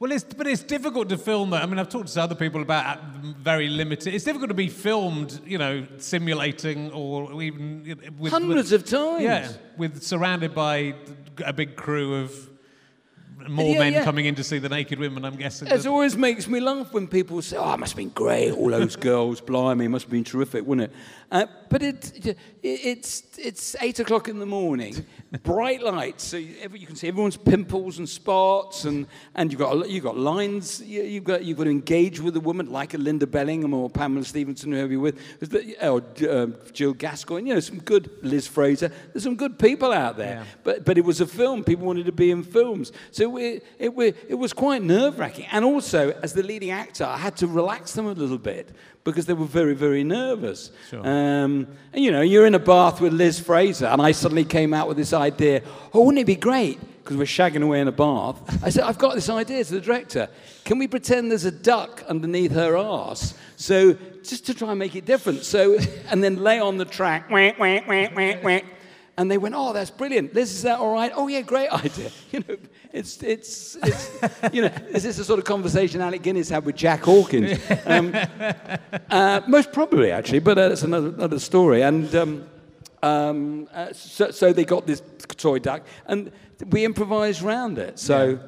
Well, 0.00 0.10
it's, 0.10 0.24
but 0.24 0.46
it's 0.46 0.62
difficult 0.62 1.08
to 1.10 1.18
film 1.18 1.50
that. 1.50 1.62
I 1.62 1.66
mean, 1.66 1.78
I've 1.78 1.88
talked 1.88 2.08
to 2.08 2.20
other 2.20 2.34
people 2.34 2.60
about 2.60 3.02
very 3.22 3.68
limited. 3.68 4.12
It's 4.12 4.24
difficult 4.24 4.48
to 4.48 4.54
be 4.54 4.68
filmed, 4.68 5.40
you 5.46 5.56
know, 5.56 5.86
simulating 5.98 6.90
or 6.92 7.42
even 7.42 7.84
you 7.84 7.94
know, 7.94 8.02
with, 8.18 8.32
Hundreds 8.32 8.72
with, 8.72 8.82
of 8.82 8.88
times. 8.88 9.22
Yeah, 9.22 9.52
with 9.76 10.02
surrounded 10.02 10.54
by 10.54 10.94
a 11.44 11.52
big 11.52 11.76
crew 11.76 12.16
of 12.16 12.50
more 13.48 13.72
Yeah, 13.72 13.78
men 13.78 13.92
yeah. 13.92 14.04
coming 14.04 14.26
in 14.26 14.34
to 14.36 14.44
see 14.44 14.58
the 14.58 14.68
naked 14.68 14.98
women. 14.98 15.24
I'm 15.24 15.36
guessing. 15.36 15.68
It 15.68 15.86
always 15.86 16.16
makes 16.16 16.48
me 16.48 16.60
laugh 16.60 16.92
when 16.92 17.06
people 17.06 17.40
say, 17.42 17.56
"Oh, 17.56 17.74
it 17.74 17.80
must 17.80 17.92
have 17.92 17.96
been 17.96 18.10
great, 18.10 18.52
all 18.52 18.70
those 18.70 18.96
girls, 18.96 19.40
blimey, 19.40 19.84
it 19.84 19.88
must 19.88 20.06
have 20.06 20.12
been 20.12 20.24
terrific, 20.24 20.66
wouldn't 20.66 20.90
it?" 20.90 20.96
Uh, 21.34 21.46
but 21.68 21.82
it, 21.82 22.28
it, 22.28 22.38
it's 22.62 23.24
it's 23.36 23.74
eight 23.80 23.98
o'clock 23.98 24.28
in 24.28 24.38
the 24.38 24.46
morning, 24.46 25.04
bright 25.42 25.82
lights, 25.82 26.22
so 26.22 26.36
you, 26.36 26.54
you 26.74 26.86
can 26.86 26.94
see 26.94 27.08
everyone's 27.08 27.36
pimples 27.36 27.98
and 27.98 28.08
spots, 28.08 28.84
and, 28.84 29.08
and 29.34 29.50
you've 29.50 29.58
got 29.58 29.90
you've 29.90 30.04
got 30.04 30.16
lines. 30.16 30.80
You, 30.80 31.02
you've 31.02 31.24
got 31.24 31.44
you've 31.44 31.58
got 31.58 31.64
to 31.64 31.70
engage 31.70 32.20
with 32.20 32.36
a 32.36 32.40
woman 32.40 32.70
like 32.70 32.94
a 32.94 32.98
Linda 32.98 33.26
Bellingham 33.26 33.74
or 33.74 33.90
Pamela 33.90 34.24
Stephenson, 34.24 34.70
whoever 34.70 34.92
you're 34.92 35.00
with, 35.00 35.20
or 35.82 36.04
uh, 36.30 36.46
Jill 36.72 36.94
Gascoigne. 36.94 37.48
You 37.48 37.54
know, 37.54 37.60
some 37.60 37.80
good 37.80 38.12
Liz 38.22 38.46
Fraser. 38.46 38.92
There's 39.12 39.24
some 39.24 39.34
good 39.34 39.58
people 39.58 39.90
out 39.90 40.16
there. 40.16 40.36
Yeah. 40.36 40.44
But 40.62 40.84
but 40.84 40.98
it 40.98 41.04
was 41.04 41.20
a 41.20 41.26
film. 41.26 41.64
People 41.64 41.84
wanted 41.84 42.06
to 42.06 42.12
be 42.12 42.30
in 42.30 42.44
films, 42.44 42.92
so 43.10 43.36
it 43.38 43.66
it, 43.80 43.90
it 44.28 44.38
was 44.38 44.52
quite 44.52 44.84
nerve 44.84 45.18
wracking. 45.18 45.46
And 45.50 45.64
also, 45.64 46.12
as 46.22 46.32
the 46.32 46.44
leading 46.44 46.70
actor, 46.70 47.02
I 47.02 47.18
had 47.18 47.36
to 47.38 47.48
relax 47.48 47.94
them 47.94 48.06
a 48.06 48.12
little 48.12 48.38
bit 48.38 48.70
because 49.04 49.26
they 49.26 49.34
were 49.34 49.44
very 49.44 49.74
very 49.74 50.02
nervous. 50.02 50.70
Sure. 50.90 51.00
Um, 51.00 51.68
and 51.92 52.04
you 52.04 52.10
know, 52.10 52.22
you're 52.22 52.46
in 52.46 52.54
a 52.54 52.58
bath 52.58 53.00
with 53.00 53.12
Liz 53.12 53.38
Fraser, 53.38 53.86
and 53.86 54.02
I 54.02 54.12
suddenly 54.12 54.44
came 54.44 54.74
out 54.74 54.88
with 54.88 54.96
this 54.96 55.12
idea. 55.12 55.62
Oh, 55.92 56.04
wouldn't 56.04 56.22
it 56.22 56.26
be 56.26 56.36
great? 56.36 56.80
Because 57.02 57.18
we're 57.18 57.24
shagging 57.24 57.62
away 57.62 57.80
in 57.80 57.88
a 57.88 57.92
bath. 57.92 58.64
I 58.64 58.70
said, 58.70 58.84
I've 58.84 58.96
got 58.96 59.14
this 59.14 59.28
idea 59.28 59.62
to 59.62 59.74
the 59.74 59.80
director. 59.80 60.30
Can 60.64 60.78
we 60.78 60.88
pretend 60.88 61.30
there's 61.30 61.44
a 61.44 61.50
duck 61.50 62.02
underneath 62.08 62.52
her 62.52 62.78
ass? 62.78 63.34
So 63.56 63.92
just 64.22 64.46
to 64.46 64.54
try 64.54 64.70
and 64.70 64.78
make 64.78 64.96
it 64.96 65.04
different. 65.04 65.44
So 65.44 65.78
and 66.08 66.24
then 66.24 66.36
lay 66.36 66.60
on 66.60 66.78
the 66.78 66.86
track. 66.86 67.30
Wah, 67.30 67.52
wah, 67.58 67.80
wah, 67.86 68.08
wah, 68.16 68.34
wah. 68.42 68.60
And 69.16 69.30
they 69.30 69.38
went, 69.38 69.54
oh, 69.56 69.72
that's 69.72 69.90
brilliant. 69.90 70.34
Liz, 70.34 70.50
is 70.52 70.62
that 70.62 70.80
all 70.80 70.92
right? 70.92 71.12
Oh, 71.14 71.28
yeah, 71.28 71.42
great 71.42 71.68
idea. 71.84 72.10
You 72.32 72.44
know, 72.48 72.56
it's, 72.92 73.22
it's, 73.22 73.76
it's 73.82 74.10
you 74.52 74.62
know, 74.62 74.70
is 74.90 75.04
this 75.04 75.16
the 75.18 75.24
sort 75.24 75.38
of 75.38 75.44
conversation 75.44 76.00
Alec 76.00 76.22
Guinness 76.22 76.48
had 76.48 76.64
with 76.64 76.76
Jack 76.76 77.02
Hawkins. 77.02 77.60
Um, 77.86 78.14
uh, 79.10 79.40
most 79.46 79.72
probably, 79.72 80.10
actually, 80.10 80.40
but 80.40 80.58
uh, 80.58 80.68
that's 80.68 80.82
another, 80.82 81.08
another 81.08 81.38
story. 81.38 81.82
And 81.82 82.12
um, 82.14 82.46
um, 83.02 83.68
uh, 83.72 83.92
so, 83.92 84.30
so 84.30 84.52
they 84.52 84.64
got 84.64 84.86
this 84.86 85.02
toy 85.36 85.58
duck, 85.58 85.82
and 86.06 86.32
we 86.70 86.84
improvised 86.84 87.42
around 87.42 87.78
it. 87.78 87.98
So 87.98 88.38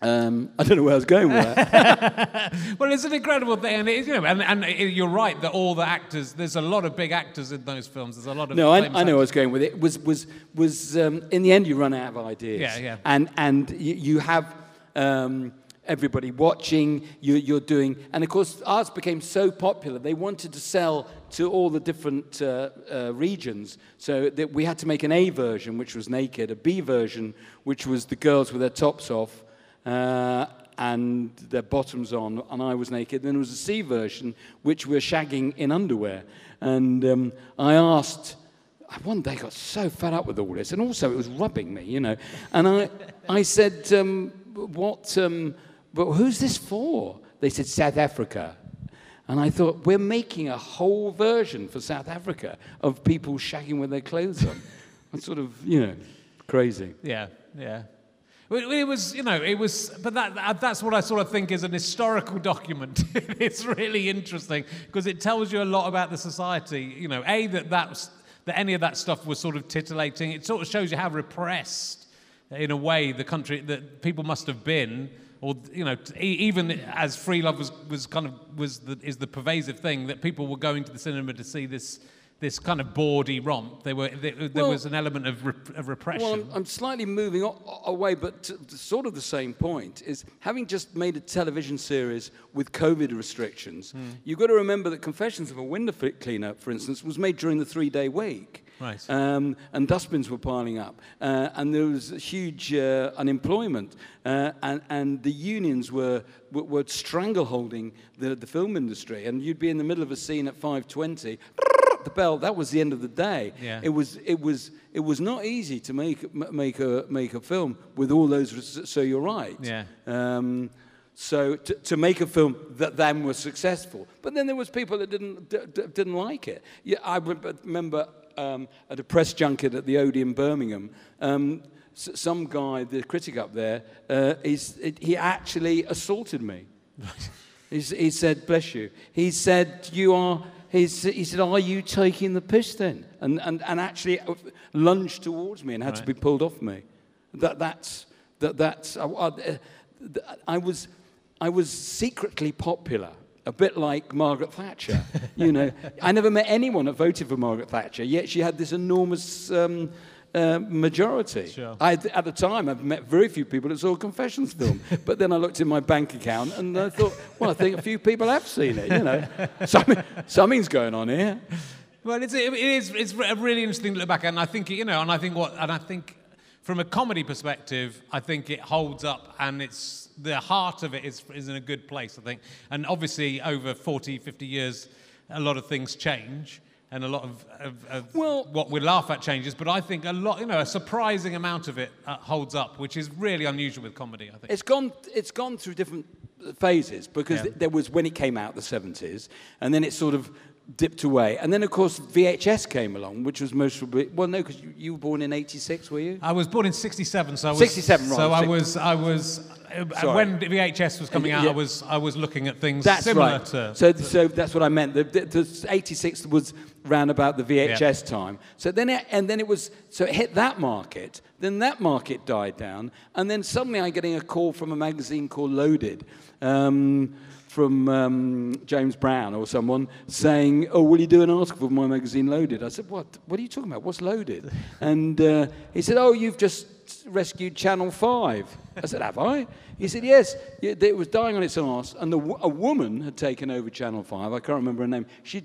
um, 0.00 0.50
I 0.58 0.62
don't 0.62 0.76
know 0.76 0.84
where 0.84 0.92
I 0.92 0.96
was 0.96 1.04
going 1.04 1.28
with 1.32 1.54
that. 1.56 2.54
Well, 2.78 2.92
it's 2.92 3.04
an 3.04 3.12
incredible 3.12 3.56
thing, 3.56 3.80
and 3.80 3.88
it 3.88 3.98
is, 3.98 4.06
you 4.06 4.14
know, 4.14 4.24
and, 4.24 4.40
and 4.42 4.64
it- 4.64 4.92
you're 4.92 5.08
right 5.08 5.40
that 5.42 5.50
all 5.52 5.74
the 5.74 5.86
actors. 5.86 6.32
There's 6.34 6.54
a 6.56 6.60
lot 6.60 6.84
of 6.84 6.94
big 6.96 7.10
actors 7.12 7.50
in 7.50 7.64
those 7.64 7.86
films. 7.88 8.14
There's 8.16 8.26
a 8.26 8.34
lot 8.34 8.50
of 8.50 8.56
no, 8.56 8.70
I, 8.70 8.78
I 8.78 9.02
know 9.04 9.12
where 9.12 9.16
I 9.16 9.26
was 9.28 9.32
going 9.32 9.50
with 9.50 9.62
it. 9.62 9.78
Was 9.80 9.98
was 9.98 10.26
was 10.54 10.96
um, 10.96 11.22
in 11.32 11.42
the 11.42 11.50
end 11.52 11.66
you 11.66 11.74
run 11.76 11.92
out 11.94 12.16
of 12.16 12.24
ideas. 12.24 12.60
Yeah, 12.60 12.78
yeah. 12.78 12.96
And 13.04 13.28
and 13.36 13.70
you, 13.70 13.94
you 13.94 14.18
have. 14.20 14.54
Um, 14.94 15.52
Everybody 15.90 16.32
watching, 16.32 17.06
you, 17.22 17.36
you're 17.36 17.60
doing, 17.60 17.96
and 18.12 18.22
of 18.22 18.28
course, 18.28 18.60
ours 18.66 18.90
became 18.90 19.22
so 19.22 19.50
popular. 19.50 19.98
They 19.98 20.12
wanted 20.12 20.52
to 20.52 20.60
sell 20.60 21.06
to 21.30 21.50
all 21.50 21.70
the 21.70 21.80
different 21.80 22.42
uh, 22.42 22.68
uh, 22.92 23.14
regions, 23.14 23.78
so 23.96 24.28
that 24.28 24.52
we 24.52 24.66
had 24.66 24.76
to 24.80 24.86
make 24.86 25.02
an 25.02 25.12
A 25.12 25.30
version, 25.30 25.78
which 25.78 25.96
was 25.96 26.10
naked, 26.10 26.50
a 26.50 26.56
B 26.56 26.80
version, 26.82 27.32
which 27.64 27.86
was 27.86 28.04
the 28.04 28.16
girls 28.16 28.52
with 28.52 28.60
their 28.60 28.68
tops 28.68 29.10
off, 29.10 29.42
uh, 29.88 30.46
and 30.76 31.34
their 31.50 31.62
bottoms 31.62 32.12
on, 32.12 32.42
and 32.50 32.62
I 32.62 32.74
was 32.74 32.90
naked. 32.90 33.22
Then 33.22 33.32
there 33.32 33.38
was 33.38 33.50
a 33.50 33.56
C 33.56 33.80
version, 33.80 34.34
which 34.62 34.86
we 34.86 34.94
were 34.94 35.00
shagging 35.00 35.56
in 35.56 35.72
underwear. 35.72 36.24
And 36.60 37.04
um, 37.04 37.32
I 37.58 37.74
asked, 37.74 38.36
one 39.02 39.22
day 39.22 39.36
got 39.36 39.52
so 39.52 39.88
fed 39.90 40.12
up 40.12 40.26
with 40.26 40.38
all 40.38 40.52
this, 40.52 40.72
and 40.72 40.82
also 40.82 41.10
it 41.10 41.16
was 41.16 41.28
rubbing 41.28 41.72
me, 41.72 41.84
you 41.84 42.00
know. 42.00 42.16
And 42.52 42.68
I, 42.68 42.90
I 43.28 43.42
said, 43.42 43.92
um, 43.92 44.28
what, 44.54 45.16
um, 45.18 45.54
but 45.94 46.12
who's 46.12 46.38
this 46.38 46.56
for? 46.56 47.18
They 47.40 47.50
said, 47.50 47.66
South 47.66 47.96
Africa. 47.96 48.56
And 49.26 49.40
I 49.40 49.50
thought, 49.50 49.84
we're 49.84 49.98
making 49.98 50.48
a 50.48 50.56
whole 50.56 51.10
version 51.12 51.68
for 51.68 51.80
South 51.80 52.08
Africa 52.08 52.56
of 52.80 53.02
people 53.04 53.34
shagging 53.34 53.78
with 53.78 53.90
their 53.90 54.00
clothes 54.00 54.44
on. 54.44 54.60
That's 55.12 55.24
sort 55.24 55.38
of, 55.38 55.52
you 55.66 55.86
know, 55.86 55.94
crazy. 56.46 56.94
Yeah, 57.02 57.28
yeah. 57.56 57.82
It 58.50 58.88
was, 58.88 59.14
you 59.14 59.22
know, 59.22 59.36
it 59.36 59.58
was, 59.58 59.90
but 60.02 60.14
that, 60.14 60.34
that 60.34 60.58
that's 60.58 60.82
what 60.82 60.94
I 60.94 61.00
sort 61.00 61.20
of 61.20 61.30
think 61.30 61.52
is 61.52 61.64
an 61.64 61.72
historical 61.72 62.38
document. 62.38 63.04
it's 63.14 63.66
really 63.66 64.08
interesting 64.08 64.64
because 64.86 65.06
it 65.06 65.20
tells 65.20 65.52
you 65.52 65.62
a 65.62 65.66
lot 65.66 65.86
about 65.86 66.10
the 66.10 66.16
society. 66.16 66.82
You 66.82 67.08
know, 67.08 67.22
a 67.26 67.46
that 67.48 67.68
that's, 67.68 68.08
that 68.46 68.58
any 68.58 68.72
of 68.72 68.80
that 68.80 68.96
stuff 68.96 69.26
was 69.26 69.38
sort 69.38 69.54
of 69.54 69.68
titillating. 69.68 70.32
It 70.32 70.46
sort 70.46 70.62
of 70.62 70.68
shows 70.68 70.90
you 70.90 70.96
how 70.96 71.10
repressed, 71.10 72.06
in 72.50 72.70
a 72.70 72.76
way, 72.76 73.12
the 73.12 73.24
country 73.24 73.60
that 73.60 74.00
people 74.00 74.24
must 74.24 74.46
have 74.46 74.64
been, 74.64 75.10
or 75.42 75.54
you 75.70 75.84
know, 75.84 75.96
even 76.18 76.70
as 76.70 77.16
free 77.16 77.42
love 77.42 77.58
was, 77.58 77.70
was 77.90 78.06
kind 78.06 78.24
of 78.26 78.32
was 78.58 78.78
the, 78.78 78.98
is 79.02 79.18
the 79.18 79.26
pervasive 79.26 79.78
thing 79.80 80.06
that 80.06 80.22
people 80.22 80.46
were 80.46 80.56
going 80.56 80.84
to 80.84 80.92
the 80.92 80.98
cinema 80.98 81.34
to 81.34 81.44
see 81.44 81.66
this. 81.66 82.00
This 82.40 82.60
kind 82.60 82.80
of 82.80 82.94
bawdy 82.94 83.40
romp. 83.40 83.82
They 83.82 83.92
were, 83.92 84.08
there, 84.10 84.30
there 84.32 84.62
Well- 84.62 84.70
was 84.70 84.84
an 84.86 84.94
element 84.94 85.26
of, 85.26 85.44
rep- 85.44 85.76
of 85.76 85.88
repression. 85.88 86.22
Well, 86.22 86.34
I'm, 86.34 86.48
I'm 86.54 86.64
slightly 86.64 87.04
moving 87.04 87.42
o- 87.42 87.82
away, 87.86 88.14
but 88.14 88.44
to, 88.44 88.56
to 88.56 88.78
sort 88.78 89.06
of 89.06 89.14
the 89.16 89.20
same 89.20 89.52
point 89.54 90.02
is 90.06 90.24
having 90.38 90.64
just 90.66 90.94
made 90.94 91.16
a 91.16 91.20
television 91.20 91.76
series 91.76 92.30
with 92.54 92.70
COVID 92.70 93.16
restrictions, 93.16 93.90
Hmm. 93.90 94.10
you've 94.22 94.38
got 94.38 94.46
to 94.48 94.54
remember 94.54 94.88
that 94.90 95.02
Confessions 95.02 95.50
of 95.50 95.58
a 95.58 95.62
Window 95.64 95.92
Cleaner, 96.20 96.54
for 96.54 96.70
instance, 96.70 97.02
was 97.02 97.18
made 97.18 97.36
during 97.38 97.58
the 97.58 97.64
three 97.66 97.90
day 97.90 98.08
week. 98.08 98.64
Right. 98.80 99.04
Um, 99.10 99.56
and 99.72 99.88
dustbins 99.88 100.30
were 100.30 100.38
piling 100.38 100.78
up. 100.78 101.00
Uh, 101.20 101.48
and 101.56 101.74
there 101.74 101.86
was 101.86 102.10
huge 102.10 102.72
uh, 102.72 103.10
unemployment. 103.16 103.96
Uh, 104.24 104.52
and, 104.62 104.80
and 104.90 105.20
the 105.24 105.32
unions 105.32 105.90
were, 105.90 106.22
were, 106.52 106.62
were 106.62 106.84
strangleholding 106.84 107.90
the, 108.18 108.36
the 108.36 108.46
film 108.46 108.76
industry. 108.76 109.26
And 109.26 109.42
you'd 109.42 109.58
be 109.58 109.68
in 109.70 109.78
the 109.78 109.82
middle 109.82 110.04
of 110.04 110.12
a 110.12 110.16
scene 110.16 110.46
at 110.46 110.54
5.20, 110.60 111.38
the 112.04 112.10
bell, 112.10 112.38
that 112.38 112.54
was 112.56 112.70
the 112.70 112.80
end 112.80 112.92
of 112.92 113.00
the 113.00 113.08
day. 113.08 113.52
Yeah. 113.60 113.80
It 113.82 113.88
was, 113.90 114.16
it 114.24 114.40
was, 114.40 114.70
it 114.92 115.00
was 115.00 115.20
not 115.20 115.44
easy 115.44 115.80
to 115.80 115.92
make, 115.92 116.34
make, 116.34 116.78
a, 116.80 117.04
make 117.08 117.34
a 117.34 117.40
film 117.40 117.76
with 117.96 118.10
all 118.10 118.26
those, 118.26 118.88
so 118.88 119.00
you're 119.00 119.20
right. 119.20 119.56
Yeah. 119.62 119.84
Um, 120.06 120.70
so 121.14 121.56
to, 121.56 121.74
to 121.74 121.96
make 121.96 122.20
a 122.20 122.26
film 122.26 122.54
that 122.76 122.96
then 122.96 123.24
was 123.24 123.36
successful, 123.36 124.06
but 124.22 124.34
then 124.34 124.46
there 124.46 124.54
was 124.56 124.70
people 124.70 124.98
that 124.98 125.10
didn't 125.10 125.48
d- 125.48 125.58
d- 125.74 125.82
didn't 125.92 126.14
like 126.14 126.46
it. 126.46 126.62
Yeah, 126.84 126.98
I 127.02 127.16
re- 127.18 127.34
remember 127.64 128.08
um, 128.36 128.68
at 128.88 129.00
a 129.00 129.04
press 129.04 129.32
junket 129.32 129.74
at 129.74 129.84
the 129.84 129.98
Odeon 129.98 130.32
Birmingham, 130.32 130.90
um, 131.20 131.62
s- 131.96 132.10
some 132.14 132.46
guy, 132.46 132.84
the 132.84 133.02
critic 133.02 133.36
up 133.36 133.52
there, 133.52 133.82
uh, 134.08 134.34
he's, 134.44 134.76
it, 134.78 135.02
he 135.02 135.16
actually 135.16 135.82
assaulted 135.84 136.40
me. 136.42 136.66
He's, 137.70 137.90
he 137.90 138.10
said, 138.10 138.46
"Bless 138.46 138.74
you." 138.74 138.88
He 139.12 139.30
said, 139.30 139.90
"You 139.92 140.14
are." 140.14 140.42
He 140.70 140.86
said, 140.86 141.40
"Are 141.40 141.58
you 141.58 141.82
taking 141.82 142.34
the 142.34 142.40
piss 142.40 142.74
then?" 142.74 143.06
And 143.20 143.40
and, 143.40 143.62
and 143.62 143.80
actually 143.80 144.20
uh, 144.20 144.34
lunged 144.72 145.22
towards 145.22 145.64
me 145.64 145.74
and 145.74 145.82
had 145.82 145.96
to 145.96 146.04
be 146.04 146.14
pulled 146.14 146.42
off 146.42 146.60
me. 146.60 146.82
That 147.34 147.58
that's 147.58 148.06
that 148.40 148.56
that's. 148.56 148.96
Uh, 148.96 149.08
uh, 149.12 149.30
I, 149.38 149.58
I, 150.28 150.34
I 150.54 150.58
was 150.58 150.88
I 151.40 151.48
was 151.48 151.70
secretly 151.70 152.52
popular. 152.52 153.10
A 153.46 153.52
bit 153.52 153.78
like 153.78 154.12
Margaret 154.12 154.52
Thatcher, 154.52 155.02
you 155.34 155.52
know. 155.52 155.70
I 156.02 156.12
never 156.12 156.30
met 156.30 156.44
anyone 156.48 156.84
that 156.84 156.92
voted 156.92 157.28
for 157.28 157.38
Margaret 157.38 157.70
Thatcher, 157.70 158.04
yet 158.04 158.28
she 158.28 158.40
had 158.40 158.58
this 158.58 158.72
enormous 158.72 159.50
um, 159.50 159.90
uh, 160.34 160.58
majority. 160.58 161.46
Sure. 161.48 161.76
I, 161.80 161.92
at 161.92 162.24
the 162.24 162.32
time, 162.32 162.68
I've 162.68 162.84
met 162.84 163.04
very 163.04 163.28
few 163.28 163.44
people 163.44 163.70
that 163.70 163.78
saw 163.78 163.94
a 163.94 163.96
confessions 163.96 164.52
film. 164.52 164.80
but 165.04 165.18
then 165.18 165.32
I 165.32 165.36
looked 165.36 165.60
in 165.60 165.68
my 165.68 165.80
bank 165.80 166.14
account 166.14 166.56
and 166.56 166.78
I 166.78 166.90
thought, 166.90 167.14
well, 167.38 167.50
I 167.50 167.54
think 167.54 167.78
a 167.78 167.82
few 167.82 167.98
people 167.98 168.28
have 168.28 168.46
seen 168.46 168.78
it, 168.78 168.92
you 168.92 169.04
know. 169.04 169.26
Something, 169.66 170.02
something's 170.26 170.68
going 170.68 170.94
on 170.94 171.08
here. 171.08 171.40
Well, 172.04 172.22
it's, 172.22 172.32
it 172.32 172.54
is 172.54 172.90
it's 172.90 173.12
a 173.12 173.34
really 173.34 173.62
interesting 173.62 173.92
to 173.94 173.98
look 173.98 174.08
back, 174.08 174.24
and 174.24 174.38
I 174.38 174.46
think 174.46 174.70
you 174.70 174.84
know, 174.84 175.02
and 175.02 175.10
I 175.10 175.18
think 175.18 175.34
what, 175.34 175.54
and 175.58 175.70
I 175.70 175.78
think 175.78 176.16
from 176.62 176.78
a 176.80 176.84
comedy 176.84 177.24
perspective, 177.24 178.00
I 178.12 178.20
think 178.20 178.50
it 178.50 178.60
holds 178.60 179.04
up, 179.04 179.34
and 179.38 179.60
it's 179.60 180.08
the 180.16 180.38
heart 180.38 180.82
of 180.84 180.94
it 180.94 181.04
is 181.04 181.22
is 181.34 181.48
in 181.48 181.56
a 181.56 181.60
good 181.60 181.86
place, 181.88 182.18
I 182.18 182.22
think. 182.22 182.40
And 182.70 182.86
obviously, 182.86 183.42
over 183.42 183.74
40, 183.74 184.18
50 184.18 184.46
years, 184.46 184.88
a 185.28 185.40
lot 185.40 185.56
of 185.56 185.66
things 185.66 185.96
change. 185.96 186.62
And 186.90 187.04
a 187.04 187.08
lot 187.08 187.22
of, 187.24 187.44
of, 187.60 187.84
of 187.90 188.14
Well- 188.14 188.44
what 188.50 188.70
we 188.70 188.80
laugh 188.80 189.10
at 189.10 189.20
changes, 189.20 189.54
but 189.54 189.68
I 189.68 189.80
think 189.82 190.04
a 190.06 190.12
lot, 190.12 190.40
you 190.40 190.46
know, 190.46 190.60
a 190.60 190.66
surprising 190.66 191.34
amount 191.34 191.68
of 191.68 191.76
it 191.78 191.90
uh, 192.06 192.16
holds 192.16 192.54
up, 192.54 192.78
which 192.78 192.96
is 192.96 193.10
really 193.10 193.44
unusual 193.44 193.84
with 193.84 193.94
comedy. 193.94 194.30
I 194.34 194.38
think. 194.38 194.50
It's 194.52 194.62
gone, 194.62 194.92
it's 195.14 195.30
gone 195.30 195.58
through 195.58 195.74
different 195.74 196.06
phases 196.58 197.06
because 197.06 197.44
Yeah. 197.44 197.50
there 197.56 197.68
was 197.68 197.90
when 197.90 198.06
it 198.06 198.14
came 198.14 198.36
out 198.38 198.54
the 198.54 198.60
70s 198.62 199.28
and 199.60 199.74
then 199.74 199.84
it 199.84 199.92
sort 199.92 200.14
of 200.14 200.30
dipped 200.76 201.02
away 201.02 201.38
and 201.38 201.52
then 201.52 201.62
of 201.62 201.70
course 201.70 201.98
VHS 201.98 202.68
came 202.68 202.94
along 202.94 203.24
which 203.24 203.40
was 203.40 203.54
most 203.54 203.82
well 203.82 204.28
no 204.28 204.38
because 204.38 204.60
you, 204.60 204.74
you 204.76 204.92
were 204.92 204.98
born 204.98 205.22
in 205.22 205.32
86 205.32 205.90
were 205.90 205.98
you 206.00 206.18
I 206.22 206.32
was 206.32 206.46
born 206.46 206.66
in 206.66 206.72
'67, 206.72 207.36
so 207.36 207.48
I 207.48 207.52
was 207.52 207.58
67, 207.58 208.08
right, 208.08 208.16
So 208.16 208.32
I 208.32 208.46
was, 208.46 208.76
I 208.76 208.94
was, 208.94 209.50
uh, 209.70 210.00
Sorry. 210.00 210.14
when 210.14 210.38
VHS 210.38 211.00
was 211.00 211.08
coming 211.10 211.32
out, 211.32 211.44
Yeah. 211.44 211.50
I 211.50 211.52
was, 211.52 211.82
I 211.84 211.96
was 211.96 212.16
looking 212.16 212.48
at 212.48 212.58
things 212.60 212.84
That's 212.84 213.04
similar 213.04 213.38
right. 213.38 213.46
to. 213.46 213.74
so, 213.74 213.92
so 213.92 214.28
that's 214.28 214.54
what 214.54 214.62
I 214.62 214.68
meant. 214.68 214.94
The, 214.94 215.04
the, 215.04 215.24
the 215.24 215.66
86 215.68 216.26
was 216.26 216.54
round 216.84 217.10
about 217.10 217.36
the 217.36 217.44
VHS 217.44 218.06
time. 218.06 218.38
So 218.56 218.70
then, 218.72 218.88
it, 218.88 219.06
and 219.10 219.28
then 219.28 219.40
it 219.40 219.46
was, 219.46 219.70
so 219.90 220.04
it 220.04 220.14
hit 220.14 220.34
that 220.34 220.58
market. 220.60 221.20
Then 221.40 221.60
that 221.60 221.80
market 221.80 222.26
died 222.26 222.56
down, 222.56 222.90
and 223.14 223.30
then 223.30 223.42
suddenly 223.42 223.80
I'm 223.80 223.92
getting 223.92 224.16
a 224.16 224.20
call 224.20 224.52
from 224.52 224.72
a 224.72 224.76
magazine 224.76 225.28
called 225.28 225.52
Loaded. 225.52 226.04
Um, 226.42 227.14
from 227.58 227.88
um, 227.88 228.54
James 228.66 228.94
Brown 228.94 229.34
or 229.34 229.44
someone 229.44 229.88
saying, 230.06 230.68
"Oh, 230.70 230.80
will 230.80 231.00
you 231.00 231.08
do 231.08 231.22
an 231.22 231.30
article 231.30 231.66
for 231.66 231.74
my 231.74 231.88
magazine, 231.88 232.28
Loaded?" 232.28 232.62
I 232.62 232.68
said, 232.68 232.88
"What? 232.88 233.18
What 233.26 233.40
are 233.40 233.42
you 233.42 233.48
talking 233.48 233.72
about? 233.72 233.82
What's 233.82 234.00
Loaded?" 234.00 234.52
And 234.80 235.20
uh, 235.20 235.48
he 235.74 235.82
said, 235.82 235.96
"Oh, 235.96 236.12
you've 236.12 236.38
just 236.38 236.68
rescued 237.06 237.56
Channel 237.56 237.90
5. 237.90 238.56
I 238.76 238.86
said, 238.86 239.02
Have 239.02 239.18
I? 239.18 239.46
He 239.76 239.88
said, 239.88 240.04
Yes. 240.04 240.36
It 240.62 240.96
was 240.96 241.08
dying 241.08 241.36
on 241.36 241.42
its 241.42 241.58
arse, 241.58 241.94
and 241.98 242.12
the, 242.12 242.18
a 242.40 242.48
woman 242.48 243.00
had 243.02 243.16
taken 243.16 243.50
over 243.50 243.68
Channel 243.68 244.04
5. 244.04 244.32
I 244.32 244.38
can't 244.38 244.56
remember 244.56 244.84
her 244.84 244.88
name. 244.88 245.06
She 245.24 245.44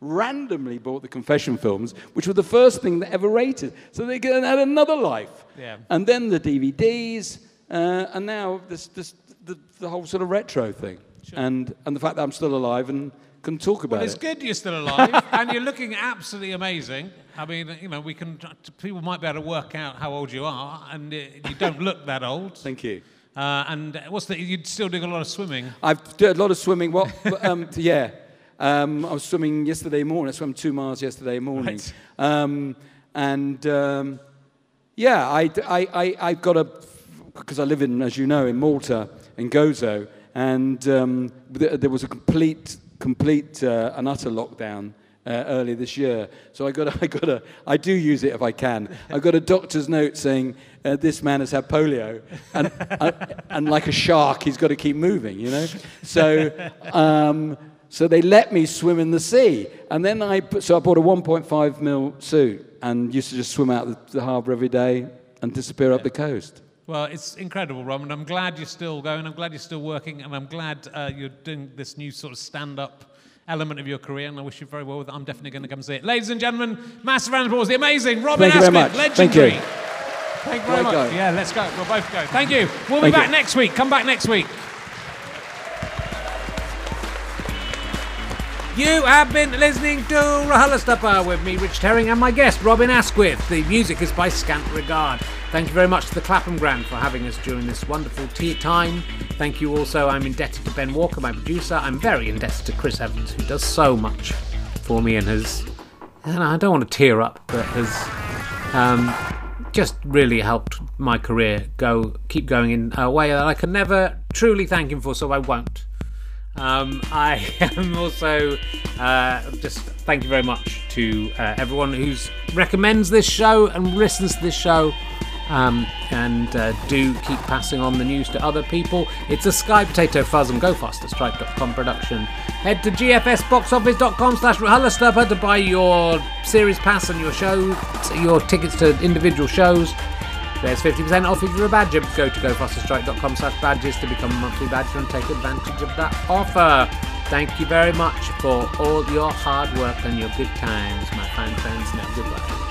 randomly 0.00 0.78
bought 0.78 1.02
the 1.02 1.08
confession 1.08 1.58
films, 1.58 1.94
which 2.14 2.26
were 2.26 2.32
the 2.32 2.42
first 2.42 2.80
thing 2.80 3.00
that 3.00 3.10
ever 3.10 3.28
rated. 3.28 3.74
So 3.92 4.06
they 4.06 4.14
had 4.14 4.58
another 4.58 4.96
life. 4.96 5.44
Yeah. 5.58 5.78
And 5.90 6.06
then 6.06 6.28
the 6.28 6.40
DVDs, 6.40 7.40
uh, 7.70 8.06
and 8.14 8.24
now 8.24 8.60
this, 8.68 8.86
this, 8.86 9.14
the, 9.44 9.58
the 9.80 9.88
whole 9.88 10.06
sort 10.06 10.22
of 10.22 10.30
retro 10.30 10.72
thing. 10.72 10.98
And, 11.36 11.74
and 11.86 11.94
the 11.96 12.00
fact 12.00 12.16
that 12.16 12.22
I'm 12.22 12.32
still 12.32 12.54
alive 12.54 12.88
and 12.88 13.12
can 13.42 13.58
talk 13.58 13.84
about 13.84 13.96
Well, 13.96 14.04
it's 14.04 14.14
it. 14.14 14.20
good 14.20 14.42
you're 14.42 14.54
still 14.54 14.78
alive, 14.84 15.24
and 15.32 15.52
you're 15.52 15.62
looking 15.62 15.94
absolutely 15.94 16.52
amazing. 16.52 17.10
I 17.36 17.46
mean, 17.46 17.76
you 17.80 17.88
know, 17.88 18.00
we 18.00 18.14
can 18.14 18.38
people 18.78 19.00
might 19.00 19.20
be 19.20 19.26
able 19.26 19.40
to 19.40 19.46
work 19.48 19.74
out 19.74 19.96
how 19.96 20.12
old 20.12 20.30
you 20.32 20.44
are, 20.44 20.86
and 20.90 21.12
uh, 21.12 21.16
you 21.48 21.54
don't 21.58 21.80
look 21.80 22.06
that 22.06 22.22
old. 22.22 22.58
Thank 22.58 22.84
you. 22.84 23.02
Uh, 23.36 23.64
and 23.68 24.02
what's 24.08 24.26
the? 24.26 24.38
You're 24.38 24.64
still 24.64 24.88
doing 24.88 25.04
a 25.04 25.08
lot 25.08 25.20
of 25.20 25.28
swimming. 25.28 25.72
I've 25.82 26.16
done 26.16 26.36
a 26.36 26.38
lot 26.38 26.50
of 26.50 26.58
swimming. 26.58 26.92
Well, 26.92 27.10
um, 27.42 27.68
yeah. 27.76 28.10
Um, 28.58 29.06
I 29.06 29.12
was 29.14 29.24
swimming 29.24 29.64
yesterday 29.64 30.02
morning. 30.02 30.28
I 30.28 30.32
swam 30.36 30.52
two 30.52 30.74
miles 30.74 31.00
yesterday 31.00 31.38
morning. 31.38 31.76
Right. 31.76 31.94
Um, 32.18 32.76
and 33.14 33.66
um, 33.66 34.20
yeah, 34.96 35.26
I, 35.26 35.50
I, 35.66 35.88
I, 35.94 36.16
I've 36.20 36.42
got 36.42 36.58
a, 36.58 36.64
because 37.34 37.58
I 37.58 37.64
live 37.64 37.80
in, 37.80 38.02
as 38.02 38.18
you 38.18 38.26
know, 38.26 38.46
in 38.46 38.56
Malta, 38.56 39.08
in 39.38 39.48
Gozo, 39.48 40.06
and 40.34 40.86
um, 40.88 41.32
th- 41.56 41.80
there 41.80 41.90
was 41.90 42.04
a 42.04 42.08
complete, 42.08 42.76
complete 42.98 43.62
uh, 43.62 43.92
and 43.96 44.08
utter 44.08 44.30
lockdown 44.30 44.92
uh, 45.26 45.44
earlier 45.46 45.74
this 45.74 45.96
year. 45.96 46.28
So 46.52 46.66
I 46.66 46.72
got, 46.72 46.88
a, 46.88 46.98
I 47.02 47.06
got 47.06 47.28
a, 47.28 47.42
I 47.66 47.76
do 47.76 47.92
use 47.92 48.24
it 48.24 48.32
if 48.32 48.42
I 48.42 48.52
can. 48.52 48.88
I 49.10 49.18
got 49.18 49.34
a 49.34 49.40
doctor's 49.40 49.88
note 49.88 50.16
saying 50.16 50.56
uh, 50.84 50.96
this 50.96 51.22
man 51.22 51.40
has 51.40 51.50
had 51.50 51.68
polio, 51.68 52.22
and, 52.54 52.70
uh, 53.00 53.12
and 53.50 53.68
like 53.68 53.86
a 53.86 53.92
shark, 53.92 54.42
he's 54.42 54.56
got 54.56 54.68
to 54.68 54.76
keep 54.76 54.96
moving, 54.96 55.38
you 55.38 55.50
know. 55.50 55.66
So, 56.02 56.70
um, 56.92 57.56
so 57.88 58.06
they 58.08 58.22
let 58.22 58.52
me 58.52 58.66
swim 58.66 58.98
in 58.98 59.10
the 59.10 59.20
sea, 59.20 59.66
and 59.90 60.04
then 60.04 60.22
I, 60.22 60.40
put, 60.40 60.62
so 60.62 60.76
I 60.76 60.80
bought 60.80 60.98
a 60.98 61.02
1.5 61.02 61.80
mil 61.80 62.14
suit 62.18 62.66
and 62.82 63.14
used 63.14 63.30
to 63.30 63.36
just 63.36 63.52
swim 63.52 63.70
out 63.70 63.86
the, 63.88 64.18
the 64.18 64.24
harbour 64.24 64.52
every 64.52 64.68
day 64.68 65.06
and 65.42 65.52
disappear 65.52 65.92
up 65.92 66.02
the 66.02 66.10
coast. 66.10 66.62
Well, 66.90 67.04
it's 67.04 67.36
incredible, 67.36 67.84
Rob, 67.84 68.02
and 68.02 68.10
I'm 68.12 68.24
glad 68.24 68.58
you're 68.58 68.66
still 68.66 69.00
going. 69.00 69.24
I'm 69.24 69.32
glad 69.32 69.52
you're 69.52 69.60
still 69.60 69.80
working, 69.80 70.22
and 70.22 70.34
I'm 70.34 70.46
glad 70.46 70.88
uh, 70.92 71.08
you're 71.14 71.28
doing 71.28 71.70
this 71.76 71.96
new 71.96 72.10
sort 72.10 72.32
of 72.32 72.38
stand-up 72.40 73.14
element 73.46 73.78
of 73.78 73.86
your 73.86 73.98
career. 73.98 74.26
And 74.26 74.36
I 74.36 74.42
wish 74.42 74.60
you 74.60 74.66
very 74.66 74.82
well 74.82 74.98
with 74.98 75.06
it. 75.08 75.14
I'm 75.14 75.22
definitely 75.22 75.52
going 75.52 75.62
to 75.62 75.68
come 75.68 75.82
see 75.82 75.94
it, 75.94 76.04
ladies 76.04 76.30
and 76.30 76.40
gentlemen. 76.40 76.76
Massive 77.04 77.32
round 77.32 77.46
of 77.46 77.52
applause. 77.52 77.68
The 77.68 77.76
amazing 77.76 78.24
Robin 78.24 78.50
Thank 78.50 78.54
you 78.54 78.72
very 78.72 78.76
Askwith, 78.76 78.96
much. 78.96 79.12
Thank 79.16 79.34
you. 79.36 79.42
legendary. 79.42 79.66
Thank 80.40 80.62
you 80.62 80.66
very 80.66 80.82
Right, 80.82 80.82
much. 80.82 81.10
go. 81.10 81.14
Yeah, 81.16 81.30
let's 81.30 81.52
go. 81.52 81.70
We'll 81.76 81.84
both 81.86 82.12
go. 82.12 82.26
Thank 82.26 82.50
you. 82.50 82.68
We'll 82.88 83.00
be 83.02 83.12
Thank 83.12 83.14
back 83.14 83.26
you. 83.26 83.32
next 83.34 83.54
week. 83.54 83.72
Come 83.76 83.88
back 83.88 84.04
next 84.04 84.26
week. 84.26 84.46
You 88.76 89.04
have 89.04 89.32
been 89.32 89.52
listening 89.60 89.98
to 90.06 90.14
RHLSTP 90.16 91.24
with 91.24 91.40
me, 91.44 91.56
Rich 91.56 91.78
Herring, 91.78 92.08
and 92.08 92.18
my 92.18 92.32
guest, 92.32 92.60
Robin 92.64 92.90
Askwith. 92.90 93.48
The 93.48 93.62
music 93.68 94.02
is 94.02 94.10
by 94.10 94.28
Scant 94.28 94.68
Regard. 94.72 95.20
Thank 95.50 95.66
you 95.66 95.74
very 95.74 95.88
much 95.88 96.06
to 96.06 96.14
the 96.14 96.20
Clapham 96.20 96.56
Grand 96.58 96.86
for 96.86 96.94
having 96.94 97.26
us 97.26 97.36
during 97.38 97.66
this 97.66 97.86
wonderful 97.88 98.28
tea 98.28 98.54
time. 98.54 99.02
Thank 99.30 99.60
you 99.60 99.76
also, 99.76 100.08
I'm 100.08 100.24
indebted 100.24 100.64
to 100.64 100.70
Ben 100.74 100.94
Walker, 100.94 101.20
my 101.20 101.32
producer. 101.32 101.74
I'm 101.74 101.98
very 101.98 102.28
indebted 102.28 102.66
to 102.66 102.72
Chris 102.72 103.00
Evans, 103.00 103.32
who 103.32 103.42
does 103.42 103.64
so 103.64 103.96
much 103.96 104.30
for 104.82 105.02
me 105.02 105.16
and 105.16 105.26
has, 105.26 105.66
and 106.24 106.40
I 106.40 106.56
don't 106.56 106.70
want 106.70 106.88
to 106.88 106.96
tear 106.96 107.20
up, 107.20 107.42
but 107.48 107.64
has 107.64 108.74
um, 108.74 109.12
just 109.72 109.96
really 110.04 110.40
helped 110.40 110.80
my 110.98 111.18
career 111.18 111.66
go, 111.78 112.14
keep 112.28 112.46
going 112.46 112.70
in 112.70 112.92
a 112.96 113.10
way 113.10 113.30
that 113.30 113.44
I 113.44 113.54
can 113.54 113.72
never 113.72 114.20
truly 114.32 114.66
thank 114.66 114.92
him 114.92 115.00
for, 115.00 115.16
so 115.16 115.32
I 115.32 115.38
won't. 115.38 115.84
Um, 116.54 117.00
I 117.10 117.44
am 117.76 117.96
also 117.96 118.56
uh, 119.00 119.50
just 119.56 119.80
thank 119.80 120.22
you 120.22 120.28
very 120.28 120.44
much 120.44 120.82
to 120.90 121.32
uh, 121.38 121.54
everyone 121.58 121.92
who's 121.92 122.30
recommends 122.54 123.10
this 123.10 123.28
show 123.28 123.66
and 123.66 123.96
listens 123.96 124.36
to 124.36 124.42
this 124.42 124.54
show. 124.54 124.92
Um, 125.50 125.84
and 126.12 126.54
uh, 126.54 126.72
do 126.86 127.12
keep 127.14 127.38
passing 127.40 127.80
on 127.80 127.98
the 127.98 128.04
news 128.04 128.28
to 128.30 128.44
other 128.44 128.62
people. 128.62 129.08
It's 129.28 129.46
a 129.46 129.52
Sky 129.52 129.84
Potato 129.84 130.22
Fuzz 130.22 130.48
and 130.48 130.60
Go 130.60 130.72
Faster 130.72 131.08
GoFasterStripe.com 131.08 131.74
production. 131.74 132.24
Head 132.62 132.82
to 132.84 132.90
gfsboxoffice.com 132.90 134.36
slash 134.36 134.58
RHLSTP 134.58 135.28
to 135.28 135.34
buy 135.34 135.56
your 135.56 136.22
series 136.44 136.78
pass 136.78 137.10
and 137.10 137.20
your 137.20 137.32
show, 137.32 137.76
your 138.14 138.40
tickets 138.40 138.76
to 138.78 138.98
individual 139.02 139.48
shows. 139.48 139.92
There's 140.62 140.80
50% 140.80 141.28
off 141.28 141.42
if 141.42 141.56
you're 141.56 141.66
a 141.66 141.68
badger. 141.68 142.00
Go 142.00 142.28
to 142.28 142.40
gofasterstripe.com 142.40 143.36
slash 143.36 143.60
badges 143.60 143.96
to 143.96 144.06
become 144.06 144.30
a 144.30 144.34
monthly 144.34 144.68
badger 144.68 144.98
and 144.98 145.08
take 145.08 145.28
advantage 145.30 145.82
of 145.82 145.88
that 145.96 146.14
offer. 146.28 146.88
Thank 147.28 147.58
you 147.58 147.66
very 147.66 147.92
much 147.92 148.28
for 148.40 148.68
all 148.78 149.04
your 149.10 149.32
hard 149.32 149.76
work 149.78 149.96
and 150.04 150.18
your 150.18 150.30
good 150.36 150.54
times, 150.56 151.10
my 151.12 151.28
fine 151.30 151.54
friends. 151.56 151.94
Now, 151.94 152.08
goodbye. 152.14 152.69